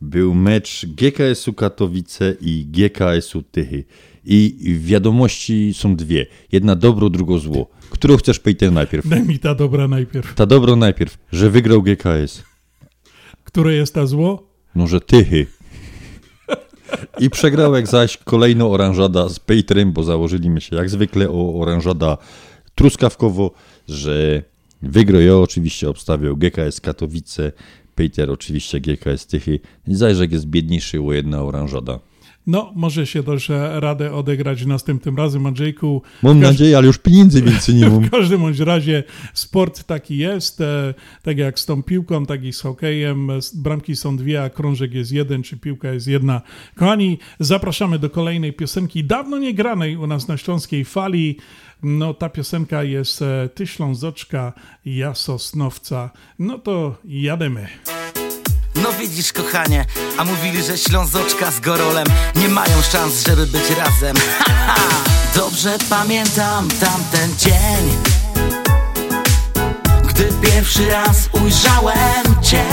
był 0.00 0.34
mecz 0.34 0.86
GKS-u 0.86 1.52
Katowice 1.52 2.34
i 2.40 2.66
GKS-u 2.66 3.42
Tychy. 3.42 3.84
I 4.24 4.76
wiadomości 4.80 5.74
są 5.74 5.96
dwie. 5.96 6.26
Jedna 6.52 6.76
dobro, 6.76 7.10
drugo 7.10 7.38
zło. 7.38 7.70
Którą 7.90 8.16
chcesz, 8.16 8.38
Peter, 8.38 8.72
najpierw? 8.72 9.08
Daj 9.08 9.22
mi 9.22 9.38
ta 9.38 9.54
dobra 9.54 9.88
najpierw. 9.88 10.34
Ta 10.34 10.46
dobro 10.46 10.76
najpierw, 10.76 11.18
że 11.32 11.50
wygrał 11.50 11.82
GKS. 11.82 12.42
Które 13.44 13.74
jest 13.74 13.94
ta 13.94 14.06
zło? 14.06 14.48
No, 14.74 14.86
że 14.86 15.00
Tychy. 15.00 15.46
I 17.20 17.30
przegrał 17.30 17.74
jak 17.74 17.86
zaś 17.86 18.16
kolejną 18.16 18.70
oranżada 18.70 19.28
z 19.28 19.38
Peterem, 19.38 19.92
bo 19.92 20.04
założyliśmy 20.04 20.60
się 20.60 20.76
jak 20.76 20.90
zwykle 20.90 21.30
o 21.30 21.60
oranżada 21.60 22.18
truskawkowo, 22.74 23.50
że 23.88 24.42
wygrał 24.82 25.20
ja 25.20 25.36
oczywiście 25.36 25.88
obstawiał 25.88 26.36
GKS 26.36 26.80
Katowice, 26.80 27.52
Peter 27.94 28.30
oczywiście 28.30 28.80
GKS 28.80 29.26
Tychy 29.26 29.60
zajrzek 29.86 30.32
jest 30.32 30.46
biedniejszy 30.46 31.00
o 31.00 31.12
jedna 31.12 31.42
oranżada. 31.42 32.00
No, 32.46 32.72
może 32.74 33.06
się 33.06 33.22
też 33.22 33.50
e, 33.50 33.80
radę 33.80 34.12
odegrać 34.12 34.66
następnym 34.66 35.16
razem, 35.16 35.46
Andrzejku. 35.46 36.02
Mam 36.22 36.40
nadzieję, 36.40 36.76
ale 36.76 36.86
już 36.86 36.98
pieniędzy 36.98 37.42
więcej 37.42 37.74
nie 37.74 37.88
mam. 37.88 38.00
W 38.04 38.10
każdym 38.10 38.40
bądź 38.40 38.58
razie 38.58 39.04
sport 39.34 39.84
taki 39.84 40.16
jest, 40.16 40.60
e, 40.60 40.94
tak 41.22 41.38
jak 41.38 41.60
z 41.60 41.66
tą 41.66 41.82
piłką, 41.82 42.26
tak 42.26 42.44
i 42.44 42.52
z 42.52 42.60
hokejem. 42.60 43.28
Bramki 43.54 43.96
są 43.96 44.16
dwie, 44.16 44.42
a 44.42 44.50
krążek 44.50 44.94
jest 44.94 45.12
jeden, 45.12 45.42
czy 45.42 45.56
piłka 45.56 45.92
jest 45.92 46.06
jedna. 46.06 46.42
Kochani, 46.74 47.18
zapraszamy 47.40 47.98
do 47.98 48.10
kolejnej 48.10 48.52
piosenki, 48.52 49.04
dawno 49.04 49.38
nie 49.38 49.54
granej 49.54 49.96
u 49.96 50.06
nas 50.06 50.28
na 50.28 50.36
Śląskiej 50.36 50.84
Fali. 50.84 51.36
No, 51.82 52.14
ta 52.14 52.28
piosenka 52.28 52.82
jest 52.82 53.22
e, 53.22 53.48
Ty 53.54 53.66
Ślązoczka, 53.66 54.52
ja 54.84 55.14
Sosnowca. 55.14 56.10
No 56.38 56.58
to 56.58 56.96
jademy. 57.04 57.68
No 58.82 58.92
widzisz 58.92 59.32
kochanie, 59.32 59.84
a 60.18 60.24
mówili, 60.24 60.62
że 60.62 60.78
Ślązoczka 60.78 61.50
z 61.50 61.60
Gorolem 61.60 62.06
Nie 62.36 62.48
mają 62.48 62.82
szans, 62.82 63.26
żeby 63.26 63.46
być 63.46 63.70
razem! 63.70 64.16
Dobrze 65.36 65.76
pamiętam 65.90 66.68
tamten 66.68 67.36
dzień 67.38 68.14
Gdy 70.08 70.28
pierwszy 70.42 70.88
raz 70.90 71.28
ujrzałem 71.32 72.42
cię 72.42 72.64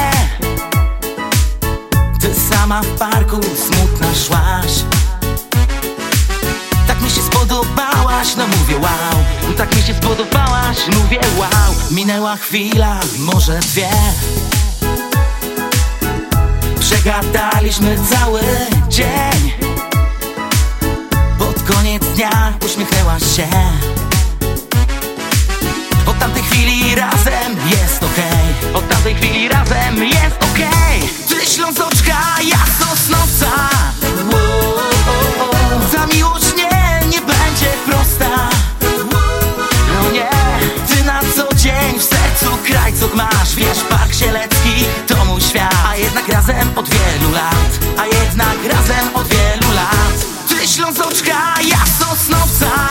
Ty 2.21 2.33
sama 2.33 2.81
w 2.81 2.97
parku 2.97 3.39
smutna 3.43 4.15
szłaś 4.15 5.00
Tak 6.91 7.01
mi 7.01 7.09
się 7.09 7.21
spodobałaś, 7.21 8.35
no 8.37 8.47
mówię 8.47 8.75
wow 8.79 9.53
Tak 9.57 9.75
mi 9.75 9.81
się 9.81 9.93
spodobałaś, 9.93 10.77
mówię 10.87 11.19
wow 11.37 11.75
Minęła 11.91 12.35
chwila, 12.35 12.99
może 13.19 13.59
dwie. 13.59 13.89
Przegadaliśmy 16.79 17.97
cały 18.09 18.41
dzień. 18.89 19.53
Pod 21.39 21.75
koniec 21.75 22.03
dnia 22.15 22.53
uśmiechnęłaś 22.65 23.23
się. 23.35 23.47
Od 26.07 26.19
tamtej 26.19 26.43
chwili 26.43 26.95
razem 26.95 27.57
jest 27.69 28.03
okej. 28.03 28.73
Od 28.73 28.89
tamtej 28.89 29.15
chwili 29.15 29.49
razem 29.49 30.03
jest 30.03 30.35
okej. 30.51 31.09
Ty 31.29 31.45
Ślązoczka, 31.45 32.17
ja 32.43 32.71
Krajcuk 42.71 43.13
masz, 43.15 43.55
wiesz, 43.55 43.79
Park 43.89 44.13
Sielecki 44.13 44.85
to 45.07 45.25
mój 45.25 45.41
świat. 45.41 45.75
A 45.87 45.95
jednak 45.95 46.27
razem 46.27 46.69
od 46.75 46.89
wielu 46.89 47.31
lat 47.31 47.79
A 47.97 48.05
jednak 48.05 48.57
razem 48.65 49.15
od 49.15 49.27
wielu 49.27 49.73
lat. 49.75 50.25
Ty 50.49 50.67
Ślązoczka, 50.67 51.55
ja 51.61 51.85
Sosnowca 51.99 52.90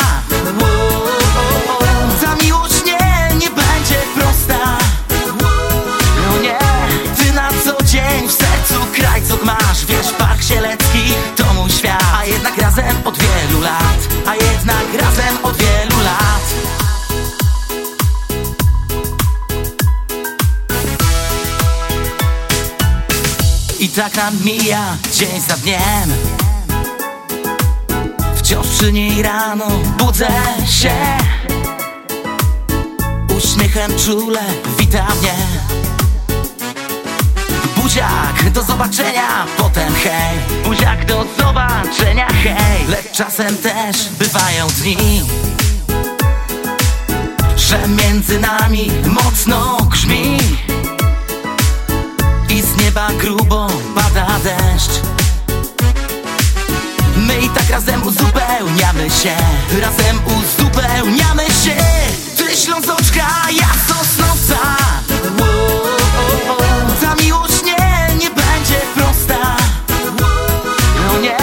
Nam 24.21 24.37
mija 24.45 24.97
dzień 25.13 25.41
za 25.49 25.57
dniem. 25.57 26.11
Wciąż 28.37 28.67
przy 28.67 28.93
niej 28.93 29.23
rano 29.23 29.67
budzę 29.99 30.29
się. 30.81 30.95
Uśmiechem 33.37 33.93
czule 33.99 34.41
wita 34.79 35.07
mnie. 35.21 35.35
Buziak, 37.77 38.51
do 38.53 38.63
zobaczenia, 38.63 39.47
potem 39.57 39.95
hej. 39.95 40.39
Buziak, 40.65 41.05
do 41.05 41.25
zobaczenia, 41.39 42.27
hej. 42.27 42.87
Lecz 42.89 43.13
czasem 43.13 43.57
też 43.57 44.09
bywają 44.09 44.67
dni 44.67 45.23
Że 47.57 47.89
między 47.89 48.41
nami 48.41 48.91
mocno 49.07 49.79
grzmi. 49.91 50.39
I 52.49 52.63
z 52.63 52.77
nieba 52.77 53.09
grubo 53.13 53.69
pada 54.15 54.39
deszcz. 54.39 55.01
My 57.17 57.41
i 57.41 57.49
tak 57.49 57.71
razem 57.71 58.03
uzupełniamy 58.03 59.11
się. 59.11 59.37
Razem 59.81 60.21
uzupełniamy 60.27 61.45
się. 61.45 61.77
Ty 62.37 62.57
Ślązoczka, 62.57 63.27
ja 63.53 63.69
Sosnowca. 63.89 64.77
Ta 67.01 67.15
miłość 67.23 67.65
nie, 67.65 68.15
nie 68.15 68.31
będzie 68.31 68.81
prosta. 68.95 69.57
No 71.07 71.21
nie, 71.21 71.37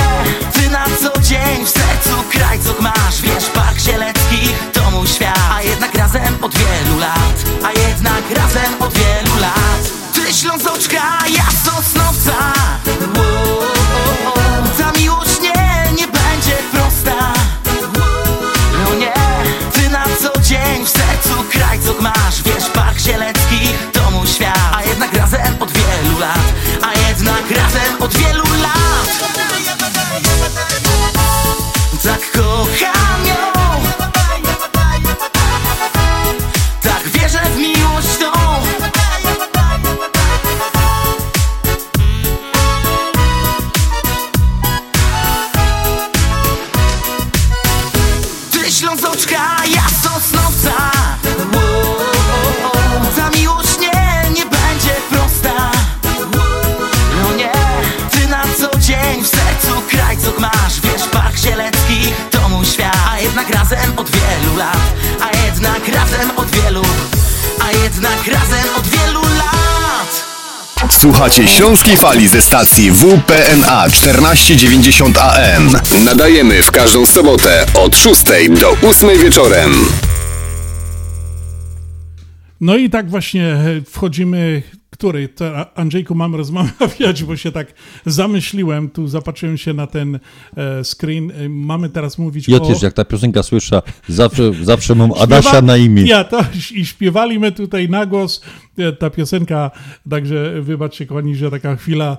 ty 0.54 0.70
na 0.70 0.86
co 1.02 1.22
dzień 1.22 1.66
w 1.66 1.70
sercu 1.70 2.24
krajcok 2.32 2.82
masz. 2.82 3.22
Wiesz, 3.22 3.46
Park 3.46 3.80
Sielecki 3.80 4.50
to 4.74 4.92
mój 4.92 5.08
świat. 5.08 5.40
A 5.52 5.62
jednak 5.62 5.96
razem 5.96 6.38
od 6.42 6.56
wielu 6.56 7.00
lat. 7.00 7.36
A 7.64 7.72
jednak 7.72 8.24
razem 8.36 8.82
od 8.82 8.94
wielu 8.94 9.42
lat 9.42 9.77
Ślązoczka, 10.42 11.18
ja 11.36 11.44
Sosnowca 11.66 12.54
jednak 67.98 68.28
razem 68.28 68.76
od 68.78 68.88
wielu 68.88 69.22
lat 69.22 70.26
Słuchacie 70.92 71.48
Śląskiej 71.48 71.98
Fali 71.98 72.28
ze 72.28 72.42
stacji 72.42 72.92
WPNA 72.92 73.90
1490 73.90 75.18
AM. 75.18 75.72
Nadajemy 76.06 76.64
w 76.64 76.72
każdą 76.72 77.06
sobotę 77.06 77.66
od 77.74 77.98
6 77.98 78.24
do 78.60 78.90
8 78.90 79.20
wieczorem. 79.20 79.72
No 82.62 82.78
i 82.78 82.90
tak 82.90 83.10
właśnie 83.10 83.58
wchodzimy, 83.90 84.62
który, 84.98 85.30
to 85.30 85.78
Andrzejku 85.78 86.16
mam 86.16 86.36
rozmawiać, 86.36 87.24
bo 87.24 87.36
się 87.38 87.52
tak 87.52 87.74
zamyśliłem, 88.06 88.90
tu 88.90 89.08
zapatrzyłem 89.08 89.58
się 89.58 89.74
na 89.74 89.88
ten 89.88 90.20
e, 90.58 90.84
screen, 90.84 91.32
E, 91.32 91.50
mamy 91.50 91.90
teraz 91.90 92.18
mówić 92.18 92.48
Ja 92.50 92.58
o... 92.58 92.60
też, 92.60 92.82
jak 92.82 92.94
ta 92.94 93.06
piosenka 93.06 93.44
słyszę, 93.44 93.82
zawsze, 94.08 94.52
zawsze 94.64 94.96
mam 94.96 95.10
Śpiewa- 95.10 95.22
Adasia 95.24 95.62
na 95.62 95.78
imię. 95.78 96.04
Ja 96.04 96.24
to 96.24 96.40
i 96.76 96.86
śpiewaliśmy 96.86 97.52
tutaj 97.52 97.90
na 97.90 98.06
głos 98.06 98.42
e, 98.78 98.92
ta 98.92 99.10
piosenka, 99.10 99.72
także 100.10 100.62
wybaczcie 100.62 101.06
kochani, 101.06 101.36
że 101.36 101.52
taka 101.52 101.76
chwila 101.76 102.18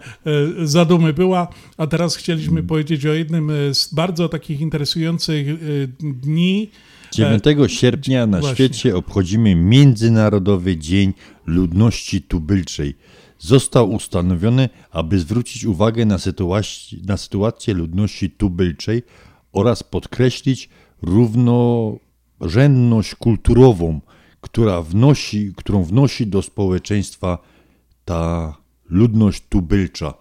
zadumy 0.63 1.13
była, 1.13 1.49
a 1.77 1.87
teraz 1.87 2.17
chcieliśmy 2.17 2.63
powiedzieć 2.63 3.07
o 3.07 3.13
jednym 3.13 3.51
z 3.73 3.95
bardzo 3.95 4.29
takich 4.29 4.61
interesujących 4.61 5.47
dni. 6.01 6.71
9 7.13 7.45
E, 7.47 7.69
sierpnia 7.69 8.27
na 8.27 8.41
właśnie. 8.41 8.55
świecie 8.55 8.97
obchodzimy 8.97 9.55
Międzynarodowy 9.55 10.77
Dzień 10.77 11.13
Ludności 11.47 12.23
Tubylczej. 12.23 12.95
Został 13.39 13.91
ustanowiony, 13.93 14.69
aby 14.91 15.19
zwrócić 15.19 15.65
uwagę 15.65 16.07
na, 16.07 16.17
sytuac- 16.17 17.07
na 17.07 17.17
sytuację 17.17 17.75
ludności 17.75 18.31
tubylczej 18.31 19.03
oraz 19.53 19.83
podkreślić 19.83 20.69
równorzędność 21.03 23.15
kulturową, 23.15 24.01
która 24.41 24.83
wnosi, 24.83 25.53
którą 25.57 25.85
wnosi 25.85 26.27
do 26.27 26.43
społeczeństwa 26.43 27.39
ta 28.05 28.55
ludność 28.89 29.43
tubylcza. 29.49 30.15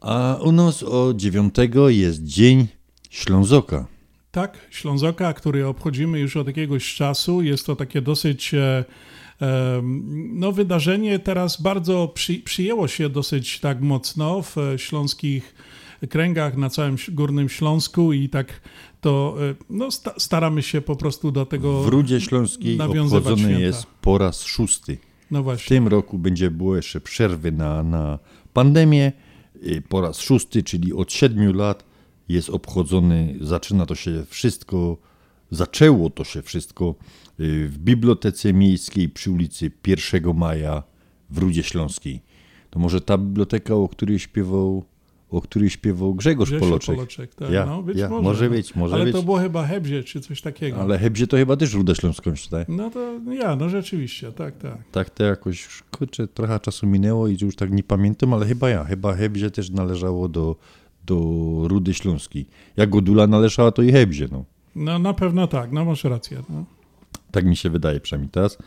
A 0.00 0.38
u 0.44 0.52
nas 0.52 0.82
o 0.82 1.14
9 1.14 1.54
jest 1.88 2.24
Dzień 2.24 2.66
Ślązoka. 3.10 3.86
Tak, 4.30 4.58
Ślązoka, 4.70 5.32
który 5.32 5.66
obchodzimy 5.66 6.18
już 6.18 6.36
od 6.36 6.46
jakiegoś 6.46 6.94
czasu. 6.94 7.42
Jest 7.42 7.66
to 7.66 7.76
takie 7.76 8.02
dosyć 8.02 8.54
e, 8.54 8.84
no, 10.32 10.52
wydarzenie. 10.52 11.18
Teraz 11.18 11.62
bardzo 11.62 12.08
przy, 12.08 12.34
przyjęło 12.34 12.88
się 12.88 13.08
dosyć 13.08 13.60
tak 13.60 13.80
mocno 13.80 14.42
w 14.42 14.56
śląskich 14.76 15.54
kręgach 16.08 16.56
na 16.56 16.70
całym 16.70 16.96
Górnym 17.08 17.48
Śląsku 17.48 18.12
i 18.12 18.28
tak 18.28 18.60
to 19.00 19.36
e, 19.50 19.54
no, 19.70 19.90
sta, 19.90 20.14
staramy 20.18 20.62
się 20.62 20.80
po 20.80 20.96
prostu 20.96 21.32
do 21.32 21.46
tego 21.46 21.82
W 21.82 21.88
Rudzie 21.88 22.20
Śląskiej 22.20 22.80
obchodzony 22.80 23.36
święta. 23.38 23.60
jest 23.60 23.86
po 24.02 24.18
raz 24.18 24.42
szósty. 24.42 24.98
No 25.30 25.42
właśnie. 25.42 25.64
W 25.64 25.68
tym 25.68 25.88
roku 25.88 26.18
będzie 26.18 26.50
było 26.50 26.76
jeszcze 26.76 27.00
przerwy 27.00 27.52
na, 27.52 27.82
na 27.82 28.18
pandemię. 28.52 29.12
I 29.62 29.82
Po 29.82 30.00
raz 30.00 30.20
szósty, 30.20 30.62
czyli 30.62 30.92
od 30.92 31.12
siedmiu 31.12 31.52
lat 31.52 31.89
jest 32.32 32.50
obchodzony, 32.50 33.34
zaczyna 33.40 33.86
to 33.86 33.94
się 33.94 34.24
wszystko, 34.28 34.96
zaczęło 35.50 36.10
to 36.10 36.24
się 36.24 36.42
wszystko 36.42 36.94
y, 37.40 37.68
w 37.68 37.78
Bibliotece 37.78 38.52
Miejskiej 38.52 39.08
przy 39.08 39.30
ulicy 39.30 39.70
1 39.86 40.36
Maja 40.36 40.82
w 41.30 41.38
Rudzie 41.38 41.62
Śląskiej. 41.62 42.20
To 42.70 42.78
może 42.78 43.00
ta 43.00 43.18
biblioteka, 43.18 43.74
o 43.74 43.88
której 43.88 44.18
śpiewał, 44.18 44.84
o 45.30 45.40
której 45.40 45.70
śpiewał 45.70 46.14
Grzegorz, 46.14 46.50
Poloczek. 46.60 46.96
Poloczek, 46.96 47.34
tak. 47.34 47.50
ja, 47.50 47.66
no, 47.66 47.82
być 47.82 47.98
ja, 47.98 48.08
może, 48.08 48.22
może 48.22 48.50
być, 48.50 48.74
może 48.74 48.94
Ale 48.94 49.04
być. 49.04 49.12
to 49.12 49.22
było 49.22 49.38
chyba 49.38 49.66
Hebzie 49.66 50.04
czy 50.04 50.20
coś 50.20 50.40
takiego. 50.40 50.76
Ale 50.76 50.98
Hebzie 50.98 51.26
to 51.26 51.36
chyba 51.36 51.56
też 51.56 51.74
Ruda 51.74 51.94
się 51.94 52.10
daje. 52.50 52.64
No 52.68 52.90
to 52.90 53.20
ja, 53.32 53.56
no 53.56 53.68
rzeczywiście, 53.68 54.32
tak, 54.32 54.56
tak. 54.56 54.78
Tak 54.92 55.10
to 55.10 55.24
jakoś, 55.24 55.68
kurczę, 55.90 56.28
trochę 56.28 56.60
czasu 56.60 56.86
minęło 56.86 57.28
i 57.28 57.36
już 57.40 57.56
tak 57.56 57.70
nie 57.72 57.82
pamiętam, 57.82 58.34
ale 58.34 58.46
chyba 58.46 58.70
ja, 58.70 58.84
chyba 58.84 59.14
Hebzie 59.14 59.50
też 59.50 59.70
należało 59.70 60.28
do, 60.28 60.56
do 61.06 61.16
Rudy 61.64 61.94
Śląskiej. 61.94 62.46
Jak 62.76 62.90
Godula 62.90 63.26
należała, 63.26 63.72
to 63.72 63.82
i 63.82 63.92
Hebzie, 63.92 64.28
no. 64.32 64.44
No 64.76 64.98
na 64.98 65.14
pewno 65.14 65.46
tak, 65.46 65.72
no 65.72 65.84
masz 65.84 66.04
rację. 66.04 66.42
No. 66.48 66.64
Tak 67.30 67.44
mi 67.44 67.56
się 67.56 67.70
wydaje 67.70 68.00
przynajmniej 68.00 68.30
teraz. 68.30 68.58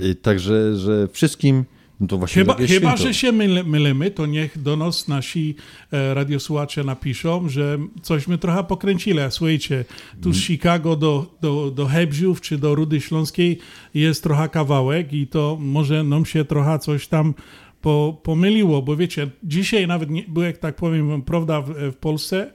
Y, 0.00 0.14
Także, 0.14 0.76
że 0.76 1.08
wszystkim, 1.08 1.64
no 2.00 2.06
to 2.06 2.18
właśnie 2.18 2.42
Chyba, 2.42 2.54
chyba 2.54 2.96
że 2.96 3.14
się 3.14 3.32
myle, 3.32 3.64
mylimy, 3.64 4.10
to 4.10 4.26
niech 4.26 4.62
do 4.62 4.76
nas 4.76 5.08
nasi 5.08 5.54
e, 5.92 6.14
radiosłuchacze 6.14 6.84
napiszą, 6.84 7.48
że 7.48 7.78
cośmy 8.02 8.38
trochę 8.38 8.64
pokręcili. 8.64 9.20
A 9.20 9.30
Słuchajcie, 9.30 9.84
tu 10.22 10.32
z 10.32 10.36
Chicago 10.36 10.96
do, 10.96 11.36
do, 11.40 11.70
do 11.70 11.86
Hebziów 11.86 12.40
czy 12.40 12.58
do 12.58 12.74
Rudy 12.74 13.00
Śląskiej 13.00 13.58
jest 13.94 14.22
trochę 14.22 14.48
kawałek 14.48 15.12
i 15.12 15.26
to 15.26 15.58
może 15.60 16.04
nam 16.04 16.26
się 16.26 16.44
trochę 16.44 16.78
coś 16.78 17.08
tam 17.08 17.34
po, 17.86 18.20
pomyliło, 18.22 18.82
bo 18.82 18.96
wiecie, 18.96 19.30
dzisiaj 19.42 19.86
nawet 19.86 20.10
nie, 20.10 20.24
było, 20.28 20.46
jak 20.46 20.58
tak 20.58 20.76
powiem, 20.76 21.22
prawda, 21.22 21.60
w, 21.60 21.74
w 21.92 21.96
Polsce 21.96 22.52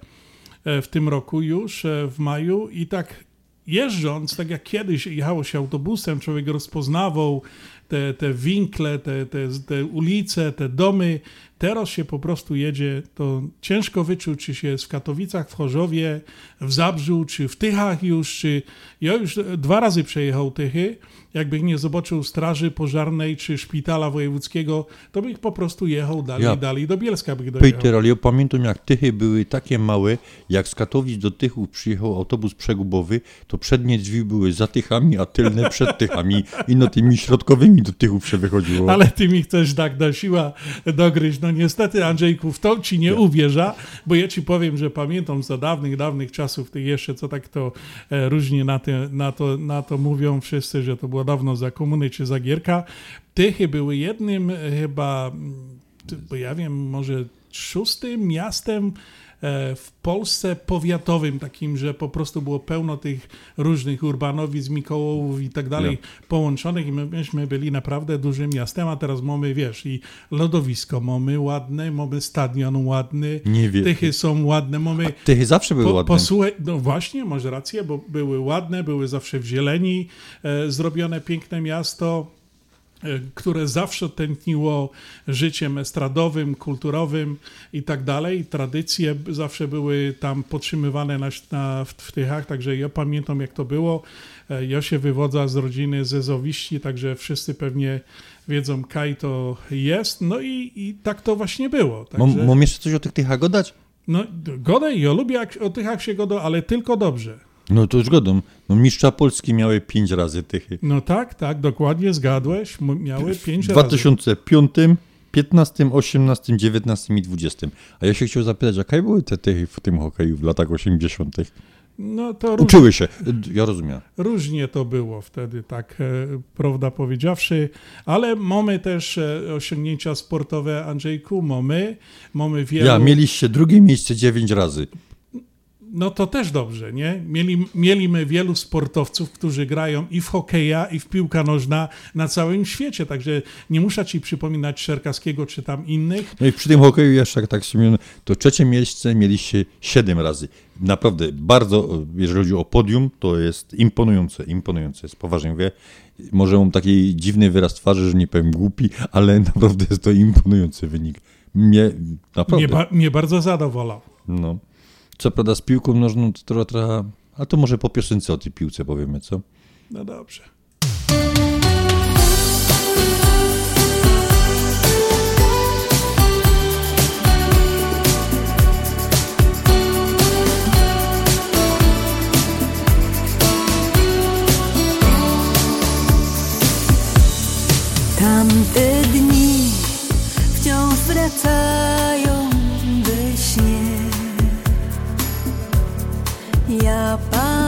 e, 0.65 0.81
w 0.81 0.87
tym 0.87 1.09
roku 1.09 1.41
już, 1.41 1.85
e, 1.85 2.07
w 2.07 2.19
maju 2.19 2.69
i 2.69 2.87
tak 2.87 3.23
jeżdżąc, 3.67 4.35
tak 4.35 4.49
jak 4.49 4.63
kiedyś 4.63 5.07
jechało 5.07 5.43
się 5.43 5.57
autobusem, 5.57 6.19
człowiek 6.19 6.47
rozpoznawał 6.47 7.41
te, 7.87 8.13
te 8.13 8.33
winkle, 8.33 8.99
te, 8.99 9.25
te, 9.25 9.47
te 9.67 9.85
ulice, 9.85 10.51
te 10.51 10.69
domy. 10.69 11.19
Teraz 11.57 11.89
się 11.89 12.05
po 12.05 12.19
prostu 12.19 12.55
jedzie, 12.55 13.01
to 13.15 13.41
ciężko 13.61 14.03
wyczuć, 14.03 14.45
czy 14.45 14.55
się 14.55 14.67
jest 14.67 14.83
w 14.83 14.87
Katowicach, 14.87 15.49
w 15.49 15.53
Chorzowie, 15.53 16.21
w 16.61 16.73
Zabrzu, 16.73 17.25
czy 17.25 17.47
w 17.47 17.55
Tychach 17.55 18.03
już, 18.03 18.37
czy... 18.39 18.61
Ja 19.01 19.13
już 19.13 19.39
dwa 19.57 19.79
razy 19.79 20.03
przejechał 20.03 20.51
Tychy, 20.51 20.97
jakbym 21.33 21.65
nie 21.65 21.77
zobaczył 21.77 22.23
straży 22.23 22.71
pożarnej, 22.71 23.37
czy 23.37 23.57
szpitala 23.57 24.09
wojewódzkiego, 24.09 24.85
to 25.11 25.21
bych 25.21 25.39
po 25.39 25.51
prostu 25.51 25.87
jechał 25.87 26.23
dalej, 26.23 26.43
Ja- 26.45 26.55
dalej, 26.55 26.87
do 26.87 26.97
Bielska 26.97 27.35
bych 27.35 27.51
dojechał. 27.51 27.71
Peter, 27.79 27.95
ale 27.95 28.07
ja 28.07 28.15
pamiętam 28.15 28.63
jak 28.63 28.77
Tychy 28.85 29.13
były 29.13 29.45
takie 29.45 29.79
małe, 29.79 30.17
jak 30.49 30.67
z 30.67 30.75
Katowic 30.75 31.17
do 31.17 31.31
Tychów 31.31 31.69
przyjechał 31.69 32.15
autobus 32.15 32.53
przegubowy, 32.53 33.21
to 33.47 33.57
przednie 33.57 33.97
drzwi 33.97 34.23
były 34.23 34.53
za 34.53 34.67
Tychami, 34.67 35.17
a 35.17 35.25
tylne 35.25 35.69
przed 35.69 35.97
Tychami 35.97 36.43
i 36.67 36.75
no 36.75 36.87
tymi 36.87 37.17
środkowymi 37.17 37.81
do 37.81 37.91
Tychów 37.91 38.27
się 38.27 38.37
wychodziło. 38.37 38.91
Ale 38.91 39.07
ty 39.07 39.27
mi 39.27 39.43
chcesz 39.43 39.73
tak 39.73 39.99
na 39.99 40.13
siła 40.13 40.53
dogryźć. 40.85 41.41
No 41.41 41.51
niestety, 41.51 42.05
Andrzejku, 42.05 42.51
w 42.51 42.59
to 42.59 42.79
ci 42.79 42.99
nie 42.99 43.15
uwierza, 43.15 43.75
bo 44.05 44.15
ja 44.15 44.27
ci 44.27 44.41
powiem, 44.41 44.77
że 44.77 44.89
pamiętam 44.89 45.43
za 45.43 45.57
dawnych, 45.57 45.97
dawnych 45.97 46.31
czasów, 46.31 46.71
ty 46.71 46.81
jeszcze 46.81 47.15
co 47.15 47.27
tak 47.27 47.47
to 47.47 47.71
e, 48.09 48.29
różnie 48.29 48.65
na, 48.65 48.79
te, 48.79 49.09
na, 49.11 49.31
to, 49.31 49.57
na 49.57 49.81
to 49.81 49.97
mówią 49.97 50.41
wszyscy, 50.41 50.83
że 50.83 50.97
to 50.97 51.07
było 51.07 51.20
dawno 51.23 51.55
za 51.55 51.71
komuny 51.71 52.09
czy 52.09 52.25
za 52.25 52.39
Gierka. 52.39 52.83
Tychy 53.33 53.67
były 53.67 53.97
jednym 53.97 54.49
e, 54.49 54.55
chyba, 54.79 55.31
bo 56.29 56.35
ja 56.35 56.55
wiem, 56.55 56.89
może 56.89 57.25
szóstym 57.51 58.27
miastem 58.27 58.93
w 59.75 59.91
Polsce 60.01 60.55
powiatowym, 60.55 61.39
takim, 61.39 61.77
że 61.77 61.93
po 61.93 62.09
prostu 62.09 62.41
było 62.41 62.59
pełno 62.59 62.97
tych 62.97 63.29
różnych 63.57 64.03
urbanowic, 64.03 64.69
i 65.41 65.49
tak 65.49 65.69
dalej 65.69 65.97
połączonych 66.27 66.87
i 66.87 66.91
my, 66.91 67.05
myśmy 67.05 67.47
byli 67.47 67.71
naprawdę 67.71 68.17
dużym 68.17 68.49
miastem, 68.49 68.87
a 68.87 68.95
teraz 68.95 69.21
mamy, 69.21 69.53
wiesz, 69.53 69.85
i 69.85 70.01
lodowisko 70.31 70.99
mamy 70.99 71.39
ładne, 71.39 71.91
mamy 71.91 72.21
stadion 72.21 72.85
ładny, 72.85 73.39
Nie 73.45 73.69
wiem. 73.69 73.83
Tychy 73.83 74.13
są 74.13 74.45
ładne, 74.45 74.79
mamy... 74.79 75.13
Tychy 75.23 75.45
zawsze 75.45 75.75
były 75.75 75.93
ładne. 75.93 76.07
Posłuchaj, 76.07 76.53
no 76.65 76.77
właśnie, 76.77 77.25
masz 77.25 77.43
rację, 77.43 77.83
bo 77.83 77.97
były 77.97 78.39
ładne, 78.39 78.83
były 78.83 79.07
zawsze 79.07 79.39
w 79.39 79.45
zieleni, 79.45 80.07
e, 80.43 80.71
zrobione 80.71 81.21
piękne 81.21 81.61
miasto, 81.61 82.31
e, 82.37 82.40
które 83.35 83.67
zawsze 83.67 84.09
tętniło 84.09 84.89
życiem 85.27 85.77
estradowym, 85.77 86.55
kulturowym 86.55 87.37
i 87.73 87.83
tak 87.83 88.03
dalej. 88.03 88.45
Tradycje 88.45 89.15
zawsze 89.29 89.67
były 89.67 90.15
tam 90.19 90.43
podtrzymywane 90.43 91.17
na, 91.17 91.29
na, 91.51 91.85
w, 91.85 91.89
w 91.89 92.11
Tychach, 92.11 92.45
także 92.45 92.77
ja 92.77 92.89
pamiętam 92.89 93.41
jak 93.41 93.53
to 93.53 93.65
było. 93.65 94.01
E, 94.49 94.65
Ja 94.65 94.81
się 94.81 94.99
wywodza 94.99 95.47
z 95.47 95.55
rodziny 95.55 96.05
Zezowiści, 96.05 96.79
także 96.79 97.15
wszyscy 97.15 97.53
pewnie 97.53 97.99
wiedzą, 98.47 98.83
kaj 98.83 99.15
to 99.15 99.57
jest. 99.71 100.21
No 100.21 100.39
i, 100.39 100.71
i 100.75 100.95
tak 101.03 101.21
to 101.21 101.35
właśnie 101.35 101.69
było. 101.69 102.05
Także... 102.05 102.37
Mam, 102.37 102.47
mam 102.47 102.61
jeszcze 102.61 102.79
coś 102.79 102.93
o 102.93 102.99
tych 102.99 103.11
Tychach 103.11 103.39
gadać? 103.39 103.73
No, 104.07 104.23
godę, 104.57 104.95
ja 104.95 105.13
lubię 105.13 105.35
jak 105.35 105.57
o 105.61 105.69
Tychach 105.69 106.03
się 106.03 106.13
godo, 106.13 106.41
ale 106.41 106.61
tylko 106.61 106.97
dobrze. 106.97 107.39
No 107.71 107.87
to 107.87 107.97
już 107.97 108.09
godą. 108.09 108.41
No 108.69 108.75
mistrza 108.75 109.11
Polski 109.11 109.53
miały 109.53 109.81
pięć 109.81 110.11
razy 110.11 110.43
Tychy. 110.43 110.79
No 110.81 111.01
tak, 111.01 111.35
tak, 111.35 111.59
dokładnie 111.59 112.13
zgadłeś. 112.13 112.77
Miały 112.81 113.35
pięć 113.35 113.65
W 113.65 113.69
razy. 113.69 113.79
2005, 113.79 114.71
15, 115.31 115.91
18, 115.91 116.57
19 116.57 117.13
i 117.15 117.21
20. 117.21 117.67
A 117.99 118.05
ja 118.05 118.13
się 118.13 118.25
chciał 118.25 118.43
zapytać, 118.43 118.75
jakie 118.77 119.01
były 119.01 119.23
te 119.23 119.37
Tychy 119.37 119.67
w 119.67 119.79
tym 119.79 119.99
hokeju 119.99 120.37
w 120.37 120.43
latach 120.43 120.71
80. 120.71 121.35
No 121.99 122.33
to 122.33 122.55
róż, 122.55 122.65
Uczyły 122.65 122.93
się. 122.93 123.07
Ja 123.53 123.65
rozumiem. 123.65 124.01
różnie 124.17 124.67
to 124.67 124.85
było 124.85 125.21
wtedy, 125.21 125.63
tak 125.63 125.95
e, 125.99 126.05
prawda 126.55 126.91
powiedziawszy, 126.91 127.69
ale 128.05 128.35
mamy 128.35 128.79
też 128.79 129.17
e, 129.17 129.53
osiągnięcia 129.55 130.15
sportowe 130.15 130.85
Andrzejku, 130.85 131.41
mamy, 131.41 131.97
mamy 132.33 132.65
wielu... 132.65 132.85
Ja, 132.85 132.99
mieliście 132.99 133.49
drugie 133.49 133.81
miejsce 133.81 134.15
9 134.15 134.51
razy. 134.51 134.87
No 135.93 136.11
to 136.11 136.27
też 136.27 136.51
dobrze, 136.51 136.93
nie? 136.93 137.23
Mieli, 137.27 137.65
mieliśmy 137.75 138.25
wielu 138.25 138.55
sportowców, 138.55 139.31
którzy 139.31 139.65
grają 139.65 140.05
i 140.11 140.21
w 140.21 140.27
hokeja, 140.27 140.85
i 140.85 140.99
w 140.99 141.05
piłka 141.05 141.43
nożna 141.43 141.89
na 142.15 142.27
całym 142.27 142.65
świecie, 142.65 143.05
także 143.05 143.41
nie 143.69 143.81
muszę 143.81 144.05
ci 144.05 144.21
przypominać 144.21 144.81
Szerkaskiego 144.81 145.45
czy 145.45 145.63
tam 145.63 145.87
innych. 145.87 146.35
No 146.39 146.47
i 146.47 146.51
przy 146.51 146.69
tym 146.69 146.79
hokeju 146.79 147.11
jeszcze 147.11 147.47
tak 147.47 147.65
sobie, 147.65 147.97
to 148.25 148.35
trzecie 148.35 148.65
miejsce 148.65 149.15
mieliście 149.15 149.65
7 149.81 150.19
razy. 150.19 150.47
Naprawdę 150.81 151.31
bardzo, 151.31 152.05
jeżeli 152.15 152.39
chodzi 152.39 152.55
o 152.55 152.65
podium, 152.65 153.09
to 153.19 153.39
jest 153.39 153.73
imponujące, 153.73 154.43
imponujące 154.43 154.99
jest, 155.03 155.15
poważnie 155.15 155.51
mówię. 155.51 155.71
Może 156.31 156.57
mam 156.57 156.71
taki 156.71 157.15
dziwny 157.15 157.51
wyraz 157.51 157.73
twarzy, 157.73 158.09
że 158.09 158.17
nie 158.17 158.27
powiem 158.27 158.51
głupi, 158.51 158.89
ale 159.11 159.39
naprawdę 159.55 159.85
jest 159.89 160.03
to 160.03 160.11
imponujący 160.11 160.87
wynik. 160.87 161.21
Mnie 161.55 161.91
naprawdę. 162.35 162.55
Mnie, 162.55 162.67
ba, 162.67 162.87
mnie 162.91 163.11
bardzo 163.11 163.41
zadowalał. 163.41 164.01
No. 164.27 164.57
Co 165.21 165.31
prawda 165.31 165.55
z 165.55 165.61
piłką 165.61 165.93
nożną 165.93 166.33
to 166.33 166.41
trochę, 166.45 166.65
trochę, 166.65 167.03
a 167.37 167.45
to 167.45 167.57
może 167.57 167.77
po 167.77 167.89
piosence 167.89 168.33
o 168.33 168.37
tej 168.37 168.51
piłce 168.51 168.85
powiemy, 168.85 169.19
co? 169.19 169.41
No 169.91 170.05
dobrze. 170.05 170.43
Tamte 188.19 189.01
dni 189.01 189.71
wciąż 190.55 190.95
wracają 190.95 191.70
Ja 196.91 197.60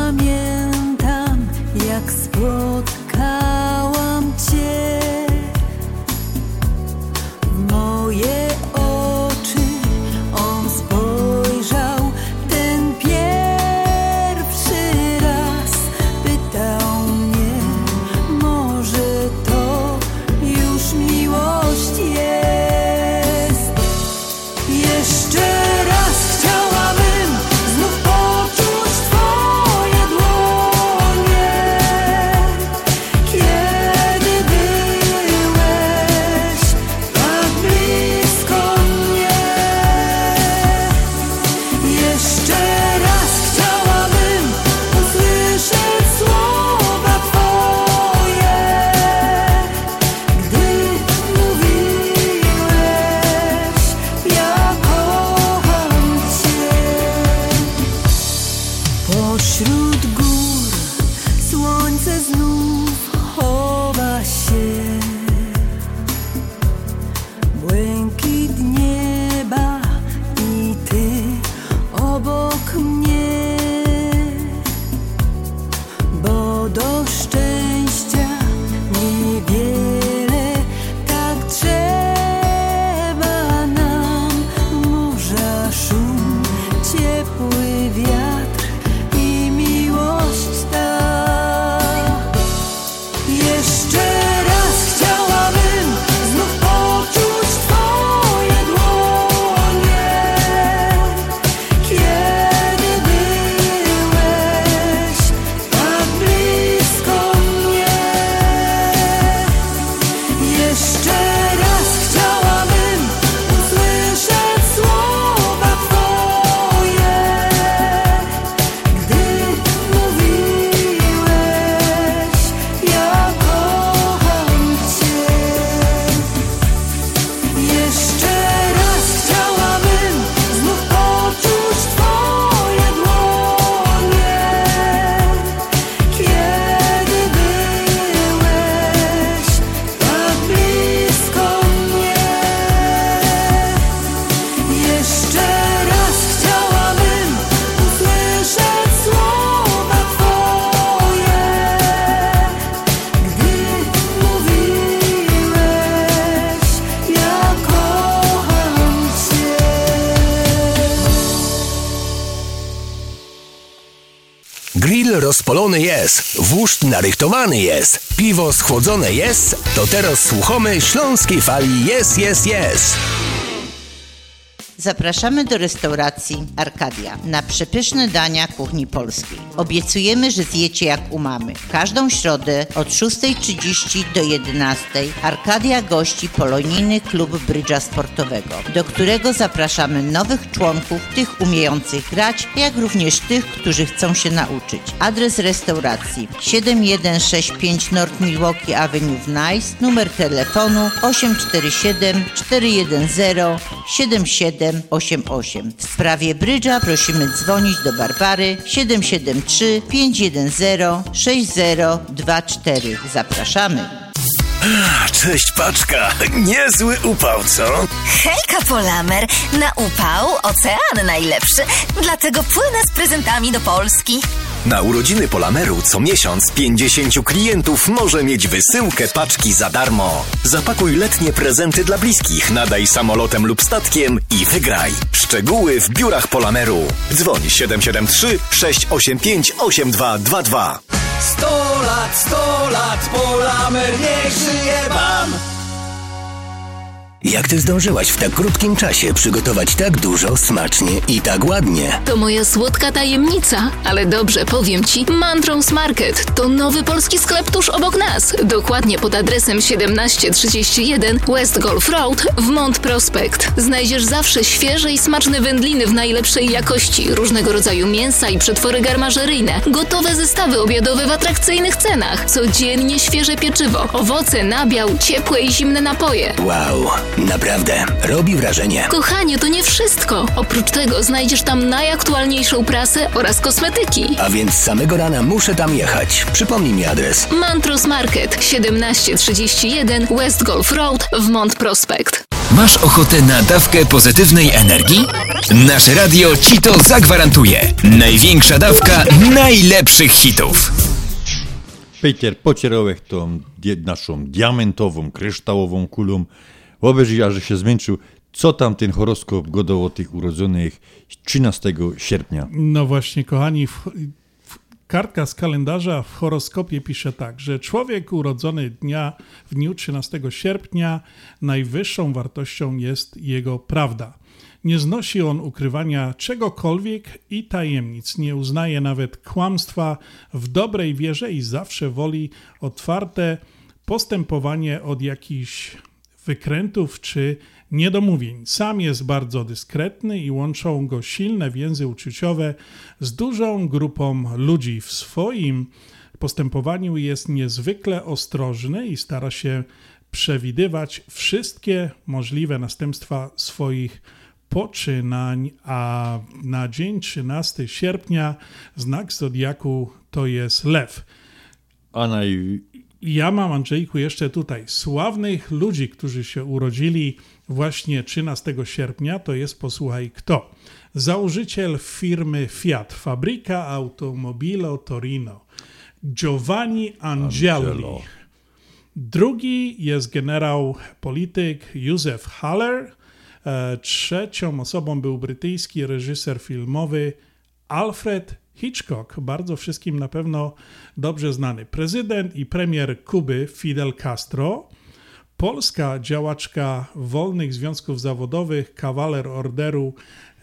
narychtowany 166.94 167.60
jest, 167.60 168.00
piwo 168.18 168.54
schłodzone 168.54 169.14
jest, 169.14 169.56
to 169.76 169.88
teraz 169.88 170.20
słuchamy 170.20 170.82
śląskiej 170.82 171.42
fali 171.42 171.86
jest, 171.86 172.18
jest, 172.18 172.48
jest. 172.48 172.98
Zapraszamy 174.84 175.46
do 175.46 175.58
restauracji 175.58 176.38
Arkadia 176.56 177.18
na 177.26 177.42
przepyszne 177.42 178.08
dania 178.08 178.48
kuchni 178.48 178.88
polskiej. 178.88 179.38
Obiecujemy, 179.58 180.32
że 180.32 180.44
zjecie 180.44 180.86
jak 180.86 181.02
u 181.10 181.20
mamy. 181.20 181.54
Każdą 181.72 182.10
środę 182.10 182.66
od 182.76 182.88
6.30 182.88 184.04
do 184.16 184.22
11.00 184.22 184.76
Arkadia 185.22 185.82
gości 185.82 186.30
polonijny 186.30 187.02
klub 187.02 187.46
brydża 187.46 187.80
sportowego, 187.80 188.56
do 188.74 188.84
którego 188.84 189.34
zapraszamy 189.34 190.04
nowych 190.04 190.52
członków, 190.52 191.02
tych 191.16 191.42
umiejących 191.42 192.10
grać, 192.10 192.48
jak 192.56 192.78
również 192.78 193.20
tych, 193.20 193.46
którzy 193.46 193.86
chcą 193.86 194.14
się 194.14 194.32
nauczyć. 194.32 194.82
Adres 195.00 195.40
restauracji 195.40 196.28
7165 196.40 197.92
North 197.92 198.22
Milwaukee 198.22 198.74
Avenue 198.74 199.18
w 199.18 199.28
Nice, 199.28 199.76
numer 199.82 200.10
telefonu 200.10 200.90
847 201.02 202.24
410 202.36 203.62
77 203.88 204.73
88. 204.90 205.74
W 205.78 205.84
sprawie 205.84 206.36
brydża 206.36 206.80
prosimy 206.80 207.28
dzwonić 207.28 207.76
do 207.84 207.94
Barbary 207.94 208.58
773 208.66 209.82
510 209.90 210.54
6024. 211.14 212.98
Zapraszamy. 213.14 214.03
Cześć 215.12 215.52
paczka, 215.52 216.10
niezły 216.32 216.98
upał, 217.04 217.44
co? 217.44 217.88
Hejka 218.24 218.66
Polamer, 218.70 219.28
na 219.60 219.72
upał 219.72 220.36
ocean 220.44 221.06
najlepszy, 221.06 221.62
dlatego 222.02 222.44
płynę 222.44 222.84
z 222.88 222.92
prezentami 222.96 223.52
do 223.52 223.60
Polski. 223.60 224.22
Na 224.66 224.82
urodziny 224.82 225.28
Polameru 225.28 225.82
co 225.82 226.00
miesiąc 226.00 226.52
50 226.52 227.26
klientów 227.26 227.88
może 227.88 228.24
mieć 228.24 228.48
wysyłkę 228.48 229.08
paczki 229.08 229.54
za 229.54 229.70
darmo. 229.70 230.26
Zapakuj 230.44 230.96
letnie 230.96 231.34
prezenty 231.34 231.84
dla 231.84 231.98
bliskich, 231.98 232.52
nadaj 232.52 232.88
samolotem 232.88 233.46
lub 233.46 233.62
statkiem 233.62 234.20
i 234.42 234.46
wygraj. 234.46 234.92
Szczegóły 235.12 235.82
w 235.82 235.90
biurach 235.90 236.28
Polameru. 236.28 236.88
Dzwoń 237.14 237.42
773 237.50 238.40
685 238.52 239.52
8222. 239.60 241.03
100 241.20 241.48
lat, 241.82 242.16
100 242.16 242.70
lat, 242.70 243.10
Polamer 243.14 244.00
niech 244.00 244.32
żyje 244.32 244.90
wam! 244.90 245.63
Jak 247.24 247.48
ty 247.48 247.60
zdążyłaś 247.60 248.10
w 248.10 248.18
tak 248.18 248.32
krótkim 248.32 248.76
czasie 248.76 249.14
przygotować 249.14 249.76
tak 249.76 249.98
dużo, 249.98 250.38
smacznie 250.38 250.92
i 251.08 251.22
tak 251.22 251.46
ładnie? 251.46 252.00
To 252.06 252.16
moja 252.16 252.46
słodka 252.46 252.92
tajemnica, 252.92 253.72
ale 253.84 254.06
dobrze 254.06 254.46
powiem 254.46 254.84
ci. 254.84 255.06
Mantrons 255.12 255.72
Market 255.72 256.36
to 256.36 256.50
nowy 256.50 256.84
polski 256.84 257.18
sklep 257.18 257.52
tuż 257.52 257.70
obok 257.70 257.98
nas. 257.98 258.36
Dokładnie 258.44 259.00
pod 259.00 259.16
adresem 259.16 259.58
1731 259.58 261.20
West 261.28 261.60
Golf 261.60 261.90
Road 261.90 262.28
w 262.38 262.48
Mont 262.48 262.80
Prospect. 262.80 263.48
Znajdziesz 263.58 264.04
zawsze 264.04 264.44
świeże 264.44 264.92
i 264.92 264.98
smaczne 264.98 265.42
wędliny 265.42 265.88
w 265.88 265.94
najlepszej 265.94 266.52
jakości, 266.52 267.16
różnego 267.16 267.54
rodzaju 267.54 267.88
mięsa 267.88 268.30
i 268.30 268.40
przetwory 268.40 268.82
garmażeryjne, 268.82 269.62
gotowe 269.68 270.16
zestawy 270.16 270.62
obiadowe 270.62 271.08
w 271.08 271.12
atrakcyjnych 271.12 271.76
cenach, 271.76 272.26
codziennie 272.26 273.00
świeże 273.00 273.36
pieczywo, 273.36 273.88
owoce, 273.94 274.44
nabiał, 274.44 274.98
ciepłe 274.98 275.42
i 275.42 275.52
zimne 275.52 275.82
napoje. 275.82 276.34
Wow, 276.40 276.92
naprawdę, 277.18 277.86
robi 278.04 278.36
wrażenie. 278.36 278.88
Kochanie, 278.90 279.40
to 279.40 279.48
nie 279.48 279.64
wszystko. 279.64 280.26
Oprócz 280.36 280.72
tego 280.72 281.04
znajdziesz 281.04 281.42
tam 281.42 281.70
najaktualniejszą 281.70 282.66
prasę 282.66 283.08
oraz 283.16 283.40
kosmetyki. 283.42 284.18
A 284.20 284.30
więc 284.30 284.54
samego 284.54 284.98
rana 284.98 285.22
muszę 285.22 285.56
tam 285.56 285.76
jechać. 285.76 286.26
Przypomnij 286.34 286.74
mi 286.74 286.86
adres. 286.86 287.28
Mantros 287.32 287.86
Market 287.86 288.38
1731 288.38 290.08
West 290.18 290.44
Golf 290.44 290.72
Road 290.72 291.10
w 291.20 291.30
Mont 291.30 291.56
Prospect. 291.56 292.24
Masz 292.52 292.78
ochotę 292.78 293.22
na 293.22 293.42
dawkę 293.42 293.86
pozytywnej 293.86 294.52
energii? 294.52 295.06
Nasze 295.52 295.94
radio 295.94 296.38
ci 296.38 296.62
to 296.62 296.84
zagwarantuje. 296.84 297.74
Największa 297.84 298.60
dawka 298.60 299.04
najlepszych 299.34 300.12
hitów. 300.12 300.72
Peter 302.02 302.38
Pocierołek 302.38 303.00
tą 303.00 303.40
naszą 303.86 304.26
diamentową, 304.26 305.12
kryształową 305.12 305.88
kulą. 305.88 306.26
Obejrzyj, 306.84 307.20
że 307.30 307.42
się 307.42 307.58
zmęczył. 307.58 307.98
Co 308.34 308.54
tam 308.54 308.76
ten 308.76 308.92
horoskop 308.92 309.50
godał 309.50 309.86
o 309.86 309.90
tych 309.90 310.14
urodzonych 310.14 310.82
13 311.26 311.74
sierpnia? 311.98 312.48
No 312.52 312.86
właśnie, 312.86 313.24
kochani, 313.24 313.68
w, 313.68 313.90
w, 314.44 314.60
kartka 314.88 315.26
z 315.26 315.36
kalendarza 315.36 316.04
w 316.04 316.14
horoskopie 316.14 316.82
pisze 316.82 317.14
tak, 317.14 317.40
że 317.40 317.60
człowiek 317.60 318.14
urodzony 318.14 318.70
dnia 318.70 319.14
w 319.52 319.56
dniu 319.56 319.76
13 319.76 320.22
sierpnia 320.30 321.02
najwyższą 321.42 322.14
wartością 322.14 322.78
jest 322.78 323.18
jego 323.18 323.60
prawda. 323.60 324.14
Nie 324.64 324.80
znosi 324.80 325.22
on 325.22 325.40
ukrywania 325.40 326.14
czegokolwiek 326.14 327.20
i 327.30 327.44
tajemnic, 327.44 328.18
nie 328.18 328.36
uznaje 328.36 328.82
nawet 328.82 329.18
kłamstwa 329.18 329.98
w 330.34 330.48
dobrej 330.48 330.96
wierze 330.96 331.32
i 331.32 331.42
zawsze 331.42 331.90
woli 331.90 332.30
otwarte 332.62 333.38
postępowanie 333.86 334.82
od 334.82 335.02
jakichś 335.02 335.78
wykrętów 336.26 337.00
czy 337.02 337.38
niedomówień. 337.72 338.46
Sam 338.46 338.82
jest 338.82 339.06
bardzo 339.06 339.46
dyskretny 339.46 340.20
i 340.20 340.32
łączą 340.32 340.88
go 340.88 341.02
silne 341.02 341.52
więzy 341.52 341.88
uczuciowe 341.88 342.56
z 343.00 343.16
dużą 343.16 343.68
grupą 343.68 344.38
ludzi. 344.38 344.82
W 344.82 344.92
swoim 344.92 345.66
postępowaniu 346.20 346.98
jest 346.98 347.30
niezwykle 347.30 348.06
ostrożny 348.06 348.88
i 348.88 348.98
stara 348.98 349.32
się 349.32 349.64
przewidywać 350.12 351.02
wszystkie 351.10 351.92
możliwe 352.06 352.60
następstwa 352.60 353.32
swoich 353.36 354.02
poczynań, 354.50 355.52
a 355.64 356.20
na 356.44 356.68
dzień 356.68 357.00
13 357.00 357.68
sierpnia 357.68 358.36
znak 358.76 359.14
zodiaku 359.14 359.92
to 360.12 360.26
jest 360.26 360.66
lew. 360.66 361.06
A 361.94 362.08
naj... 362.08 362.62
Ja 363.06 363.32
mam, 363.32 363.52
Andrzejku, 363.52 363.98
jeszcze 363.98 364.30
tutaj 364.30 364.64
sławnych 364.68 365.52
ludzi, 365.52 365.90
którzy 365.90 366.24
się 366.24 366.44
urodzili 366.44 367.18
właśnie 367.50 368.04
13 368.04 368.56
sierpnia, 368.64 369.20
to 369.20 369.34
jest, 369.34 369.60
posłuchaj, 369.60 370.12
kto? 370.12 370.52
Założyciel 370.94 371.80
firmy 371.80 372.48
Fiat, 372.48 372.94
Fabryka 372.94 373.68
Automobilo 373.68 374.78
Torino, 374.78 375.46
Giovanni 376.06 376.94
Angeli. 377.00 377.50
Angelo. 377.50 378.02
Drugi 378.96 379.86
jest 379.86 380.14
generał 380.14 380.76
polityk 381.02 381.72
Józef 381.76 382.26
Haller. 382.26 382.96
E, 383.46 383.78
Trzecią 383.78 384.60
osobą 384.60 385.02
był 385.02 385.18
brytyjski 385.18 385.86
reżyser 385.86 386.40
filmowy 386.40 387.14
Alfred 387.68 388.43
Hitchcock, 388.56 389.20
bardzo 389.20 389.56
wszystkim 389.56 390.00
na 390.00 390.08
pewno 390.08 390.54
dobrze 390.98 391.34
znany. 391.34 391.66
Prezydent 391.66 392.36
i 392.36 392.46
premier 392.46 393.04
Kuby 393.04 393.48
Fidel 393.52 393.94
Castro, 393.94 394.70
polska 395.38 396.00
działaczka 396.00 396.86
wolnych 396.96 397.54
związków 397.54 398.02
zawodowych, 398.02 398.74
kawaler 398.74 399.28
Orderu 399.28 399.94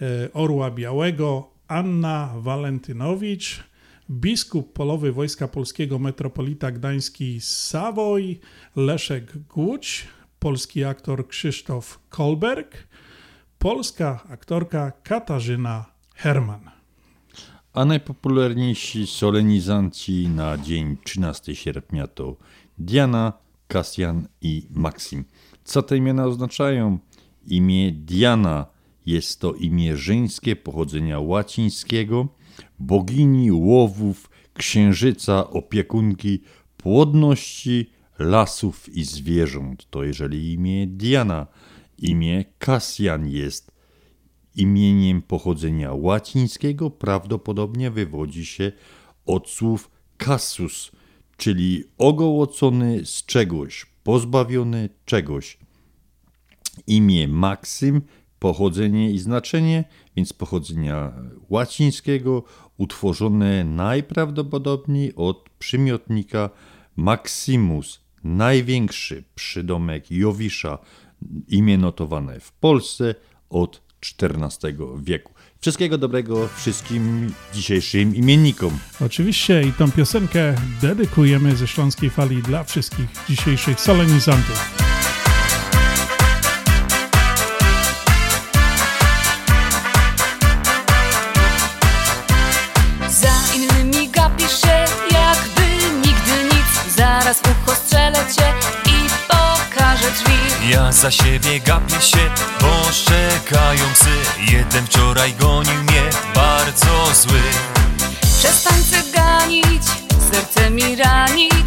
e, 0.03 0.33
Orła 0.33 0.71
Białego 0.71 1.51
Anna 1.69 2.35
Walentynowicz, 2.37 3.65
biskup 4.11 4.73
polowy 4.73 5.13
Wojska 5.13 5.49
Polskiego 5.49 5.99
metropolita 5.99 6.71
gdański 6.71 7.41
Sawoj 7.41 8.41
Leszek 8.77 9.39
Głódź, 9.39 10.09
polski 10.39 10.85
aktor 10.85 11.29
Krzysztof 11.29 12.01
Kolberg, 12.09 12.89
polska 13.59 14.21
aktorka 14.29 14.93
Katarzyna 15.03 15.85
Herman. 16.15 16.70
A 17.73 17.85
najpopularniejsi 17.85 19.07
solenizanci 19.07 20.29
na 20.29 20.59
dzień 20.59 20.97
13 21.05 21.57
sierpnia 21.57 22.07
to 22.07 22.37
Diana, 22.79 23.33
Kasjan 23.69 24.29
i 24.43 24.67
Maksim. 24.71 25.25
Co 25.65 25.83
te 25.83 25.97
imiona 25.97 26.27
oznaczają? 26.27 26.99
Imię 27.47 27.93
Diana 27.93 28.67
jest 29.07 29.41
to 29.41 29.55
imię 29.55 29.97
żeńskie 29.97 30.57
pochodzenia 30.57 31.21
łacińskiego, 31.21 32.29
bogini 32.79 33.53
łowów, 33.53 34.31
księżyca, 34.55 35.51
opiekunki, 35.51 36.41
płodności, 36.77 37.91
lasów 38.19 38.89
i 38.89 39.05
zwierząt. 39.05 39.91
To 39.91 40.05
jeżeli 40.05 40.53
imię 40.53 40.87
Diana. 40.87 41.47
Imię 41.99 42.45
Kasjan 42.59 43.29
jest 43.29 43.80
imieniem 44.57 45.23
pochodzenia 45.23 45.93
łacińskiego, 45.93 46.91
prawdopodobnie 46.91 47.91
wywodzi 47.91 48.47
się 48.47 48.73
od 49.27 49.51
słów 49.51 49.91
casus, 50.17 50.93
czyli 51.37 51.85
ogołocony 51.99 53.07
z 53.07 53.25
czegoś, 53.25 53.87
pozbawiony 54.03 54.89
czegoś. 55.05 55.59
Imię 56.87 57.29
Maksym 57.29 58.03
Pochodzenie 58.41 59.11
i 59.11 59.19
znaczenie, 59.19 59.85
więc 60.17 60.33
pochodzenia 60.33 61.13
łacińskiego, 61.51 62.45
utworzone 62.77 63.65
najprawdopodobniej 63.65 65.15
od 65.17 65.51
przymiotnika 65.59 66.51
Maximus, 66.97 68.01
największy 68.25 69.25
przydomek 69.35 70.11
Jowisza, 70.11 70.79
imię 71.49 71.79
notowane 71.79 72.41
w 72.41 72.53
Polsce 72.53 73.15
od 73.51 73.83
XIV 74.03 74.77
wieku. 75.03 75.33
Wszystkiego 75.61 75.99
dobrego 75.99 76.49
wszystkim 76.57 77.33
dzisiejszym 77.55 78.17
imiennikom. 78.17 78.79
Oczywiście 79.01 79.63
i 79.63 79.73
tą 79.73 79.91
piosenkę 79.91 80.55
dedykujemy 80.83 81.57
ze 81.57 81.67
Śląskiej 81.67 82.11
Fali 82.11 82.43
dla 82.43 82.65
wszystkich 82.65 83.07
dzisiejszych 83.29 83.81
solenizantów. 83.81 84.90
Ja 100.71 100.93
za 100.93 101.11
siebie 101.11 101.61
gapię 101.61 102.01
się, 102.01 102.31
bo 102.61 102.93
szczekają 102.93 103.85
psy 103.95 104.17
Jeden 104.53 104.87
wczoraj 104.87 105.35
gonił 105.35 105.83
mnie, 105.83 106.03
bardzo 106.35 107.15
zły. 107.15 107.41
Przestań 108.39 108.83
cyganić, 108.91 109.83
serce 110.33 110.71
mi 110.71 110.97
ranić 110.97 111.67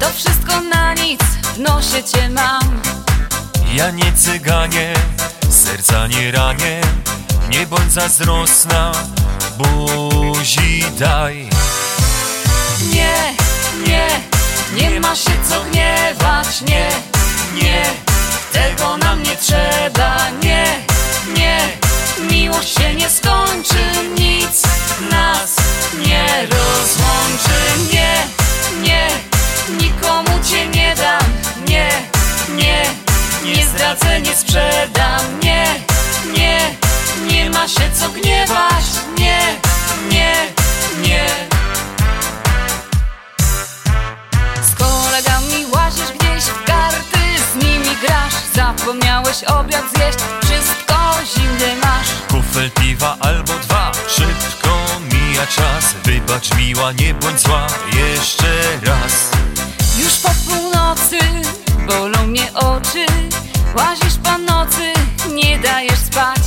To 0.00 0.10
wszystko 0.10 0.60
na 0.60 0.94
nic, 0.94 1.20
w 1.54 1.58
nosie 1.58 2.04
cię 2.04 2.28
mam. 2.28 2.80
Ja 3.74 3.90
nie 3.90 4.12
cyganie, 4.12 4.94
serca 5.50 6.06
nie 6.06 6.32
ranię 6.32 6.80
Nie 7.48 7.66
bądź 7.66 7.92
zazdrosna, 7.92 8.92
buzi 9.58 10.84
daj. 10.98 11.48
Nie, 12.92 13.34
nie, 13.86 14.08
nie 14.76 15.00
ma 15.00 15.16
się 15.16 15.32
co 15.48 15.64
gniewać 15.64 16.60
Nie, 16.60 16.88
nie, 17.62 18.11
tego 18.52 18.96
nam 18.96 19.22
nie 19.22 19.36
trzeba 19.36 20.16
Nie, 20.42 20.64
nie, 21.36 21.58
miłość 22.30 22.78
się 22.78 22.94
nie 22.94 23.10
skończy 23.10 23.84
Nic 24.18 24.62
nas 25.10 25.56
nie 26.06 26.26
rozłączy. 26.42 27.92
Nie, 27.92 28.14
nie, 28.82 29.08
nikomu 29.80 30.44
cię 30.50 30.66
nie 30.66 30.94
dam 30.94 31.22
Nie, 31.68 31.88
nie, 32.56 32.82
nie 33.44 33.66
zdradzę, 33.66 34.20
nie 34.20 34.36
sprzedam 34.36 35.40
Nie, 35.42 35.66
nie, 36.38 36.58
nie 37.26 37.50
ma 37.50 37.68
się 37.68 37.90
co 38.00 38.08
gniewać 38.08 38.84
Nie, 39.18 39.38
nie, 40.10 40.34
nie 41.02 41.51
Zapomniałeś 48.54 49.44
obiad 49.44 49.84
zjeść 49.96 50.18
Wszystko 50.44 50.94
zimne 51.34 51.76
masz. 51.76 52.08
Kufel 52.28 52.70
piwa 52.70 53.16
albo 53.20 53.52
dwa, 53.52 53.92
szybko 54.08 54.78
mija 55.12 55.46
czas. 55.46 55.94
Wybacz 56.04 56.54
miła, 56.54 56.92
nie 56.92 57.14
bądź 57.14 57.40
zła, 57.40 57.66
jeszcze 57.86 58.62
raz. 58.82 59.30
Już 59.98 60.12
po 60.18 60.30
północy 60.46 61.18
Bolą 61.86 62.26
mnie 62.26 62.52
oczy. 62.54 63.06
Łazisz 63.76 64.16
po 64.22 64.38
nocy 64.38 64.92
Nie 65.34 65.58
dajesz 65.58 65.98
spać. 65.98 66.38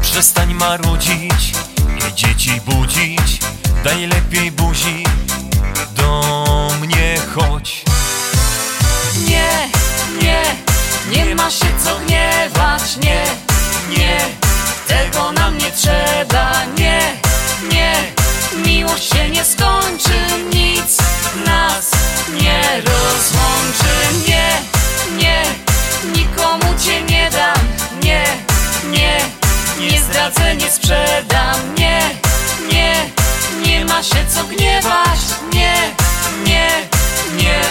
Przestań 0.00 0.54
marudzić 0.54 1.54
i 1.98 2.14
dzieci 2.14 2.60
budzić. 2.66 3.40
Daj 3.84 4.06
lepiej 4.06 4.52
buzi, 4.52 5.04
do 5.96 6.68
mnie 6.80 7.16
chodź. 7.34 7.84
Nie, 9.28 9.68
nie, 10.22 10.42
nie 11.12 11.34
ma 11.34 11.50
się 11.50 11.66
co 11.84 11.96
gniewać 11.98 12.96
Nie, 12.96 13.24
nie, 13.98 14.18
tego 14.88 15.32
nam 15.32 15.58
nie 15.58 15.70
trzeba 15.70 16.52
Nie, 16.78 17.00
nie, 17.72 17.94
miłość 18.66 19.08
się 19.14 19.30
nie 19.30 19.44
skończy 19.44 20.18
Nic 20.54 20.98
nas 21.46 21.90
nie 22.40 22.62
rozłączy 22.80 23.94
Nie, 24.28 24.58
nie, 25.16 25.42
nikomu 26.16 26.78
cię 26.84 27.02
nie 27.02 27.30
dam 27.30 27.58
Nie, 28.02 28.24
nie, 28.90 29.16
nie 29.80 30.02
zdradzę, 30.02 30.56
nie 30.56 30.70
sprzedam 30.70 31.74
Nie, 31.78 32.00
nie, 32.72 32.94
nie 33.66 33.84
ma 33.84 34.02
się 34.02 34.26
co 34.34 34.44
gniewać 34.44 35.20
Nie, 35.52 35.74
nie, 36.46 36.68
nie. 37.36 37.62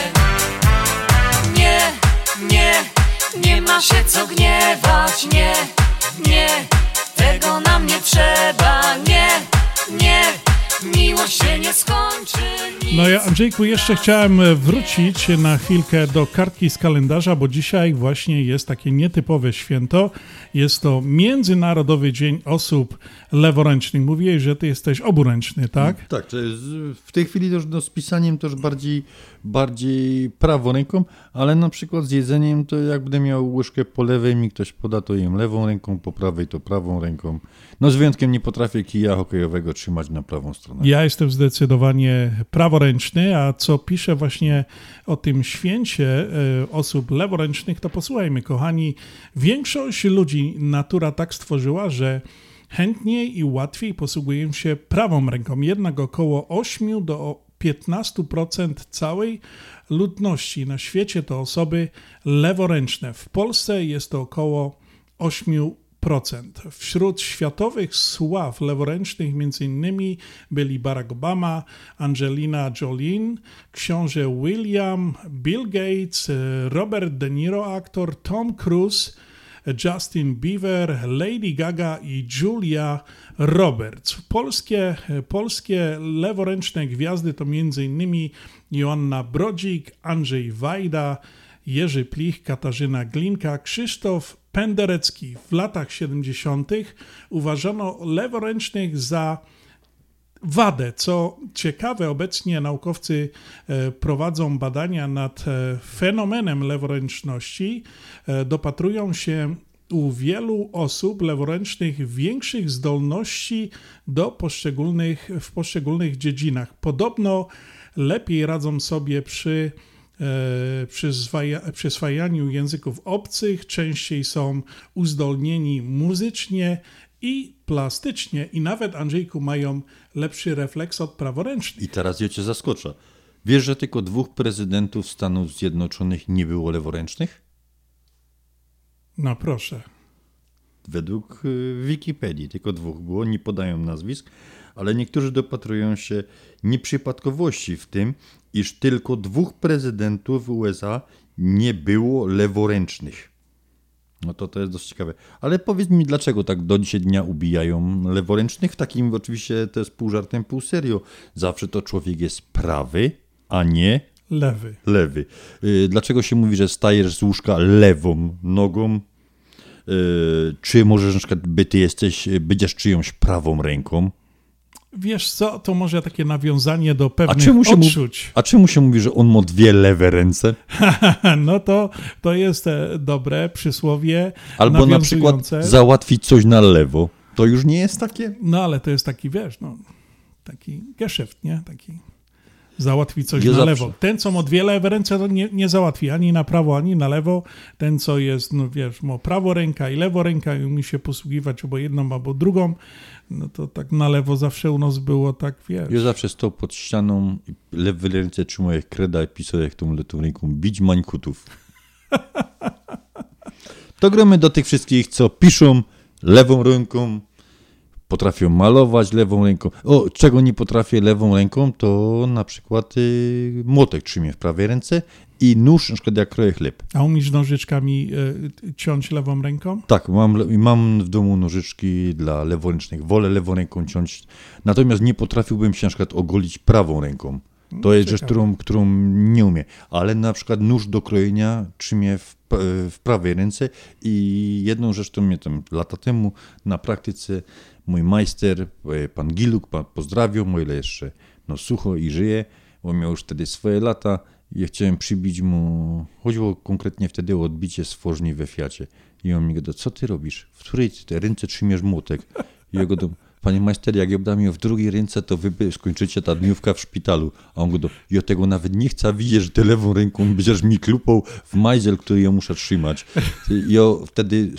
Nie, 1.56 1.80
nie, 2.52 3.01
nie 3.46 3.62
ma 3.62 3.82
się 3.82 4.04
co 4.08 4.28
gniewać, 4.28 5.28
nie, 5.34 5.54
nie, 6.28 6.48
tego 7.16 7.60
nam 7.60 7.86
nie 7.86 8.00
trzeba, 8.00 8.98
nie, 8.98 9.28
nie, 10.02 10.24
miłość 10.98 11.44
się 11.44 11.60
nie 11.60 11.74
skończy. 11.74 12.38
No 12.96 13.10
ja, 13.10 13.24
Andrzejku, 13.24 13.66
jeszcze 13.66 13.96
chciałem 13.96 14.56
wrócić 14.56 15.28
na 15.38 15.58
chwilkę 15.58 16.08
do 16.08 16.28
kartki 16.28 16.70
z 16.70 16.78
kalendarza, 16.78 17.36
bo 17.36 17.48
dzisiaj 17.48 17.94
właśnie 17.94 18.44
jest 18.44 18.68
takie 18.68 18.92
nietypowe 18.92 19.54
święto. 19.54 20.12
Jest 20.54 20.82
to 20.82 21.02
Międzynarodowy 21.06 22.14
Dzień 22.14 22.42
Osób 22.46 22.98
Leworęcznych. 23.32 24.04
Mówiłeś, 24.04 24.42
że 24.44 24.56
ty 24.56 24.68
jesteś 24.68 25.02
oburęczny, 25.02 25.70
tak? 25.70 26.08
Tak, 26.08 26.26
to 26.26 26.38
jest, 26.38 26.62
w 27.06 27.12
tej 27.12 27.26
chwili 27.26 27.52
też 27.52 27.64
no, 27.70 27.82
z 27.82 27.90
pisaniem 27.90 28.38
też 28.38 28.56
bardziej, 28.56 29.04
bardziej 29.44 30.30
prawą 30.30 30.72
ręką, 30.72 31.06
ale 31.34 31.56
na 31.56 31.70
przykład 31.70 32.06
z 32.06 32.12
jedzeniem 32.12 32.66
to 32.66 32.78
jak 32.78 33.02
będę 33.02 33.20
miał 33.20 33.56
łyżkę 33.56 33.86
po 33.86 34.04
lewej, 34.04 34.36
mi 34.36 34.50
ktoś 34.50 34.74
poda, 34.74 35.02
to 35.02 35.16
jem 35.16 35.36
lewą 35.36 35.66
ręką, 35.66 36.00
po 36.00 36.12
prawej 36.12 36.48
to 36.48 36.60
prawą 36.60 37.00
ręką. 37.00 37.40
No 37.82 37.92
z 37.92 37.96
wyjątkiem 37.96 38.32
nie 38.32 38.40
potrafię 38.40 38.84
kija 38.84 39.16
hokejowego 39.16 39.74
trzymać 39.74 40.10
na 40.10 40.24
prawą 40.24 40.54
stronę. 40.54 40.82
Ja 40.84 41.04
jestem 41.04 41.32
zdecydowanie 41.32 42.32
praworęczny, 42.52 43.38
a 43.38 43.54
co 43.54 43.78
pisze 43.78 44.16
właśnie 44.16 44.66
o 45.06 45.16
tym 45.16 45.44
święcie 45.44 46.08
e, 46.08 46.72
osób 46.72 47.12
leworęcznych, 47.12 47.80
to 47.80 47.90
posłuchajmy, 47.90 48.42
kochani. 48.42 48.96
Większość 49.36 50.04
ludzi 50.04 50.56
natura 50.58 51.12
tak 51.12 51.34
stworzyła, 51.34 51.90
że 51.90 52.22
chętniej 52.70 53.38
i 53.38 53.44
łatwiej 53.44 53.94
posługują 53.94 54.52
się 54.52 54.76
prawą 54.76 55.30
ręką. 55.30 55.62
Jednak 55.62 56.00
około 56.00 56.48
8 56.48 57.06
do 57.06 57.51
15% 57.64 58.74
całej 58.90 59.42
ludności 59.90 60.66
na 60.66 60.78
świecie 60.78 61.24
to 61.24 61.40
osoby 61.40 61.90
leworęczne. 62.26 63.14
W 63.14 63.30
Polsce 63.30 63.86
jest 63.86 64.12
to 64.12 64.22
około 64.22 64.80
8%. 65.20 65.72
Wśród 66.72 67.22
światowych 67.22 67.96
sław 67.96 68.62
leworęcznych 68.62 69.34
m.in. 69.34 70.18
byli 70.52 70.80
Barack 70.80 71.12
Obama, 71.12 71.64
Angelina 71.98 72.72
Jolie, 72.82 73.36
książę 73.72 74.42
William, 74.44 75.14
Bill 75.30 75.64
Gates, 75.70 76.32
Robert 76.70 77.14
De 77.14 77.30
Niro, 77.30 77.76
aktor 77.76 78.16
Tom 78.16 78.54
Cruise, 78.54 79.12
Justin 79.84 80.36
Bieber, 80.36 81.00
Lady 81.08 81.54
Gaga 81.54 82.00
i 82.04 82.28
Julia 82.42 83.04
Roberts. 83.38 84.22
Polskie, 84.22 84.96
polskie 85.28 85.98
leworęczne 86.00 86.88
gwiazdy 86.88 87.34
to 87.34 87.44
m.in. 87.44 88.30
Joanna 88.72 89.24
Brodzik, 89.24 89.92
Andrzej 90.02 90.52
Wajda, 90.52 91.18
Jerzy 91.66 92.06
Plich, 92.06 92.44
Katarzyna 92.44 93.06
Glinka, 93.06 93.58
Krzysztof 93.58 94.38
Penderecki. 94.52 95.36
W 95.48 95.52
latach 95.52 95.92
70. 95.92 96.72
uważano 97.30 97.98
leworęcznych 98.06 99.00
za 99.00 99.38
wadę. 100.44 100.94
Co 100.96 101.38
ciekawe, 101.54 102.10
obecnie 102.10 102.62
naukowcy 102.62 103.30
e, 103.68 103.92
prowadzą 103.92 104.60
badania 104.60 105.08
nad 105.08 105.46
e, 105.48 105.78
fenomenem 105.86 106.64
leworęczności. 106.64 107.84
E, 108.28 108.46
dopatrują 108.46 109.14
się 109.14 109.56
u 109.92 110.12
wielu 110.12 110.70
osób 110.74 111.22
leworęcznych 111.22 112.08
większych 112.08 112.70
zdolności 112.70 113.70
do 114.08 114.32
poszczególnych, 114.32 115.30
w 115.40 115.52
poszczególnych 115.52 116.18
dziedzinach. 116.18 116.80
Podobno 116.80 117.48
lepiej 117.96 118.46
radzą 118.46 118.80
sobie 118.80 119.22
przy 119.22 119.72
przyswajaniu 121.74 122.50
języków 122.50 123.02
obcych, 123.06 123.68
częściej 123.68 124.24
są 124.24 124.62
uzdolnieni 124.94 125.82
muzycznie 125.82 126.82
i 127.22 127.56
plastycznie 127.66 128.50
i 128.54 128.62
nawet 128.62 128.96
Andrzejku 128.96 129.42
mają 129.42 129.82
lepszy 130.16 130.56
refleks 130.56 131.02
od 131.02 131.12
praworęcznych. 131.14 131.86
I 131.86 131.90
teraz 131.90 132.20
ja 132.20 132.30
cię 132.30 132.44
zaskoczę. 132.44 132.94
Wiesz, 133.46 133.64
że 133.64 133.76
tylko 133.76 134.02
dwóch 134.02 134.30
prezydentów 134.34 135.08
Stanów 135.08 135.54
Zjednoczonych 135.58 136.30
nie 136.30 136.46
było 136.46 136.72
leworęcznych? 136.72 137.42
No 139.18 139.36
proszę. 139.36 139.82
według 140.88 141.46
y, 141.46 141.82
Wikipedii. 141.86 142.50
Tylko 142.50 142.74
dwóch 142.74 143.00
było, 143.00 143.26
nie 143.26 143.40
podają 143.40 143.78
nazwisk, 143.78 144.30
ale 144.76 144.96
niektórzy 144.96 145.32
dopatrują 145.32 145.96
się 145.96 146.24
nieprzypadkowości 146.64 147.78
w 147.78 147.86
tym, 147.88 148.14
iż 148.54 148.80
tylko 148.80 149.16
dwóch 149.16 149.54
prezydentów 149.54 150.50
USA 150.50 151.02
nie 151.38 151.74
było 151.74 152.28
leworęcznych. 152.28 153.31
No 154.26 154.34
to 154.34 154.48
to 154.48 154.60
jest 154.60 154.72
dość 154.72 154.88
ciekawe. 154.88 155.14
Ale 155.42 155.60
powiedz 155.60 155.90
mi, 155.90 156.06
dlaczego 156.06 156.44
tak 156.44 156.62
do 156.62 156.80
dzisiaj 156.80 157.02
dnia 157.02 157.24
ubijają 157.24 158.04
leworęcznych? 158.10 158.72
W 158.72 158.76
takim 158.76 159.14
oczywiście 159.14 159.68
to 159.68 159.80
jest 159.80 159.92
pół 159.92 160.10
żartem, 160.10 160.44
pół 160.44 160.62
serio. 160.62 161.02
Zawsze 161.36 161.68
to 161.68 161.82
człowiek 161.82 162.22
jest 162.22 162.42
prawy, 162.42 163.12
a 163.50 163.64
nie 163.64 164.02
Lewy. 164.32 164.76
lewy. 164.86 165.26
Y, 165.64 165.88
Dlaczego 165.90 166.22
się 166.22 166.36
mówi, 166.36 166.56
że 166.56 166.68
stajesz 166.68 167.18
z 167.18 167.22
łóżka 167.22 167.58
lewą 167.58 168.38
nogą? 168.44 169.00
Y, 169.90 170.56
Czy 170.62 170.86
możesz 170.86 171.14
na 171.14 171.20
przykład, 171.20 171.48
by 171.48 171.66
ty 171.66 171.78
jesteś, 171.78 172.30
będziesz 172.42 172.76
czyjąś 172.76 173.12
prawą 173.12 173.62
ręką? 173.62 174.12
Wiesz 174.98 175.32
co, 175.32 175.60
to 175.60 175.74
może 175.74 176.02
takie 176.02 176.26
nawiązanie 176.26 176.96
do 176.96 177.06
A 177.06 177.10
pewnych 177.10 177.46
czemu, 177.46 177.66
się 177.66 177.74
odczuć. 177.74 178.32
a 178.36 178.44
czemu 178.44 178.68
się 178.68 178.82
mówi, 178.82 179.00
że 179.00 179.14
on 179.14 179.28
ma 179.28 179.42
dwie 179.42 179.74
lewe 179.74 180.10
ręce? 180.10 180.56
no 181.38 181.60
to, 181.60 181.90
to 182.22 182.34
jest 182.34 182.68
e, 182.68 183.00
dobre 183.00 183.50
przysłowie 183.50 184.32
Albo 184.58 184.86
na 184.86 185.00
przykład 185.00 185.50
załatwić 185.62 186.26
coś 186.26 186.46
na 186.46 186.62
lewo. 186.62 187.10
To 187.36 187.46
już 187.46 187.66
nie 187.66 187.80
jest 187.80 188.00
takie? 188.00 188.36
No 188.42 188.64
ale 188.64 188.80
to 188.80 188.90
jest 188.90 189.06
taki, 189.06 189.30
wiesz, 189.30 189.60
no, 189.62 189.78
taki 190.44 190.84
geszeft, 190.98 191.44
nie? 191.44 191.62
Taki 191.66 191.94
załatwi 192.82 193.24
coś 193.24 193.44
Ja 193.44 193.52
na 193.52 193.58
zawsze- 193.58 193.70
lewo. 193.72 193.94
Ten, 194.00 194.18
co 194.18 194.32
ma 194.32 194.44
dwie 194.44 194.64
lewe 194.64 194.90
ręce, 194.90 195.20
to 195.20 195.28
nie, 195.28 195.50
nie 195.52 195.70
załatwi 195.70 196.10
ani 196.10 196.34
na 196.34 196.44
prawo, 196.44 196.78
ani 196.78 196.96
na 196.96 197.08
lewo. 197.08 197.44
Ten, 197.78 198.00
co 198.00 198.18
jest, 198.20 198.54
no 198.54 198.70
wiesz, 198.70 199.02
ma 199.04 199.18
prawo 199.18 199.54
ręka 199.54 199.90
i 199.90 199.96
lewo 199.96 200.24
ręka 200.24 200.56
i 200.56 200.64
umie 200.64 200.84
się 200.84 201.00
posługiwać 201.00 201.64
albo 201.64 201.78
jedną, 201.78 202.14
albo 202.14 202.34
drugą, 202.34 202.74
no 203.30 203.50
to 203.50 203.68
tak 203.68 203.92
na 203.92 204.10
lewo 204.10 204.38
zawsze 204.38 204.72
u 204.72 204.80
nas 204.80 204.98
było 205.00 205.34
tak, 205.34 205.56
wiesz. 205.70 205.88
Ja 205.92 206.00
zawsze 206.02 206.30
stał 206.30 206.52
pod 206.52 206.74
ścianą 206.74 207.38
i 207.48 207.54
lewe 207.72 208.10
ręce 208.10 208.46
trzymał 208.46 208.72
jak 208.72 208.90
kreda 208.90 209.24
i 209.24 209.28
pisał 209.28 209.62
jak 209.62 209.76
tą 209.76 209.96
letą 209.96 210.22
ręką 210.22 210.48
bić 210.54 210.82
mańkutów. 210.82 211.46
To 214.00 214.10
gramy 214.10 214.38
do 214.38 214.50
tych 214.50 214.66
wszystkich, 214.66 215.08
co 215.08 215.30
piszą 215.30 215.84
lewą 216.24 216.64
ręką, 216.64 217.20
potrafią 218.12 218.50
malować 218.50 219.14
lewą 219.14 219.46
ręką. 219.46 219.72
O, 219.84 220.10
czego 220.14 220.42
nie 220.42 220.54
potrafię 220.54 221.02
lewą 221.02 221.36
ręką, 221.36 221.74
to 221.74 222.26
na 222.30 222.44
przykład 222.44 222.98
y, 222.98 223.64
młotek 223.66 224.04
trzymie 224.04 224.34
w 224.34 224.38
prawej 224.38 224.68
ręce 224.68 225.02
i 225.40 225.58
nóż, 225.58 225.90
na 225.90 225.96
przykład 225.96 226.18
jak 226.18 226.30
kroję 226.30 226.52
chleb. 226.52 226.84
A 226.94 227.04
umiesz 227.04 227.32
nożyczkami 227.32 228.10
y, 228.64 228.74
ciąć 228.74 229.12
lewą 229.12 229.42
ręką? 229.42 229.82
Tak, 229.82 230.10
mam, 230.10 230.58
mam 230.58 231.02
w 231.04 231.10
domu 231.10 231.38
nożyczki 231.38 232.16
dla 232.16 232.44
leworęcznych. 232.44 233.06
Wolę 233.06 233.30
lewą 233.30 233.56
ręką 233.56 233.86
ciąć. 233.86 234.24
Natomiast 234.66 235.02
nie 235.02 235.14
potrafiłbym 235.14 235.74
się 235.74 235.88
na 235.88 235.90
przykład 235.90 236.14
ogolić 236.14 236.58
prawą 236.58 237.02
ręką. 237.02 237.40
To 237.82 237.94
jest 237.94 238.10
rzecz, 238.10 238.22
ciekawe. 238.22 238.34
którą, 238.34 238.56
którą 238.56 238.86
nie 239.14 239.46
umiem. 239.46 239.66
Ale 239.90 240.16
na 240.16 240.34
przykład 240.34 240.62
nóż 240.62 240.88
do 240.88 241.02
krojenia 241.02 241.66
trzymie 241.78 242.18
w, 242.18 242.36
w 242.90 243.00
prawej 243.04 243.34
ręce 243.34 243.70
i 244.02 244.62
jedną 244.66 244.94
rzecz, 244.94 245.10
to 245.10 245.22
mnie 245.22 245.38
tam 245.38 245.64
lata 245.72 245.98
temu 245.98 246.32
na 246.66 246.78
praktyce 246.78 247.42
mój 247.92 248.04
majster, 248.04 248.68
e, 248.86 249.10
pan 249.10 249.28
Giluk, 249.28 249.68
pan 249.68 249.86
pozdrawiał, 249.86 250.46
o 250.56 250.60
ile 250.60 250.76
jeszcze 250.76 251.12
no, 251.48 251.58
sucho 251.58 251.96
i 251.96 252.10
żyje, 252.10 252.46
bo 252.84 252.94
miał 252.94 253.12
już 253.12 253.20
wtedy 253.20 253.46
swoje 253.46 253.80
lata. 253.80 254.20
Ja 254.52 254.68
chciałem 254.68 254.98
przybić 254.98 255.42
mu, 255.42 256.06
chodziło 256.24 256.56
konkretnie 256.56 257.10
wtedy 257.10 257.36
o 257.36 257.42
odbicie 257.42 257.86
stworzni 257.86 258.34
we 258.34 258.48
Fiacie. 258.48 258.88
I 259.24 259.34
on 259.34 259.48
mi 259.48 259.54
gada, 259.54 259.74
co 259.74 259.92
ty 259.92 260.08
robisz? 260.08 260.48
W 260.52 260.60
której 260.60 260.92
ty 260.92 261.06
te 261.06 261.20
ręce 261.20 261.48
trzymiesz 261.48 261.82
młotek? 261.82 262.22
I 262.74 262.78
ja 262.78 262.86
go 262.86 262.96
do, 262.96 263.10
panie 263.42 263.62
majster, 263.62 263.96
jak 263.96 264.12
ja 264.12 264.20
dam 264.20 264.42
ją 264.42 264.52
w 264.52 264.58
drugiej 264.58 264.92
ręce, 264.92 265.22
to 265.22 265.38
wy 265.38 265.72
skończycie 265.72 266.22
ta 266.22 266.36
dniówka 266.36 266.74
w 266.74 266.80
szpitalu. 266.80 267.32
A 267.56 267.62
on 267.62 267.72
go 267.72 267.78
do, 267.78 267.90
ja 268.12 268.22
tego 268.22 268.48
nawet 268.48 268.76
nie 268.76 268.90
chcę 268.90 269.14
widzieć, 269.14 269.44
że 269.44 269.50
ty 269.50 269.64
lewą 269.64 269.94
ręką 269.94 270.26
będziesz 270.36 270.64
mi 270.64 270.80
klupał 270.80 271.24
w 271.46 271.54
majzel, 271.54 271.98
który 271.98 272.22
ja 272.22 272.32
muszę 272.32 272.56
trzymać. 272.56 273.06
I 273.50 273.78
wtedy 274.08 274.52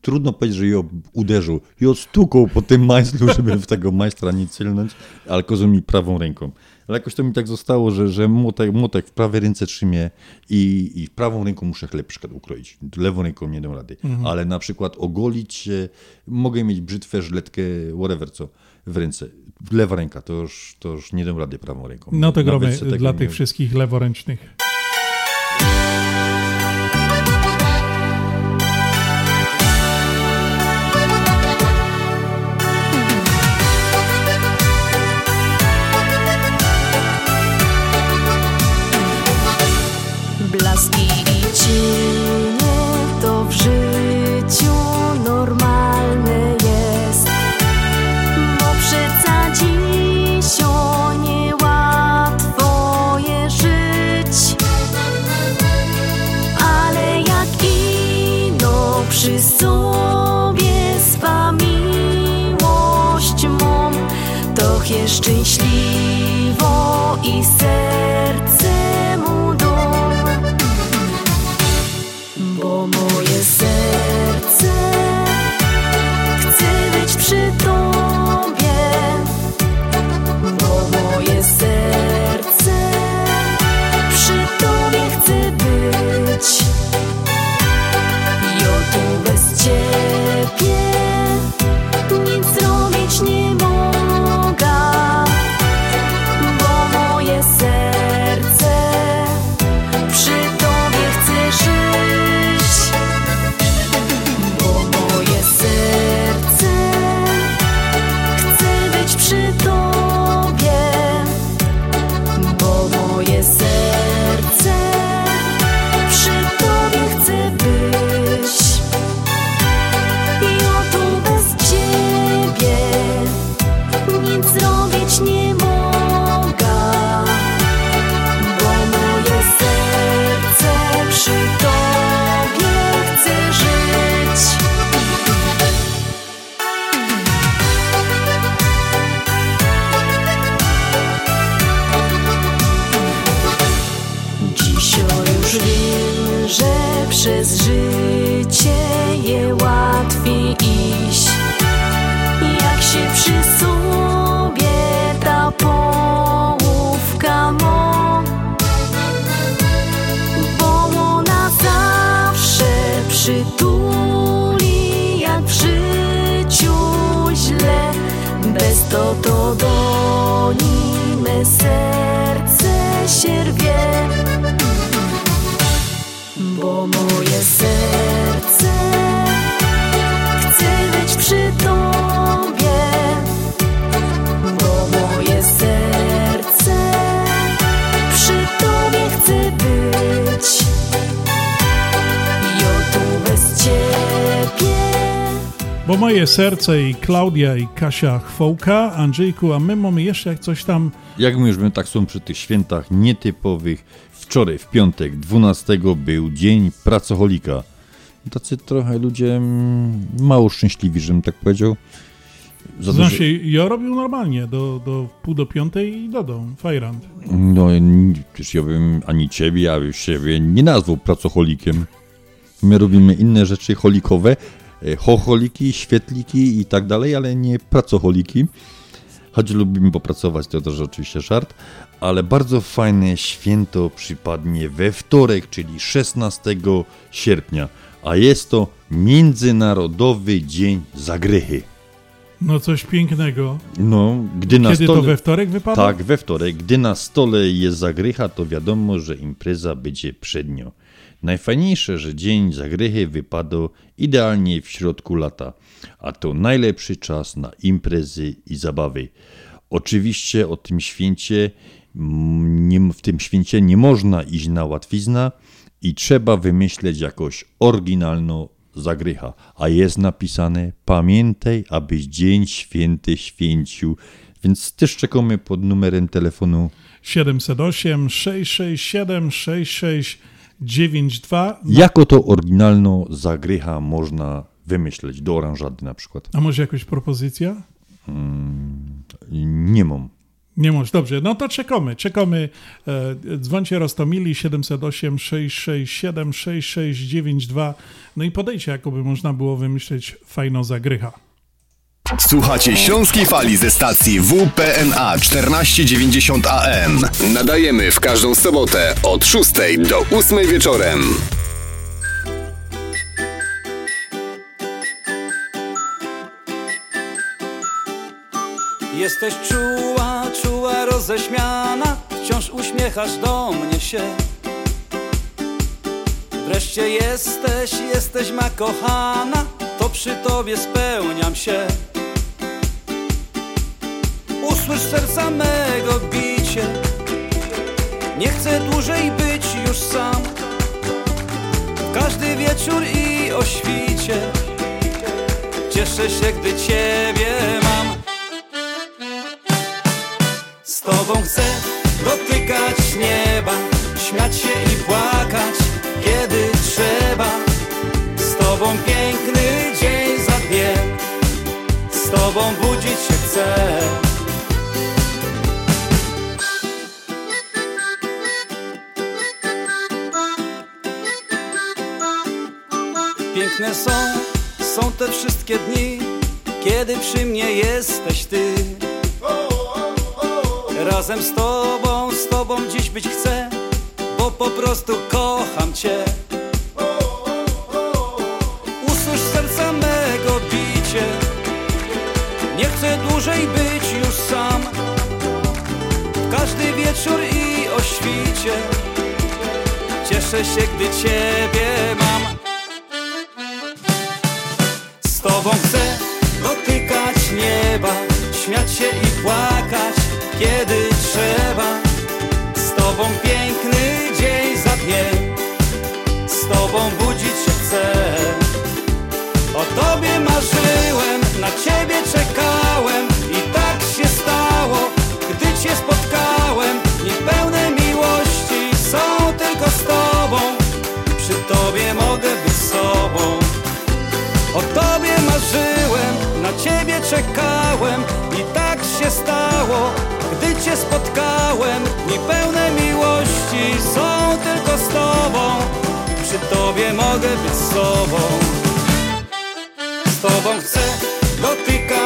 trudno 0.00 0.32
powiedzieć, 0.32 0.58
że 0.58 0.66
ją 0.66 0.88
uderzył. 1.12 1.60
I 1.80 1.84
stukał 1.96 2.48
po 2.48 2.62
tym 2.62 2.84
majzlu, 2.84 3.34
żeby 3.34 3.56
w 3.56 3.66
tego 3.66 3.92
majstra 3.92 4.32
nie 4.32 4.46
celnąć, 4.46 4.92
ale 5.28 5.42
kozł 5.42 5.68
mi 5.68 5.82
prawą 5.82 6.18
ręką. 6.18 6.50
Ale 6.90 6.98
jakoś 6.98 7.14
to 7.14 7.24
mi 7.24 7.32
tak 7.32 7.48
zostało, 7.48 7.90
że, 7.90 8.08
że 8.08 8.28
młotek, 8.28 8.72
młotek 8.72 9.06
w 9.06 9.10
prawej 9.10 9.40
ręce 9.40 9.66
trzymie 9.66 10.10
i, 10.50 10.92
i 10.94 11.08
prawą 11.08 11.44
ręką 11.44 11.66
muszę 11.66 11.88
chleb 11.88 12.06
przykład 12.06 12.32
ukroić. 12.32 12.78
Lewą 12.96 13.22
ręką 13.22 13.48
nie 13.48 13.60
dam 13.60 13.72
rady. 13.72 13.96
Mhm. 14.04 14.26
Ale 14.26 14.44
na 14.44 14.58
przykład 14.58 14.96
ogolić 14.98 15.54
się, 15.54 15.88
mogę 16.26 16.64
mieć 16.64 16.80
brzytwę, 16.80 17.22
żyletkę, 17.22 17.62
whatever 17.98 18.30
co 18.30 18.48
w 18.86 18.96
ręce. 18.96 19.26
Lewa 19.72 19.96
ręka, 19.96 20.22
to 20.22 20.32
już, 20.32 20.76
to 20.78 20.88
już 20.88 21.12
nie 21.12 21.24
dam 21.24 21.38
rady 21.38 21.58
prawą 21.58 21.88
ręką. 21.88 22.10
No 22.14 22.32
to 22.32 22.44
tego 22.44 22.60
dla 22.98 23.12
tych 23.12 23.30
wszystkich 23.30 23.74
leworęcznych. 23.74 24.56
sobie 149.30 149.54
łatwiej 149.54 150.52
iść. 150.52 151.28
Jak 152.60 152.82
się 152.82 152.98
przysunie 153.14 154.80
ta 155.24 155.52
połówka 155.52 157.52
mo 157.52 158.22
Bo 160.58 160.90
ona 161.16 161.50
zawsze 161.50 162.64
przytuli 163.08 164.70
jak 165.20 165.42
w 165.42 165.52
życiu 165.52 166.74
źle. 167.34 167.90
Bez 168.58 168.88
to 168.88 169.14
to 169.22 169.54
do 169.54 170.52
nimy 170.52 171.44
serce 171.44 172.72
się 173.20 173.44
rwie 173.44 174.08
Bo 176.36 176.86
moje 176.86 177.44
serce 177.44 177.59
Bo 195.90 195.96
moje 195.96 196.26
serce 196.26 196.90
i 196.90 196.94
Klaudia 196.94 197.56
i 197.56 197.66
Kasia 197.74 198.18
Chwołka, 198.18 198.92
Andrzejku, 198.92 199.52
a 199.52 199.58
my 199.58 199.76
mamy 199.76 200.02
jeszcze 200.02 200.30
jak 200.30 200.40
coś 200.40 200.64
tam 200.64 200.90
Jak 201.18 201.36
mówimy, 201.36 201.70
tak 201.70 201.88
są 201.88 202.06
przy 202.06 202.20
tych 202.20 202.38
świętach 202.38 202.90
nietypowych. 202.90 203.84
Wczoraj, 204.12 204.58
w 204.58 204.70
piątek, 204.70 205.16
12 205.16 205.78
był 205.96 206.30
dzień 206.30 206.70
pracoholika. 206.84 207.62
Tacy 208.30 208.56
trochę 208.56 208.98
ludzie 208.98 209.36
mm, 209.36 210.06
mało 210.20 210.48
szczęśliwi, 210.48 211.00
żebym 211.00 211.22
tak 211.22 211.34
powiedział. 211.34 211.76
Za 212.80 212.92
Znaczy, 212.92 213.40
ja 213.44 213.68
robił 213.68 213.94
normalnie, 213.94 214.46
do, 214.46 214.80
do 214.84 215.08
pół 215.22 215.34
do 215.34 215.46
piątej 215.46 215.96
i 215.96 216.08
dodą, 216.08 216.54
fajrant. 216.56 217.08
No, 217.30 217.66
przecież 218.32 218.54
ja 218.54 218.62
bym 218.62 219.02
ani 219.06 219.28
ciebie, 219.28 219.62
ja 219.62 219.80
bym 219.80 219.92
siebie 219.92 220.40
nie 220.40 220.62
nazwał 220.62 220.96
pracocholikiem. 220.96 221.86
My 222.62 222.78
robimy 222.78 223.14
inne 223.14 223.46
rzeczy 223.46 223.74
holikowe, 223.74 224.36
chocholiki, 224.98 225.72
świetliki 225.72 226.60
i 226.60 226.64
tak 226.64 226.86
dalej, 226.86 227.14
ale 227.14 227.36
nie 227.36 227.58
pracocholiki. 227.58 228.46
Choć 229.32 229.50
lubimy 229.50 229.90
popracować, 229.90 230.46
to 230.46 230.60
też 230.60 230.80
oczywiście 230.80 231.20
żart, 231.20 231.54
ale 232.00 232.22
bardzo 232.22 232.60
fajne 232.60 233.16
święto 233.16 233.90
przypadnie 233.96 234.68
we 234.68 234.92
wtorek, 234.92 235.50
czyli 235.50 235.80
16 235.80 236.56
sierpnia, 237.10 237.68
a 238.04 238.16
jest 238.16 238.50
to 238.50 238.66
Międzynarodowy 238.90 240.42
Dzień 240.42 240.80
Zagrychy. 240.94 241.62
No 242.40 242.60
coś 242.60 242.84
pięknego. 242.84 243.58
No, 243.78 244.24
gdy 244.40 244.58
na 244.58 244.70
Kiedy 244.70 244.86
to 244.86 244.92
stole... 244.92 245.06
we 245.06 245.16
wtorek 245.16 245.50
wypada? 245.50 245.76
Tak, 245.76 246.02
we 246.02 246.16
wtorek. 246.16 246.56
Gdy 246.56 246.78
na 246.78 246.94
stole 246.94 247.48
jest 247.48 247.78
zagrycha, 247.78 248.28
to 248.28 248.46
wiadomo, 248.46 248.98
że 248.98 249.14
impreza 249.14 249.74
będzie 249.74 250.12
przednio. 250.12 250.72
Najfajniejsze, 251.22 251.98
że 251.98 252.14
dzień 252.14 252.52
zagrychy 252.52 253.08
wypada 253.08 253.56
idealnie 253.98 254.62
w 254.62 254.68
środku 254.68 255.14
lata, 255.14 255.52
a 255.98 256.12
to 256.12 256.34
najlepszy 256.34 256.96
czas 256.96 257.36
na 257.36 257.52
imprezy 257.62 258.36
i 258.46 258.56
zabawy. 258.56 259.08
Oczywiście 259.70 260.48
o 260.48 260.56
tym 260.56 260.80
święcie, 260.80 261.50
w 262.94 263.00
tym 263.02 263.20
święcie 263.20 263.60
nie 263.60 263.76
można 263.76 264.22
iść 264.22 264.48
na 264.48 264.64
łatwizna 264.64 265.32
i 265.82 265.94
trzeba 265.94 266.36
wymyśleć 266.36 267.00
jakoś 267.00 267.44
oryginalną 267.58 268.48
zagrycha. 268.74 269.32
A 269.56 269.68
jest 269.68 269.98
napisane, 269.98 270.72
pamiętaj, 270.84 271.64
abyś 271.68 272.04
dzień 272.04 272.46
święty 272.46 273.16
święcił. 273.16 273.96
Więc 274.44 274.72
też 274.72 274.96
czekamy 274.96 275.38
pod 275.38 275.64
numerem 275.64 276.08
telefonu 276.08 276.70
708 277.02 278.10
667 278.10 279.30
6692. 280.66 281.80
Jako 281.80 282.06
to 282.06 282.24
oryginalną 282.24 283.06
zagrycha 283.10 283.80
można 283.80 284.44
wymyśleć 284.66 285.22
do 285.22 285.36
oranżady 285.36 285.84
na 285.84 285.94
przykład? 285.94 286.28
A 286.32 286.40
może 286.40 286.62
jakaś 286.62 286.84
propozycja? 286.84 287.62
Mm, 288.08 289.02
nie 289.72 289.84
mam. 289.84 290.08
Nie 290.56 290.72
może, 290.72 290.92
dobrze, 290.92 291.20
no 291.20 291.34
to 291.34 291.48
czekamy, 291.48 291.96
czekamy. 291.96 292.48
E, 292.88 293.38
dzwońcie 293.38 293.78
Rostomili 293.78 294.34
708 294.34 295.18
667 295.18 296.32
6692. 296.32 297.74
No 298.16 298.24
i 298.24 298.30
podejście, 298.30 298.72
jakoby 298.72 299.04
można 299.04 299.32
było 299.32 299.56
wymyśleć 299.56 300.16
fajną 300.24 300.64
zagrycha. 300.64 301.12
Słuchacie 302.18 302.76
Śląskiej 302.76 303.26
Fali 303.26 303.56
ze 303.56 303.70
stacji 303.70 304.20
WPNA 304.20 305.18
1490 305.18 306.46
AM. 306.46 307.00
Nadajemy 307.32 307.92
w 307.92 308.00
każdą 308.00 308.34
sobotę 308.34 308.94
od 309.02 309.24
6 309.26 309.50
do 309.88 310.04
8 310.18 310.38
wieczorem. 310.48 311.14
Jesteś 318.94 319.34
czuła, 319.48 320.22
czuła, 320.42 320.84
roześmiana 320.84 321.96
Wciąż 322.24 322.50
uśmiechasz 322.50 323.16
do 323.16 323.52
mnie 323.52 323.80
się 323.80 324.00
Wreszcie 326.46 326.88
jesteś, 326.88 327.70
jesteś 327.94 328.30
ma 328.30 328.50
kochana 328.50 329.44
przy 329.92 330.16
tobie 330.16 330.56
spełniam 330.56 331.34
się. 331.34 331.66
Usłysz 334.42 334.80
serca 334.80 335.30
mego 335.30 336.00
bicie. 336.12 336.66
Nie 338.18 338.28
chcę 338.28 338.60
dłużej 338.60 339.10
być 339.10 339.46
już 339.66 339.76
sam. 339.78 340.22
Każdy 341.94 342.36
wieczór 342.36 342.82
i 342.84 343.32
o 343.32 343.44
świcie. 343.44 344.20
Cieszę 345.70 346.10
się, 346.10 346.32
gdy 346.32 346.54
ciebie 346.54 347.32
mam. 347.62 347.86
Z 350.62 350.80
tobą 350.80 351.22
chcę 351.22 351.42
dotykać 352.04 352.76
nieba, 352.96 353.52
śmiać 354.08 354.36
się 354.36 354.48
i 354.72 354.76
płakać, 354.84 355.54
kiedy 356.04 356.50
trzeba. 356.62 357.30
Z 358.16 358.36
tobą 358.36 358.76
piękny 358.86 359.39
z 362.10 362.12
tobą 362.12 362.40
budzić 362.62 362.90
się 362.90 363.14
chcę. 363.26 363.54
Piękne 373.34 373.74
są, 373.74 373.90
są 374.74 374.92
te 374.92 375.12
wszystkie 375.12 375.58
dni, 375.58 375.98
kiedy 376.64 376.96
przy 376.96 377.26
mnie 377.26 377.52
jesteś 377.52 378.24
ty. 378.24 378.54
Razem 380.78 381.22
z 381.22 381.34
tobą, 381.34 382.12
z 382.12 382.28
tobą 382.28 382.56
dziś 382.68 382.90
być 382.90 383.08
chcę 383.08 383.50
Bo 384.18 384.30
po 384.30 384.50
prostu 384.50 384.92
kocham 385.10 385.72
cię 385.72 386.04
Nie 392.60 392.66
chcę 392.66 392.98
dłużej 393.08 393.46
być 393.46 393.92
już 394.04 394.14
sam. 394.14 394.62
Każdy 396.30 396.72
wieczór 396.72 397.20
i 397.22 397.68
o 397.68 397.82
świcie 397.82 398.52
Cieszę 400.10 400.44
się, 400.44 400.60
gdy 400.74 400.84
ciebie 401.02 401.96
mam. 401.98 402.36
Z 405.06 405.20
tobą 405.20 405.50
chcę 405.50 405.98
dotykać 406.42 407.16
nieba 407.30 407.94
Śmiać 408.44 408.72
się 408.72 408.86
i 408.88 409.22
płakać 409.22 409.94
kiedy 410.38 410.88
trzeba. 411.02 411.78
Z 412.56 412.74
tobą 412.74 413.04
piękny 413.22 414.16
dzień 414.20 414.62
za 414.64 414.76
Z 416.26 416.48
tobą 416.48 416.90
budzić 416.90 417.36
się 417.44 417.50
chcę. 417.50 417.92
O 419.54 419.64
tobie 419.80 420.20
ciebie 420.20 420.89
czekałem 422.12 423.08
I 423.30 423.52
tak 423.52 423.82
się 423.82 424.08
stało, 424.08 424.78
gdy 425.30 425.46
cię 425.62 425.76
spotkałem. 425.76 426.76
Niepełne 427.04 427.70
miłości 427.70 428.76
są 428.90 429.32
tylko 429.38 429.70
z 429.70 429.84
tobą. 429.84 430.38
Przy 431.18 431.34
tobie 431.54 431.94
mogę 431.94 432.30
być 432.44 432.56
sobą. 432.56 433.38
O 434.54 434.62
tobie 434.62 435.14
marzyłem, 435.26 436.42
na 436.42 436.52
ciebie 436.64 437.00
czekałem. 437.10 438.02
I 438.40 438.54
tak 438.54 438.78
się 438.78 439.10
stało, 439.10 439.90
gdy 440.32 440.62
cię 440.64 440.76
spotkałem. 440.76 441.84
Dni 442.06 442.18
pełne 442.18 442.70
miłości 442.70 443.82
są 443.94 444.38
tylko 444.44 444.78
z 444.78 444.88
tobą. 444.88 445.44
Przy 446.22 446.38
tobie 446.56 446.92
mogę 446.92 447.28
być 447.28 447.54
sobą. 447.54 448.20
Z 450.06 450.20
tobą 450.20 450.60
chcę 450.60 450.89
dotykać 451.42 451.99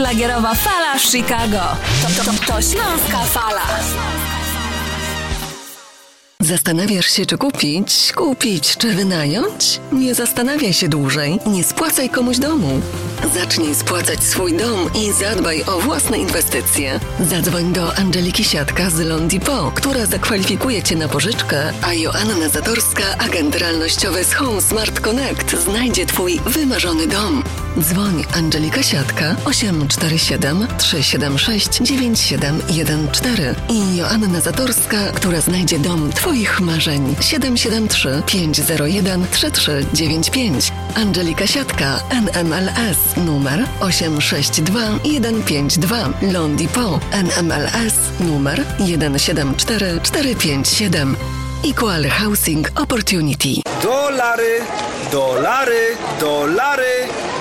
szlagierowa 0.00 0.54
fala 0.54 0.98
Chicago. 0.98 1.76
To, 2.02 2.08
to, 2.16 2.24
to, 2.24 2.52
to 2.52 2.62
Śląska 2.62 3.18
Fala. 3.18 3.66
Zastanawiasz 6.40 7.06
się, 7.06 7.26
czy 7.26 7.38
kupić, 7.38 8.12
kupić, 8.12 8.76
czy 8.76 8.94
wynająć? 8.94 9.80
Nie 9.92 10.14
zastanawiaj 10.14 10.72
się 10.72 10.88
dłużej, 10.88 11.38
nie 11.46 11.64
spłacaj 11.64 12.10
komuś 12.10 12.38
domu. 12.38 12.80
Zacznij 13.34 13.74
spłacać 13.74 14.24
swój 14.24 14.52
dom 14.56 14.90
i 14.94 15.12
zadbaj 15.12 15.64
o 15.64 15.80
własne 15.80 16.18
inwestycje. 16.18 17.00
Zadzwoń 17.30 17.72
do 17.72 17.96
Angeliki 17.96 18.44
Siatka 18.44 18.90
z 18.90 19.00
Londipo, 19.00 19.72
która 19.74 20.06
zakwalifikuje 20.06 20.82
Cię 20.82 20.96
na 20.96 21.08
pożyczkę, 21.08 21.72
a 21.82 21.94
Joanna 21.94 22.48
Zatorska, 22.48 23.04
agent 23.18 23.56
realnościowy 23.56 24.24
z 24.24 24.34
Home 24.34 24.60
Smart 24.60 25.00
Connect, 25.00 25.56
znajdzie 25.64 26.06
Twój 26.06 26.40
wymarzony 26.46 27.06
dom. 27.06 27.42
Dzwoń 27.80 28.24
Angelika 28.34 28.82
Siatka 28.82 29.36
847 29.44 30.66
376 30.78 31.80
9714 31.80 33.54
i 33.68 33.96
Joanna 33.96 34.40
Zatorska, 34.40 34.96
która 35.14 35.40
znajdzie 35.40 35.78
dom 35.78 36.12
Twoich 36.12 36.60
marzeń 36.60 37.16
773 37.20 38.22
501 38.26 39.26
3395. 39.30 40.72
Angelika 40.94 41.46
Siatka 41.46 42.00
NMLS 42.10 43.16
numer 43.16 43.66
862 43.80 44.80
152 45.04 46.08
Londipo 46.32 47.00
NMLS 47.12 47.94
numer 48.20 48.64
174457 48.78 51.16
Equal 51.64 52.08
Housing 52.08 52.68
Opportunity. 52.76 53.62
Dolary, 53.82 54.60
dolary, 55.12 55.96
dolary, 56.20 57.08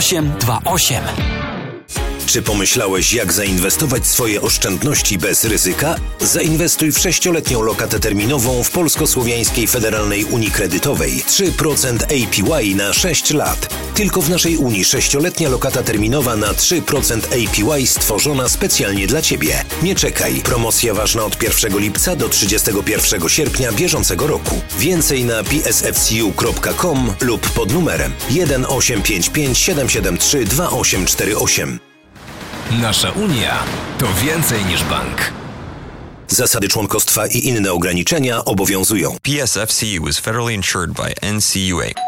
0828. 0.00 1.47
Czy 2.28 2.42
pomyślałeś, 2.42 3.12
jak 3.12 3.32
zainwestować 3.32 4.06
swoje 4.06 4.42
oszczędności 4.42 5.18
bez 5.18 5.44
ryzyka? 5.44 5.96
Zainwestuj 6.20 6.92
w 6.92 6.98
sześcioletnią 6.98 7.62
lokatę 7.62 8.00
terminową 8.00 8.62
w 8.62 8.70
Polsko-Słowiańskiej 8.70 9.66
Federalnej 9.66 10.24
Unii 10.24 10.50
Kredytowej. 10.50 11.22
3% 11.28 12.02
APY 12.02 12.74
na 12.74 12.92
6 12.92 13.30
lat. 13.30 13.74
Tylko 13.94 14.22
w 14.22 14.30
naszej 14.30 14.56
Unii 14.56 14.84
sześcioletnia 14.84 15.48
lokata 15.48 15.82
terminowa 15.82 16.36
na 16.36 16.52
3% 16.52 17.18
APY 17.26 17.86
stworzona 17.86 18.48
specjalnie 18.48 19.06
dla 19.06 19.22
Ciebie. 19.22 19.64
Nie 19.82 19.94
czekaj. 19.94 20.34
Promocja 20.34 20.94
ważna 20.94 21.24
od 21.24 21.42
1 21.42 21.78
lipca 21.78 22.16
do 22.16 22.28
31 22.28 23.28
sierpnia 23.28 23.72
bieżącego 23.72 24.26
roku. 24.26 24.60
Więcej 24.78 25.24
na 25.24 25.42
psfcu.com 25.42 27.14
lub 27.20 27.50
pod 27.50 27.72
numerem 27.72 28.12
1855 28.28 29.58
773 29.58 30.44
2848. 30.44 31.87
Nasza 32.70 33.10
Unia 33.10 33.64
to 33.98 34.06
więcej 34.24 34.64
niż 34.64 34.84
bank. 34.84 35.32
Zasady 36.28 36.68
członkostwa 36.68 37.26
i 37.26 37.38
inne 37.46 37.72
ograniczenia 37.72 38.44
obowiązują. 38.44 39.16
PSFCU 39.22 40.08
is 40.08 40.18
federally 40.18 40.54
insured 40.54 40.92
by 40.92 41.32
NCUA. 41.32 42.07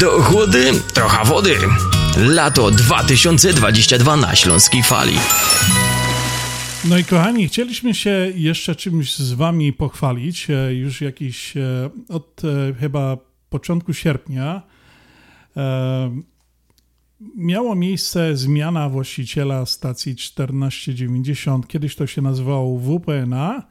Do 0.00 0.22
chłody 0.22 0.72
trochę 0.94 1.24
wody. 1.24 1.54
Lato 2.16 2.70
2022 2.70 4.16
na 4.16 4.36
Śląskiej 4.36 4.82
Fali. 4.82 5.16
No 6.84 6.98
i 6.98 7.04
kochani, 7.04 7.48
chcieliśmy 7.48 7.94
się 7.94 8.32
jeszcze 8.34 8.74
czymś 8.74 9.16
z 9.16 9.32
wami 9.32 9.72
pochwalić. 9.72 10.50
E, 10.50 10.74
Już 10.74 11.00
jakiś 11.00 11.56
e, 11.56 11.90
od 12.08 12.42
e, 12.44 12.74
chyba 12.74 13.16
początku 13.50 13.94
sierpnia 13.94 14.62
miało 17.36 17.74
miejsce 17.74 18.36
zmiana 18.36 18.88
właściciela 18.88 19.66
stacji 19.66 20.16
1490. 20.16 21.68
Kiedyś 21.68 21.96
to 21.96 22.06
się 22.06 22.22
nazywało 22.22 22.78
WPNA, 22.78 23.62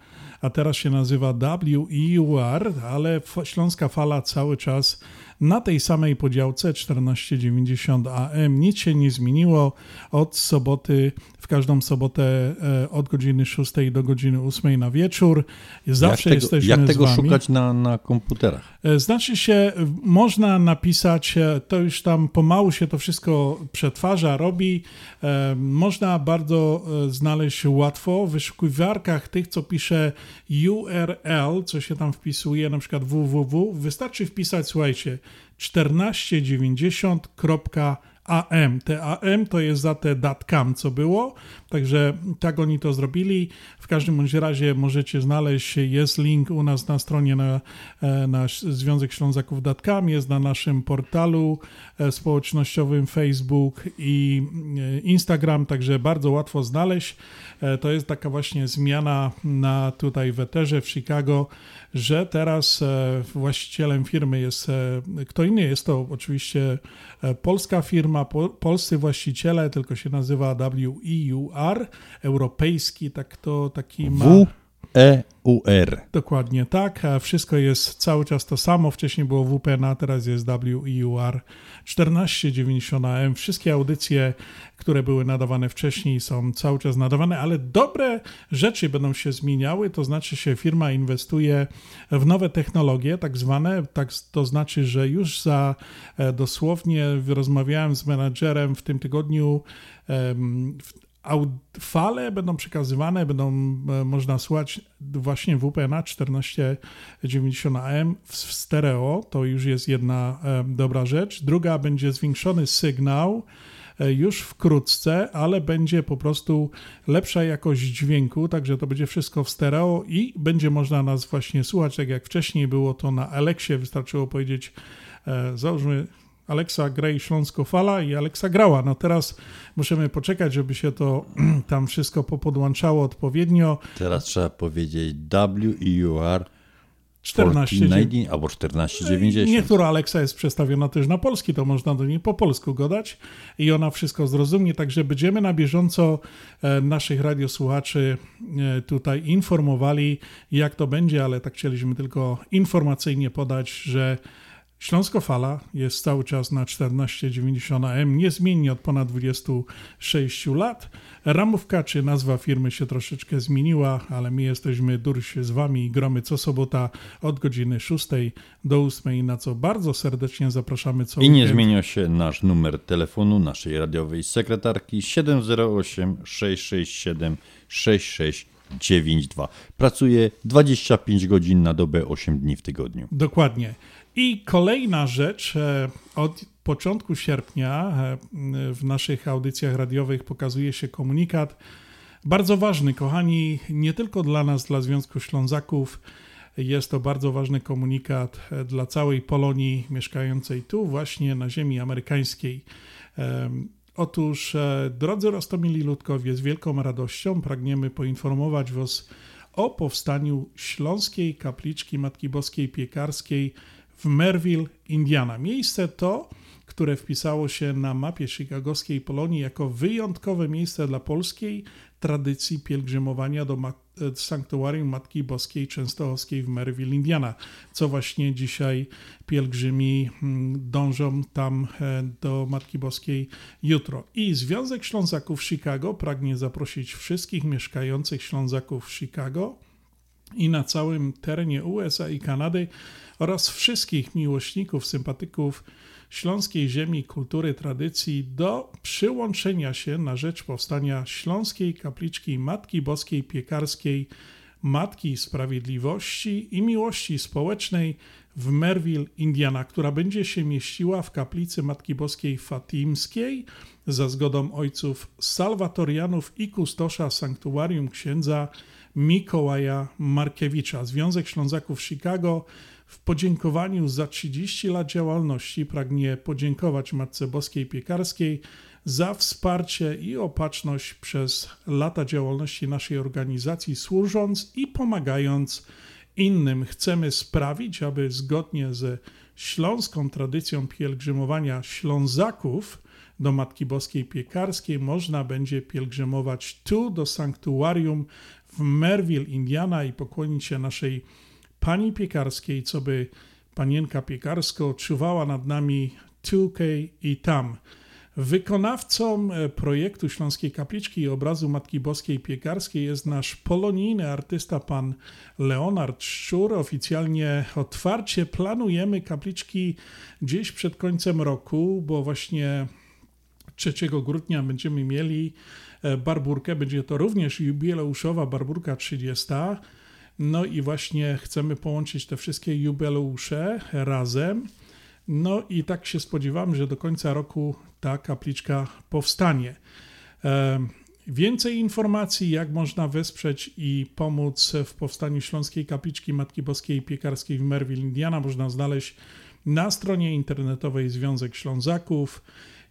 a 0.41 0.49
teraz 0.49 0.75
się 0.75 0.89
nazywa 0.89 1.33
WEUR, 1.33 2.73
ale 2.91 3.21
Śląska 3.43 3.87
Fala 3.87 4.21
cały 4.21 4.57
czas 4.57 4.99
na 5.41 5.61
tej 5.61 5.79
samej 5.79 6.15
podziałce 6.15 6.73
1490 6.73 8.07
AM. 8.07 8.59
Nic 8.59 8.77
się 8.77 8.95
nie 8.95 9.11
zmieniło 9.11 9.73
od 10.11 10.37
soboty, 10.37 11.11
w 11.39 11.47
każdą 11.47 11.81
sobotę 11.81 12.55
e, 12.83 12.89
od 12.89 13.09
godziny 13.09 13.45
6 13.45 13.73
do 13.91 14.03
godziny 14.03 14.41
8 14.41 14.79
na 14.79 14.91
wieczór. 14.91 15.45
Zawsze 15.87 16.29
jak 16.29 16.39
tego, 16.39 16.45
jesteśmy 16.45 16.69
Jak 16.69 16.79
z 16.79 16.87
tego 16.87 17.07
szukać 17.07 17.49
na, 17.49 17.73
na 17.73 17.97
komputerach? 17.97 18.61
E, 18.83 18.99
Znaczy 18.99 19.37
się, 19.37 19.71
można 20.03 20.59
napisać, 20.59 21.37
e, 21.37 21.61
to 21.67 21.77
już 21.77 22.01
tam 22.01 22.27
pomału 22.27 22.71
się 22.71 22.87
to 22.87 22.97
wszystko 22.97 23.59
przetwarza, 23.71 24.37
robi. 24.37 24.83
Można 25.55 26.19
bardzo 26.19 26.85
znaleźć 27.09 27.65
łatwo 27.65 28.27
w 28.27 28.31
wyszukiwarkach 28.31 29.27
tych, 29.27 29.47
co 29.47 29.63
pisze 29.63 30.11
URL, 30.69 31.63
co 31.65 31.81
się 31.81 31.95
tam 31.95 32.13
wpisuje, 32.13 32.69
na 32.69 32.79
przykład 32.79 33.03
www. 33.03 33.73
Wystarczy 33.73 34.25
wpisać, 34.25 34.67
słuchajcie, 34.67 35.17
AM. 38.29 38.79
Te 38.81 39.01
AM 39.01 39.45
to 39.45 39.59
jest 39.59 39.81
za 39.81 39.95
te 39.95 40.15
.com, 40.49 40.75
co 40.75 40.91
było, 40.91 41.33
także 41.69 42.13
tak 42.39 42.59
oni 42.59 42.79
to 42.79 42.93
zrobili. 42.93 43.49
W 43.79 43.87
każdym 43.87 44.17
bądź 44.17 44.33
razie 44.33 44.73
możecie 44.73 45.21
znaleźć, 45.21 45.77
jest 45.77 46.17
link 46.17 46.51
u 46.51 46.63
nas 46.63 46.87
na 46.87 46.99
stronie 46.99 47.35
na, 47.35 47.61
e, 48.01 48.27
na 48.27 48.47
Związek 48.69 49.13
Ślązaków.com, 49.13 50.09
jest 50.09 50.29
na 50.29 50.39
naszym 50.39 50.83
portalu 50.83 51.59
e, 51.99 52.11
społecznościowym 52.11 53.07
Facebook 53.07 53.83
i 53.97 54.43
e, 54.77 54.99
Instagram, 54.99 55.65
także 55.65 55.99
bardzo 55.99 56.31
łatwo 56.31 56.63
znaleźć. 56.63 57.15
To 57.81 57.91
jest 57.91 58.07
taka 58.07 58.29
właśnie 58.29 58.67
zmiana 58.67 59.31
na 59.43 59.91
tutaj 59.91 60.31
w 60.31 60.39
Eterze 60.39 60.81
w 60.81 60.89
Chicago, 60.89 61.47
że 61.93 62.25
teraz 62.25 62.83
właścicielem 63.33 64.05
firmy 64.05 64.39
jest 64.39 64.67
kto 65.27 65.43
inny, 65.43 65.61
jest 65.61 65.85
to 65.85 66.07
oczywiście 66.09 66.77
polska 67.41 67.81
firma, 67.81 68.25
polscy 68.59 68.97
właściciele, 68.97 69.69
tylko 69.69 69.95
się 69.95 70.09
nazywa 70.09 70.55
WEUR, 70.55 71.87
europejski, 72.23 73.11
tak 73.11 73.37
to 73.37 73.69
taki 73.69 74.09
ma... 74.09 74.25
W-E-U-R. 74.93 76.01
Dokładnie 76.11 76.65
tak. 76.65 77.01
Wszystko 77.19 77.57
jest 77.57 77.95
cały 77.95 78.25
czas 78.25 78.45
to 78.45 78.57
samo. 78.57 78.91
Wcześniej 78.91 79.27
było 79.27 79.45
WPNA, 79.45 79.95
teraz 79.95 80.25
jest 80.25 80.45
WEUR 80.45 81.41
1490AM. 81.85 83.33
Wszystkie 83.33 83.73
audycje, 83.73 84.33
które 84.77 85.03
były 85.03 85.25
nadawane 85.25 85.69
wcześniej, 85.69 86.19
są 86.19 86.53
cały 86.53 86.79
czas 86.79 86.97
nadawane, 86.97 87.39
ale 87.39 87.59
dobre 87.59 88.19
rzeczy 88.51 88.89
będą 88.89 89.13
się 89.13 89.31
zmieniały. 89.31 89.89
To 89.89 90.03
znaczy, 90.03 90.35
się 90.35 90.55
firma 90.55 90.91
inwestuje 90.91 91.67
w 92.11 92.25
nowe 92.25 92.49
technologie, 92.49 93.17
tak 93.17 93.37
zwane. 93.37 93.83
Tak, 93.93 94.09
to 94.31 94.45
znaczy, 94.45 94.85
że 94.85 95.07
już 95.07 95.41
za 95.41 95.75
e, 96.17 96.33
dosłownie 96.33 97.05
rozmawiałem 97.27 97.95
z 97.95 98.05
menadżerem 98.05 98.75
w 98.75 98.81
tym 98.81 98.99
tygodniu 98.99 99.63
fale 101.79 102.31
będą 102.31 102.55
przekazywane, 102.55 103.25
będą 103.25 103.47
e, 103.47 104.05
można 104.05 104.39
słuchać 104.39 104.81
właśnie 105.01 105.57
WPNA 105.57 106.03
1490 106.03 107.77
AM 107.77 108.15
w 108.23 108.35
stereo, 108.35 109.23
to 109.29 109.45
już 109.45 109.65
jest 109.65 109.87
jedna 109.87 110.39
e, 110.43 110.63
dobra 110.67 111.05
rzecz. 111.05 111.43
Druga 111.43 111.77
będzie 111.77 112.11
zwiększony 112.11 112.67
sygnał 112.67 113.43
e, 113.99 114.13
już 114.13 114.41
wkrótce, 114.41 115.31
ale 115.31 115.61
będzie 115.61 116.03
po 116.03 116.17
prostu 116.17 116.71
lepsza 117.07 117.43
jakość 117.43 117.81
dźwięku, 117.81 118.47
także 118.47 118.77
to 118.77 118.87
będzie 118.87 119.07
wszystko 119.07 119.43
w 119.43 119.49
stereo 119.49 120.03
i 120.07 120.33
będzie 120.35 120.69
można 120.69 121.03
nas 121.03 121.25
właśnie 121.25 121.63
słuchać, 121.63 121.95
tak 121.95 122.09
jak 122.09 122.25
wcześniej 122.25 122.67
było 122.67 122.93
to 122.93 123.11
na 123.11 123.29
Alexie, 123.29 123.77
wystarczyło 123.77 124.27
powiedzieć, 124.27 124.73
załóżmy 125.55 126.07
Aleksa 126.49 126.89
Grey 126.89 127.19
Śląsko 127.19 127.63
Fala 127.63 128.01
i 128.01 128.15
Aleksa 128.15 128.49
grała. 128.49 128.81
No 128.81 128.95
teraz 128.95 129.37
musimy 129.75 130.09
poczekać, 130.09 130.53
żeby 130.53 130.75
się 130.75 130.91
to 130.91 131.25
tam 131.67 131.87
wszystko 131.87 132.23
popodłączało 132.23 133.03
odpowiednio. 133.03 133.77
Teraz 133.97 134.23
trzeba 134.23 134.49
powiedzieć 134.49 135.17
WEUR 135.31 136.45
1490 137.21 138.33
albo 138.33 138.47
1490. 138.47 139.49
Niektóra 139.49 139.87
Alexa 139.87 140.21
jest 140.21 140.35
przestawiona 140.35 140.89
też 140.89 141.07
na 141.07 141.17
polski, 141.17 141.53
to 141.53 141.65
można 141.65 141.95
do 141.95 142.05
niej 142.05 142.19
po 142.19 142.33
polsku 142.33 142.73
gadać 142.73 143.17
i 143.57 143.71
ona 143.71 143.89
wszystko 143.89 144.27
zrozumie, 144.27 144.73
także 144.73 145.03
będziemy 145.03 145.41
na 145.41 145.53
bieżąco 145.53 146.19
e, 146.61 146.81
naszych 146.81 147.21
radiosłuchaczy 147.21 148.17
e, 148.77 148.81
tutaj 148.81 149.21
informowali, 149.25 150.19
jak 150.51 150.75
to 150.75 150.87
będzie, 150.87 151.23
ale 151.23 151.41
tak 151.41 151.53
chcieliśmy 151.53 151.95
tylko 151.95 152.37
informacyjnie 152.51 153.29
podać, 153.29 153.71
że 153.71 154.17
Śląsko 154.79 155.21
Fala 155.21 155.59
jest 155.73 156.03
cały 156.03 156.23
czas 156.23 156.51
na 156.51 156.65
1490 156.65 157.85
AM, 157.85 158.17
niezmiennie 158.17 158.71
od 158.71 158.79
ponad 158.79 159.07
26 159.07 160.45
lat. 160.47 160.89
Ramówka 161.25 161.83
czy 161.83 162.03
nazwa 162.03 162.37
firmy 162.37 162.71
się 162.71 162.85
troszeczkę 162.85 163.39
zmieniła, 163.39 163.99
ale 164.09 164.31
my 164.31 164.41
jesteśmy 164.41 164.97
durś 164.97 165.35
z 165.35 165.51
wami 165.51 165.85
i 165.85 165.91
gromy 165.91 166.21
co 166.21 166.37
sobota 166.37 166.89
od 167.21 167.39
godziny 167.39 167.79
6 167.79 168.07
do 168.63 168.83
8, 168.83 169.25
na 169.25 169.37
co 169.37 169.55
bardzo 169.55 169.93
serdecznie 169.93 170.51
zapraszamy 170.51 171.05
co 171.05 171.21
I 171.21 171.29
nie 171.29 171.35
weekend. 171.35 171.53
zmienia 171.55 171.83
się 171.83 172.09
nasz 172.09 172.43
numer 172.43 172.79
telefonu 172.79 173.39
naszej 173.39 173.79
radiowej 173.79 174.23
sekretarki 174.23 175.01
708 175.01 176.17
667 176.23 177.37
6692. 177.67 179.47
Pracuje 179.77 180.31
25 180.45 181.27
godzin 181.27 181.63
na 181.63 181.73
dobę, 181.73 182.05
8 182.07 182.39
dni 182.39 182.55
w 182.55 182.61
tygodniu. 182.61 183.07
Dokładnie. 183.11 183.75
I 184.21 184.41
kolejna 184.45 185.07
rzecz, 185.07 185.55
e, 185.55 185.89
od 186.15 186.45
początku 186.63 187.15
sierpnia 187.15 187.91
e, 187.91 188.17
w 188.73 188.83
naszych 188.83 189.27
audycjach 189.27 189.75
radiowych 189.75 190.23
pokazuje 190.23 190.73
się 190.73 190.87
komunikat 190.87 191.57
bardzo 192.25 192.57
ważny, 192.57 192.93
kochani, 192.93 193.59
nie 193.69 193.93
tylko 193.93 194.23
dla 194.23 194.43
nas, 194.43 194.65
dla 194.65 194.81
Związku 194.81 195.19
Ślązaków. 195.19 196.01
Jest 196.57 196.91
to 196.91 196.99
bardzo 196.99 197.31
ważny 197.31 197.59
komunikat 197.59 198.39
e, 198.51 198.65
dla 198.65 198.85
całej 198.85 199.21
Polonii 199.21 199.87
mieszkającej 199.89 200.63
tu, 200.63 200.85
właśnie 200.85 201.35
na 201.35 201.49
ziemi 201.49 201.79
amerykańskiej. 201.79 202.63
Otóż, 203.95 204.55
drodzy 204.91 205.31
Rostomili 205.31 205.81
Ludkowie, 205.81 206.35
z 206.35 206.41
wielką 206.41 206.83
radością 206.83 207.41
pragniemy 207.41 207.89
poinformować 207.89 208.71
Was 208.71 209.09
o 209.53 209.69
powstaniu 209.69 210.49
Śląskiej 210.55 211.35
Kapliczki 211.35 211.99
Matki 211.99 212.29
Boskiej 212.29 212.69
Piekarskiej 212.69 213.53
w 213.99 214.05
Merville, 214.05 214.65
Indiana. 214.89 215.37
Miejsce 215.37 215.87
to, 215.87 216.29
które 216.65 216.95
wpisało 216.95 217.47
się 217.47 217.73
na 217.73 217.93
mapie 217.93 218.27
chicagowskiej 218.27 219.01
Polonii 219.01 219.39
jako 219.41 219.69
wyjątkowe 219.69 220.49
miejsce 220.49 220.87
dla 220.87 220.99
polskiej 220.99 221.63
tradycji 221.99 222.59
pielgrzymowania 222.59 223.45
do 223.45 223.53
e, 223.53 224.15
sanktuarium 224.15 224.87
Matki 224.87 225.23
Boskiej 225.23 225.67
Częstochowskiej 225.67 226.43
w 226.43 226.47
Merville, 226.47 226.95
Indiana, 226.95 227.33
co 227.73 227.87
właśnie 227.87 228.35
dzisiaj 228.35 228.87
pielgrzymi 229.25 230.09
mm, 230.23 230.71
dążą 230.71 231.23
tam 231.33 231.67
e, 231.81 232.03
do 232.21 232.47
Matki 232.49 232.79
Boskiej 232.79 233.29
jutro. 233.63 234.03
I 234.15 234.33
Związek 234.33 234.83
Ślązaków 234.83 235.43
Chicago 235.43 235.93
pragnie 235.93 236.37
zaprosić 236.37 236.93
wszystkich 236.93 237.43
mieszkających 237.43 238.23
Ślązaków 238.23 238.85
w 238.85 238.91
Chicago 238.91 239.55
i 240.35 240.49
na 240.49 240.63
całym 240.63 241.13
terenie 241.13 241.63
USA 241.63 242.09
i 242.09 242.19
Kanady 242.19 242.67
oraz 243.19 243.49
wszystkich 243.49 244.15
miłośników, 244.15 244.85
sympatyków 244.85 245.63
śląskiej 246.09 246.69
ziemi, 246.69 247.03
kultury, 247.03 247.53
tradycji 247.53 248.23
do 248.23 248.71
przyłączenia 248.81 249.73
się 249.73 249.97
na 249.97 250.15
rzecz 250.15 250.43
powstania 250.43 251.05
Śląskiej 251.05 251.73
Kapliczki 251.73 252.39
Matki 252.39 252.81
Boskiej 252.81 253.23
Piekarskiej, 253.23 254.07
Matki 254.61 255.17
Sprawiedliwości 255.17 256.57
i 256.57 256.61
Miłości 256.61 257.19
Społecznej 257.19 257.97
w 258.35 258.51
Merville, 258.51 259.05
Indiana, 259.17 259.63
która 259.63 259.91
będzie 259.91 260.25
się 260.25 260.43
mieściła 260.43 261.01
w 261.01 261.11
kaplicy 261.11 261.63
Matki 261.63 261.95
Boskiej 261.95 262.37
Fatimskiej 262.37 263.45
za 263.87 264.09
zgodą 264.09 264.51
ojców 264.53 265.07
salwatorianów 265.19 266.33
i 266.37 266.49
kustosza 266.49 267.09
sanktuarium 267.09 267.89
księdza 267.89 268.47
Mikołaja 268.95 269.87
Markiewicza. 269.99 270.85
Związek 270.85 271.27
Ślązaków 271.27 271.81
Chicago 271.81 272.45
w 272.89 272.99
podziękowaniu 272.99 273.87
za 273.87 274.07
30 274.07 274.67
lat 274.67 274.87
działalności 274.87 275.65
pragnie 275.65 276.17
podziękować 276.17 276.93
Matce 276.93 277.27
Boskiej 277.27 277.65
Piekarskiej 277.65 278.41
za 278.85 279.13
wsparcie 279.13 279.95
i 279.95 280.17
opatrzność 280.17 280.93
przez 280.93 281.49
lata 281.67 282.05
działalności 282.05 282.67
naszej 282.67 282.97
organizacji, 282.97 283.75
służąc 283.75 284.51
i 284.55 284.67
pomagając 284.67 285.67
innym. 286.17 286.65
Chcemy 286.65 287.11
sprawić, 287.11 287.83
aby 287.83 288.11
zgodnie 288.11 288.73
ze 288.73 288.97
śląską 289.35 290.09
tradycją 290.09 290.67
pielgrzymowania 290.67 291.63
Ślązaków 291.63 292.81
do 293.19 293.31
Matki 293.31 293.65
Boskiej 293.65 294.05
Piekarskiej 294.05 294.79
można 294.79 295.23
będzie 295.23 295.61
pielgrzymować 295.61 296.61
tu 296.63 296.89
do 296.89 297.05
sanktuarium 297.05 298.05
w 298.53 298.59
Merville, 298.59 299.25
Indiana 299.25 299.83
i 299.83 299.93
pokłonić 299.93 300.45
się 300.45 300.59
naszej 300.59 301.03
pani 301.59 301.93
piekarskiej, 301.93 302.63
co 302.63 302.81
by 302.81 303.07
panienka 303.55 304.01
piekarsko 304.01 304.73
czuwała 304.73 305.25
nad 305.25 305.47
nami 305.47 305.95
tutaj 306.21 306.89
i 307.01 307.17
tam. 307.17 307.57
Wykonawcą 308.17 309.33
e, 309.33 309.49
projektu 309.49 310.09
Śląskiej 310.09 310.51
Kapliczki 310.51 311.01
i 311.01 311.07
obrazu 311.07 311.49
Matki 311.49 311.79
Boskiej 311.79 312.19
Piekarskiej 312.19 312.85
jest 312.85 313.05
nasz 313.05 313.35
polonijny 313.35 314.11
artysta 314.11 314.59
pan 314.59 314.93
Leonard 315.39 316.03
Szczur. 316.03 316.53
Oficjalnie 316.53 317.45
otwarcie 317.55 318.25
planujemy 318.25 319.01
kapliczki 319.01 319.75
gdzieś 320.21 320.51
przed 320.51 320.75
końcem 320.75 321.21
roku, 321.21 321.83
bo 321.85 322.03
właśnie 322.03 322.67
3 323.55 323.73
grudnia 324.05 324.43
będziemy 324.43 324.83
mieli 324.83 325.33
e, 325.83 325.97
barburkę. 325.97 326.55
Będzie 326.55 326.83
to 326.83 326.97
również 326.97 327.39
jubileuszowa 327.39 328.25
barburka 328.25 328.75
30. 328.75 329.25
No 330.19 330.45
i 330.45 330.61
właśnie 330.61 331.17
chcemy 331.21 331.55
połączyć 331.55 332.05
te 332.05 332.17
wszystkie 332.17 332.55
jubileusze 332.55 333.59
razem. 333.73 334.47
No 335.07 335.43
i 335.49 335.63
tak 335.63 335.85
się 335.85 335.99
spodziewam, 335.99 336.55
że 336.55 336.67
do 336.67 336.77
końca 336.77 337.13
roku 337.13 337.55
ta 337.79 337.97
kapliczka 337.97 338.67
powstanie. 338.89 339.55
Więcej 341.07 341.57
informacji, 341.57 342.29
jak 342.29 342.51
można 342.51 342.87
wesprzeć 342.87 343.51
i 343.57 343.85
pomóc 343.95 344.53
w 344.65 344.73
powstaniu 344.73 345.21
Śląskiej 345.21 345.65
Kapliczki 345.65 346.13
Matki 346.13 346.43
Boskiej 346.43 346.81
Piekarskiej 346.81 347.37
w 347.37 347.41
Merville, 347.41 347.81
Indiana, 347.81 348.19
można 348.19 348.49
znaleźć 348.49 348.95
na 349.45 349.71
stronie 349.71 350.15
internetowej 350.15 350.89
Związek 350.89 351.35
Ślązaków 351.35 352.23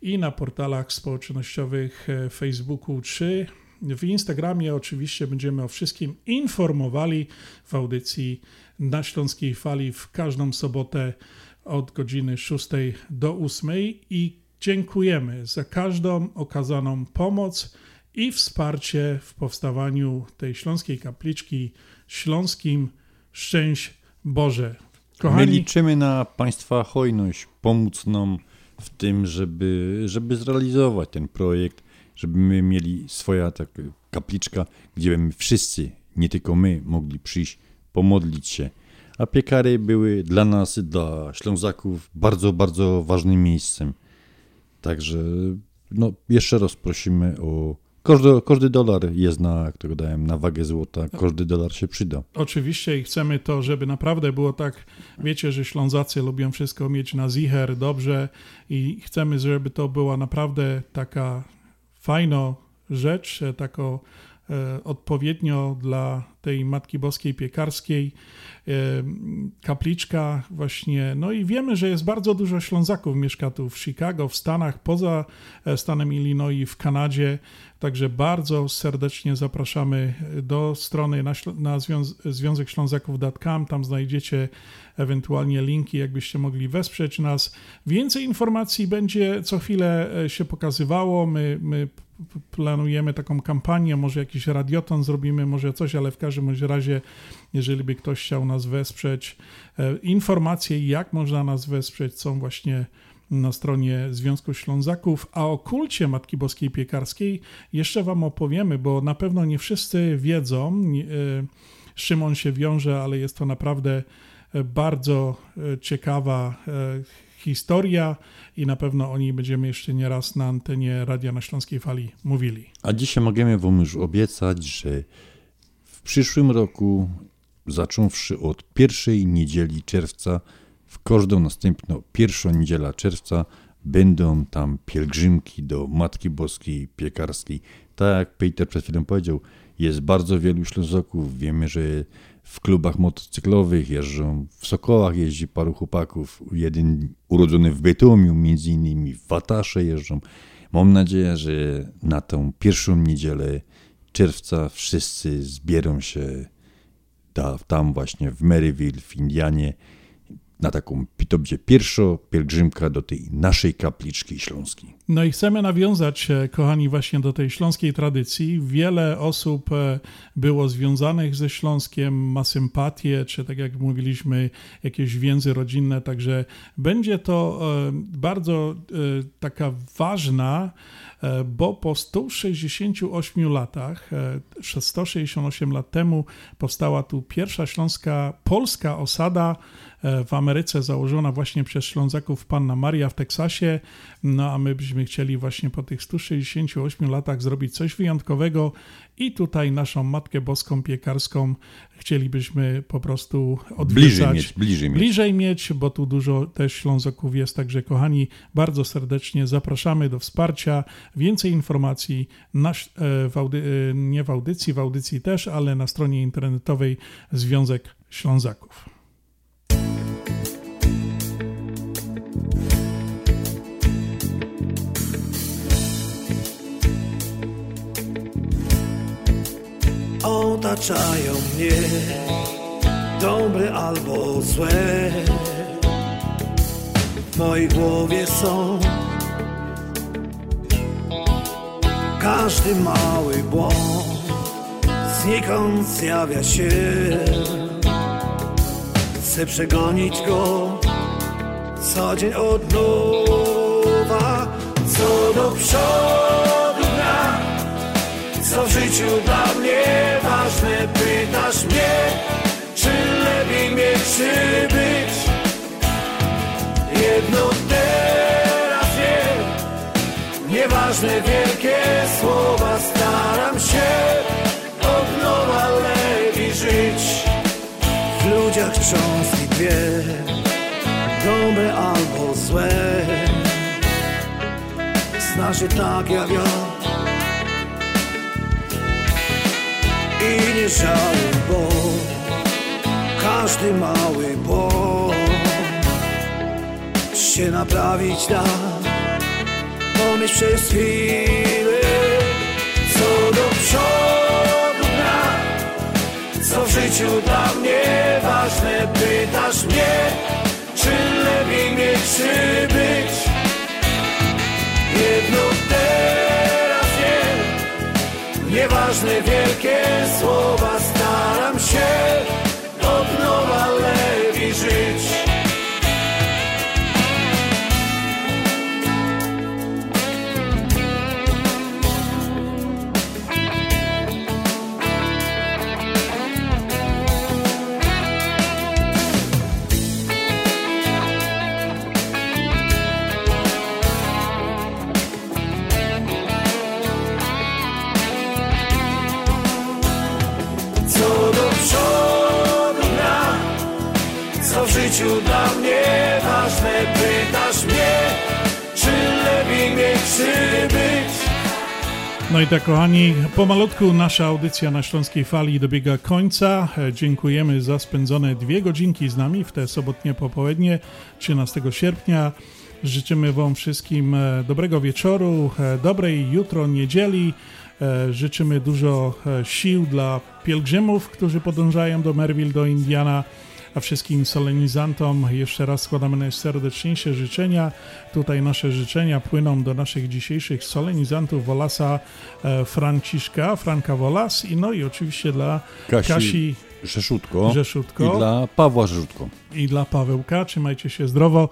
i 0.03 0.19
na 0.19 0.31
portalach 0.31 0.93
społecznościowych 0.93 2.09
e, 2.09 2.31
Facebooku 2.31 3.01
czy 3.01 3.47
w 3.83 4.05
Instagramie. 4.05 4.75
Oczywiście 4.75 5.27
będziemy 5.27 5.63
o 5.63 5.69
wszystkim 5.69 6.15
informowali 6.27 7.27
w 7.65 7.75
audycji 7.75 8.41
na 8.79 9.03
Śląskiej 9.03 9.55
Fali 9.55 9.93
w 9.93 10.11
każdą 10.11 10.53
sobotę 10.53 11.13
od 11.65 11.93
godziny 11.93 12.37
6 12.37 12.69
do 13.11 13.35
8 13.37 13.71
i 14.11 14.39
dziękujemy 14.61 15.47
za 15.47 15.65
każdą 15.65 16.29
okazaną 16.35 17.07
pomoc 17.07 17.77
i 18.15 18.33
wsparcie 18.33 19.19
w 19.23 19.35
powstawaniu 19.35 20.27
tej 20.37 20.55
śląskiej 20.55 20.99
kapliczki 20.99 21.73
śląskim. 22.07 22.89
Szczęść 23.33 23.95
Boże. 24.25 24.75
Kochani, 25.19 25.47
My 25.47 25.53
liczymy 25.53 25.97
na 25.97 26.25
Państwa 26.25 26.85
hojność, 26.85 27.47
pomóc 27.61 28.07
nam 28.07 28.39
w 28.81 28.91
tym, 28.91 29.27
żeby, 29.27 30.03
żeby 30.07 30.37
zrealizować 30.37 31.09
ten 31.11 31.29
projekt, 31.29 31.85
żeby 32.19 32.39
my 32.39 32.63
mieli 32.63 33.05
swoja 33.09 33.51
taka 33.51 33.83
kapliczka, 34.11 34.67
gdzie 34.97 35.19
wszyscy, 35.37 35.91
nie 36.17 36.29
tylko 36.29 36.55
my, 36.55 36.83
mogli 36.85 37.19
przyjść, 37.19 37.59
pomodlić 37.93 38.49
się. 38.49 38.71
A 39.19 39.27
piekary 39.27 39.79
były 39.79 40.23
dla 40.23 40.45
nas, 40.45 40.79
dla 40.79 41.33
Ślązaków 41.35 42.11
bardzo, 42.15 42.53
bardzo 42.53 43.03
ważnym 43.03 43.43
miejscem. 43.43 43.95
Także 44.81 45.19
no, 45.91 46.13
jeszcze 46.29 46.59
raz 46.59 46.77
prosimy 46.77 47.41
o 47.41 47.77
każdy, 48.03 48.29
każdy 48.47 48.71
dolar 48.71 49.13
jest 49.13 49.41
na, 49.41 49.73
to 49.79 49.97
dałem, 49.97 50.27
na 50.27 50.39
wagę 50.39 50.65
złota, 50.65 51.09
każdy 51.09 51.45
dolar 51.45 51.73
się 51.73 51.89
przyda. 51.89 52.23
Oczywiście 52.35 52.99
i 52.99 53.05
chcemy 53.05 53.39
to, 53.39 53.63
żeby 53.63 53.87
naprawdę 53.87 54.33
było 54.33 54.53
tak, 54.53 54.85
wiecie, 55.19 55.53
że 55.53 55.65
Ślązacy 55.65 56.23
lubią 56.23 56.53
wszystko 56.53 56.89
mieć 56.89 57.15
na 57.15 57.29
zicher, 57.29 57.77
dobrze 57.77 58.29
i 58.71 59.01
chcemy, 59.05 59.39
żeby 59.39 59.71
to 59.71 59.89
była 59.89 60.17
naprawdę 60.17 60.83
taka 60.93 61.45
fajna 62.09 62.55
rzecz, 62.91 63.43
e, 63.43 63.53
odpowiednio 64.85 65.77
dla 65.81 66.23
tej 66.41 66.65
Matki 66.65 66.99
Boskiej 66.99 67.35
Piekarskiej, 67.35 68.13
e, 68.69 68.73
kapliczka 69.63 70.43
właśnie, 70.51 71.15
no 71.17 71.33
i 71.33 71.45
wiemy, 71.45 71.77
że 71.77 71.89
jest 71.89 72.05
bardzo 72.05 72.35
dużo 72.35 72.61
Ślązaków 72.61 73.17
mieszka 73.17 73.51
tu 73.51 73.71
w 73.71 73.79
Chicago, 73.79 74.29
w 74.29 74.37
Stanach, 74.37 74.83
poza 74.83 75.25
e, 75.65 75.77
stanem 75.77 76.13
Illinois, 76.13 76.71
w 76.71 76.77
Kanadzie, 76.77 77.39
Także 77.79 78.09
bardzo 78.09 78.69
serdecznie 78.69 79.37
zapraszamy 79.37 80.15
do 80.43 80.75
strony 80.75 81.23
na, 81.23 81.33
na 81.59 81.79
Związek 82.25 82.71
Ślązaków.com. 82.71 83.67
Tam 83.67 83.85
znajdziecie 83.85 84.49
ewentualnie 84.97 85.63
linki, 85.63 85.99
jakbyście 85.99 86.39
mogli 86.39 86.69
wesprzeć 86.69 87.19
nas. 87.19 87.55
Więcej 87.87 88.25
informacji 88.25 88.87
będzie 88.87 89.43
co 89.43 89.59
chwilę 89.59 90.11
e, 90.25 90.29
się 90.29 90.45
pokazywało. 90.45 91.27
My, 91.27 91.59
my 91.63 91.89
planujemy 92.51 93.15
taką 93.15 93.41
kampanię, 93.41 93.97
może 93.97 94.21
jakiś 94.21 94.47
radioton 94.47 95.05
zrobimy, 95.05 95.47
może 95.47 95.73
coś, 95.73 95.95
ale 95.95 96.11
w 96.11 96.19
każdym 96.19 96.55
razie, 96.61 97.01
jeżeli 97.53 97.85
by 97.85 97.95
ktoś 97.95 98.25
chciał 98.25 98.45
nas 98.45 98.67
wesprzeć, 98.67 99.37
e, 99.79 99.97
informacje, 99.97 100.87
jak 100.87 101.13
można 101.13 101.45
nas 101.45 101.67
wesprzeć, 101.67 102.21
są 102.21 102.39
właśnie 102.39 102.87
na 103.31 103.53
stronie 103.53 104.09
Związku 104.11 104.55
Ślązaków, 104.55 105.27
a 105.33 105.47
o 105.47 105.59
kulcie 105.59 106.09
Matki 106.09 106.37
Boskiej 106.37 106.71
Piekarskiej 106.71 107.41
jeszcze 107.73 108.03
Wam 108.03 108.25
opowiemy, 108.25 108.79
bo 108.79 109.01
na 109.01 109.15
pewno 109.15 109.45
nie 109.45 109.59
wszyscy 109.59 110.17
wiedzą, 110.17 110.83
z 111.97 112.03
czym 112.03 112.23
on 112.23 112.35
się 112.35 112.53
wiąże, 112.53 113.01
ale 113.03 113.19
jest 113.19 113.37
to 113.37 113.47
naprawdę 113.47 114.03
e, 114.55 114.65
bardzo 114.65 115.37
e, 115.57 115.79
ciekawa 115.79 116.55
e, 116.69 116.73
historia 117.39 118.17
i 118.57 118.67
na 118.67 118.77
pewno 118.77 119.13
o 119.13 119.19
niej 119.19 119.33
będziemy 119.33 119.67
jeszcze 119.67 119.95
nie 119.95 120.09
raz 120.09 120.37
na 120.37 120.47
antenie 120.47 121.05
Radia 121.05 121.33
na 121.33 121.41
Śląskiej 121.41 121.81
Fali 121.81 122.11
mówili. 122.25 122.67
A 122.83 122.93
dzisiaj 122.93 123.25
możemy 123.25 123.59
Wam 123.59 123.81
już 123.81 123.97
obiecać, 123.97 124.65
że 124.65 125.05
w 125.85 126.03
przyszłym 126.03 126.51
roku, 126.51 127.09
zacząwszy 127.67 128.39
od 128.39 128.73
pierwszej 128.75 129.27
niedzieli 129.27 129.83
czerwca, 129.83 130.41
w 130.87 131.03
każdą 131.03 131.41
następną 131.41 132.03
pierwszą 132.13 132.51
niedzielę 132.51 132.95
czerwca 132.95 133.45
będą 133.85 134.47
tam 134.47 134.79
pielgrzymki 134.87 135.63
do 135.63 135.87
Matki 135.87 136.31
Boskiej 136.31 136.89
Piekarskiej. 136.97 137.61
Tak 137.97 138.19
jak 138.19 138.37
Peter 138.37 138.69
przed 138.69 138.85
chwilą 138.85 139.05
powiedział, 139.05 139.41
jest 139.79 140.01
bardzo 140.01 140.41
wielu 140.41 140.65
Ślązoków. 140.65 141.39
Wiemy, 141.39 141.69
że 141.69 141.81
w 142.49 142.61
klubach 142.61 142.99
motocyklowych 142.99 143.91
jeżdżą, 143.91 144.47
w 144.51 144.67
Sokołach 144.67 145.17
jeździ 145.17 145.49
paru 145.49 145.75
chłopaków. 145.75 146.43
Jeden 146.53 147.15
urodzony 147.29 147.73
w 147.73 147.81
Bytomiu, 147.81 148.35
między 148.35 148.71
innymi 148.71 149.15
w 149.15 149.27
Watasze 149.27 149.85
jeżdżą. 149.85 150.21
Mam 150.73 150.93
nadzieję, 150.93 151.37
że 151.37 151.53
na 152.03 152.21
tą 152.21 152.53
pierwszą 152.59 152.97
niedzielę 152.97 153.61
czerwca 154.13 154.69
wszyscy 154.69 155.43
zbierą 155.43 156.01
się 156.01 156.49
tam 157.67 157.93
właśnie 157.93 158.31
w 158.31 158.43
Maryville, 158.43 159.01
w 159.01 159.17
Indianie 159.17 159.75
na 160.61 160.71
taką, 160.71 161.07
to 161.29 161.39
będzie 161.39 161.59
pierwsza 161.59 162.03
pielgrzymka 162.31 162.91
do 162.91 163.03
tej 163.03 163.29
naszej 163.31 163.75
kapliczki 163.75 164.39
śląskiej. 164.39 164.95
No 165.09 165.25
i 165.25 165.31
chcemy 165.31 165.63
nawiązać, 165.63 166.29
kochani, 166.53 166.89
właśnie 166.89 167.21
do 167.21 167.33
tej 167.33 167.51
śląskiej 167.51 167.93
tradycji. 167.93 168.61
Wiele 168.63 169.19
osób 169.19 169.73
e, 169.73 170.01
było 170.37 170.69
związanych 170.69 171.35
ze 171.35 171.51
Śląskiem, 171.51 172.33
ma 172.33 172.45
sympatię, 172.45 173.25
czy 173.25 173.45
tak 173.45 173.59
jak 173.59 173.81
mówiliśmy, 173.81 174.51
jakieś 174.83 175.19
więzy 175.19 175.55
rodzinne, 175.55 176.01
także 176.01 176.45
będzie 176.77 177.19
to 177.19 177.61
e, 177.89 177.93
bardzo 178.19 178.75
e, 178.75 178.95
taka 179.41 179.73
ważna 179.99 180.73
bo 181.45 181.75
po 181.75 181.95
168 181.95 183.53
latach, 183.53 184.11
168 184.81 185.73
lat 185.73 185.91
temu 185.91 186.25
powstała 186.59 187.03
tu 187.03 187.23
pierwsza 187.23 187.67
śląska 187.67 188.33
polska 188.45 188.99
osada 188.99 189.57
E, 189.57 189.88
w 190.27 190.35
Ameryce 190.35 190.83
założona 190.83 191.33
właśnie 191.33 191.65
przez 191.65 191.85
Ślązaków 191.85 192.47
Panna 192.47 192.77
Maria 192.77 193.09
w 193.09 193.15
Teksasie. 193.15 193.81
No 194.23 194.53
a 194.53 194.59
my 194.59 194.75
byśmy 194.75 195.05
chcieli 195.05 195.37
właśnie 195.37 195.71
po 195.71 195.83
tych 195.83 196.03
168 196.03 197.11
latach 197.11 197.43
zrobić 197.43 197.75
coś 197.75 197.95
wyjątkowego 197.95 198.73
i 199.19 199.33
tutaj 199.33 199.73
naszą 199.73 200.03
Matkę 200.03 200.41
Boską 200.41 200.83
Piekarską 200.83 201.55
chcielibyśmy 201.91 202.83
po 202.89 203.01
prostu 203.01 203.59
odwiedzać. 203.77 203.95
Bliżej 203.95 204.35
mieć, 204.35 204.53
bliżej 204.53 204.91
mieć. 204.91 204.99
Bliżej 204.99 205.35
mieć, 205.35 205.73
bo 205.73 205.91
tu 205.91 206.07
dużo 206.07 206.47
też 206.47 206.73
Ślązaków 206.73 207.35
jest, 207.37 207.57
także 207.57 207.83
kochani, 207.83 208.29
bardzo 208.55 208.85
serdecznie 208.85 209.47
zapraszamy 209.47 210.09
do 210.09 210.19
wsparcia. 210.19 210.85
Więcej 211.17 211.53
informacji 211.53 212.29
na, 212.55 212.71
e, 212.71 212.75
w 213.29 213.33
audy, 213.35 213.63
e, 213.91 213.95
nie 213.95 214.25
w 214.25 214.31
audycji, 214.31 214.73
w 214.73 214.79
audycji 214.79 215.21
też, 215.21 215.49
ale 215.49 215.75
na 215.75 215.87
stronie 215.87 216.23
internetowej 216.23 216.97
Związek 217.33 217.97
Ślązaków. 218.11 218.98
Otaczają 230.29 231.33
mnie. 231.55 231.71
Dobre 233.21 233.75
albo 233.75 234.43
złe. 234.43 235.11
W 237.33 237.37
mojej 237.37 237.69
głowie 237.69 238.27
są. 238.27 238.79
Każdy 242.21 242.75
mały 242.75 243.35
błąd 243.51 243.75
Znikąd 245.23 245.89
zjawia 245.89 246.43
się. 246.45 246.69
Chcę 249.23 249.47
przegonić 249.47 250.23
go 250.27 250.69
Co 251.95 252.17
dzień 252.17 252.35
od 252.35 252.73
nowa 252.73 254.47
Co 254.87 255.35
do 255.35 255.51
przodu 255.51 256.58
Co 258.51 258.65
w 258.65 258.69
życiu 258.69 259.05
dla 259.25 259.61
mnie 259.61 259.85
ważne 260.23 260.89
Pytasz 260.95 261.65
mnie 261.65 261.95
Czy 262.75 262.91
lepiej 263.25 263.71
mieć 263.71 263.99
czy 264.17 264.69
być. 264.75 265.15
Jedno 267.03 267.51
teraz 267.69 268.87
wiem 268.97 269.45
Nieważne 270.49 271.09
wielkie 271.09 271.77
słowa 272.21 272.79
Staram 272.79 273.61
się 273.61 273.89
od 274.81 275.23
nowa 275.23 275.69
lepiej 275.69 276.55
żyć. 276.55 277.25
W 278.21 278.27
ludziach 278.31 278.75
cząstki 278.75 279.49
dwie 279.51 279.79
dobre 281.25 281.75
albo 281.75 282.35
złe. 282.35 282.69
Znasz 285.35 285.61
je 285.61 285.69
tak 285.69 286.11
jak 286.11 286.31
ja 286.31 286.68
I 290.21 290.55
nie 290.57 290.69
żałuj, 290.69 291.33
bo 291.49 291.69
każdy 293.23 293.73
mały 293.73 294.37
błąd 294.37 294.79
się 297.15 297.51
naprawić 297.51 298.27
da. 298.27 298.45
Pomyśl 299.99 300.35
przez 300.35 300.69
chwilę 300.69 301.81
co 302.95 303.33
do 303.37 303.49
przodu 303.63 304.95
gra. 304.97 305.23
Co 306.43 306.65
w 306.65 306.71
życiu 306.71 307.21
dla 307.25 307.61
mnie 307.61 307.83
ważne 308.23 308.89
Pytasz 308.95 309.65
mnie 309.65 309.95
Czy 310.75 310.91
lepiej 311.25 311.77
mieć, 311.77 311.99
czy 312.17 312.75
Nieważne 318.89 319.23
wielkie 319.23 319.85
słowa 320.21 320.81
Staram 320.81 321.59
się 321.59 322.48
No 362.33 362.41
i 362.41 362.47
tak, 362.47 362.65
kochani, 362.65 363.15
pomalutku 363.37 363.93
nasza 363.93 364.27
audycja 364.27 364.71
na 364.71 364.83
Śląskiej 364.83 365.25
Fali 365.25 365.61
dobiega 365.61 365.99
końca. 365.99 366.69
E, 366.79 366.93
Dziękujemy 366.93 367.63
za 367.63 367.79
spędzone 367.79 368.35
dwie 368.35 368.63
godzinki 368.63 369.09
z 369.09 369.17
nami 369.17 369.45
w 369.45 369.53
te 369.53 369.69
sobotnie 369.69 370.15
popołudnie 370.15 370.79
13 371.19 371.61
sierpnia. 371.71 372.33
Życzymy 372.85 373.33
Wam 373.33 373.55
wszystkim 373.55 374.15
e, 374.15 374.45
dobrego 374.49 374.81
wieczoru, 374.81 375.51
e, 375.59 375.79
dobrej 375.79 376.31
jutro 376.31 376.67
niedzieli. 376.67 377.35
Życzymy 378.11 378.61
dużo 378.61 379.15
sił 379.45 379.87
dla 379.87 380.21
pielgrzymów, 380.45 381.09
którzy 381.09 381.41
podążają 381.41 382.03
do 382.03 382.15
Merville, 382.15 382.53
do 382.53 382.67
Indiana 382.67 383.25
a 383.75 383.81
wszystkim 383.81 384.27
solenizantom 384.27 385.27
jeszcze 385.31 385.67
raz 385.67 385.83
składamy 385.83 386.17
najserdeczniejsze 386.17 387.15
życzenia. 387.15 387.73
Tutaj 388.15 388.43
nasze 388.43 388.73
życzenia 388.73 389.21
płyną 389.21 389.63
do 389.63 389.75
naszych 389.75 390.09
dzisiejszych 390.09 390.65
solenizantów 390.65 391.47
Wolasa 391.47 392.01
e, 392.45 392.65
Franciszka, 392.65 393.57
Franka 393.57 393.97
Wolas 393.97 394.45
i 394.45 394.57
no 394.57 394.73
i 394.73 394.85
oczywiście 394.85 395.33
dla 395.33 395.61
Kasi, 395.89 396.09
Kasi 396.13 396.55
Rzeszutko, 396.85 397.53
Rzeszutko. 397.53 398.15
i 398.15 398.17
dla 398.19 398.49
Pawła 398.57 398.87
Rzeszutko. 398.87 399.29
i 399.55 399.67
dla 399.67 399.85
Pawełka. 399.85 400.45
Trzymajcie 400.45 400.91
się 400.91 401.09
zdrowo. 401.09 401.49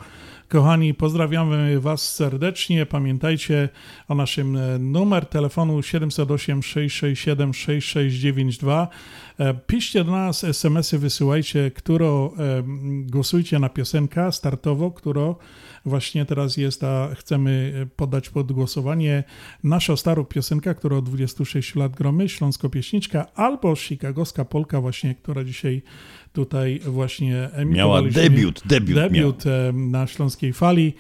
Kochani, 0.49 0.95
pozdrawiamy 0.95 1.81
Was 1.81 2.15
serdecznie. 2.15 2.87
Pamiętajcie 2.87 3.69
o 4.09 4.15
naszym 4.15 4.57
e, 4.57 4.79
numer 4.79 5.27
telefonu 5.27 5.83
708 5.83 6.63
667 6.63 7.55
6692. 7.55 8.89
E, 9.39 9.55
Piszcie 9.55 10.05
do 10.05 10.11
nas 10.11 10.45
SMS-y, 10.45 10.99
wysyłajcie, 10.99 11.71
którą 11.71 12.27
e, 12.27 12.63
głosujcie 13.07 13.59
na 13.59 13.69
piosenkę 13.69 14.33
startowo, 14.33 14.91
którą 14.91 15.35
właśnie 15.85 16.27
teraz 16.27 16.57
jest, 16.57 16.85
a 16.85 17.15
chcemy 17.15 17.73
e, 17.83 17.87
poddać 17.87 18.29
pod 18.29 18.53
głosowanie 18.53 19.25
naszą 19.65 19.97
starą 19.97 20.25
piosenkę, 20.25 20.75
która 20.75 20.97
od 20.97 21.05
26 21.05 21.75
lat 21.75 21.93
gromy, 21.93 22.29
Śląsko-Pieśniczka, 22.29 23.27
albo 23.35 23.77
chicagowska 23.77 24.45
Polka 24.45 24.81
właśnie, 24.81 25.15
która 25.15 25.45
dzisiaj 25.45 25.83
tutaj 26.37 26.81
właśnie 26.87 27.49
emitowaliśmy. 27.53 28.23
debiut, 28.23 28.63
debiut 28.67 28.97
debiut 28.97 29.45
na 29.73 30.07
Śląskiej 30.07 30.53
Fali. 30.53 30.95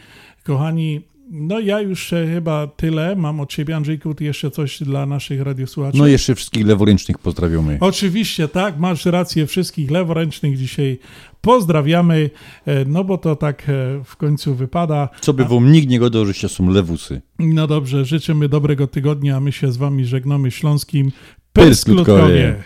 Kochani, 0.45 1.01
no 1.31 1.61
ja 1.61 1.81
już 1.81 2.11
chyba 2.35 2.67
tyle 2.67 3.17
mam 3.17 3.41
od 3.41 3.51
ciebie, 3.51 3.77
Andrzejku, 3.77 4.15
ty 4.15 4.25
jeszcze 4.25 4.51
coś 4.51 4.83
dla 4.83 5.07
naszych 5.07 5.41
radiosłuchaczy? 5.41 5.99
No 5.99 6.07
jeszcze 6.07 6.35
wszystkich 6.35 6.67
leworęcznych 6.67 7.19
pozdrawiamy. 7.19 7.79
Oczywiście, 7.81 8.49
tak, 8.49 8.79
masz 8.79 9.07
rację, 9.07 9.47
wszystkich 9.47 9.91
leworęcznych 9.91 10.59
dzisiaj 10.59 10.99
pozdrawiamy, 11.41 12.31
e, 12.67 12.85
no 12.85 13.05
bo 13.05 13.19
to 13.19 13.37
tak 13.37 13.63
e, 13.63 13.65
w 14.05 14.17
końcu 14.17 14.55
wypada. 14.55 15.09
Co 15.21 15.33
by 15.33 15.45
wam 15.45 15.73
nikt 15.73 15.89
nie 15.89 15.99
godał, 15.99 16.27
żeście 16.27 16.49
są 16.49 16.71
lewusy. 16.71 17.21
No 17.39 17.67
dobrze, 17.67 18.05
życzymy 18.05 18.49
dobrego 18.49 18.87
tygodnia, 18.87 19.37
a 19.37 19.41
my 19.41 19.53
się 19.53 19.73
z 19.73 19.77
wami 19.77 20.05
żegnamy 20.05 20.51
śląskim 20.51 21.13
Persklutkowie. 21.53 22.63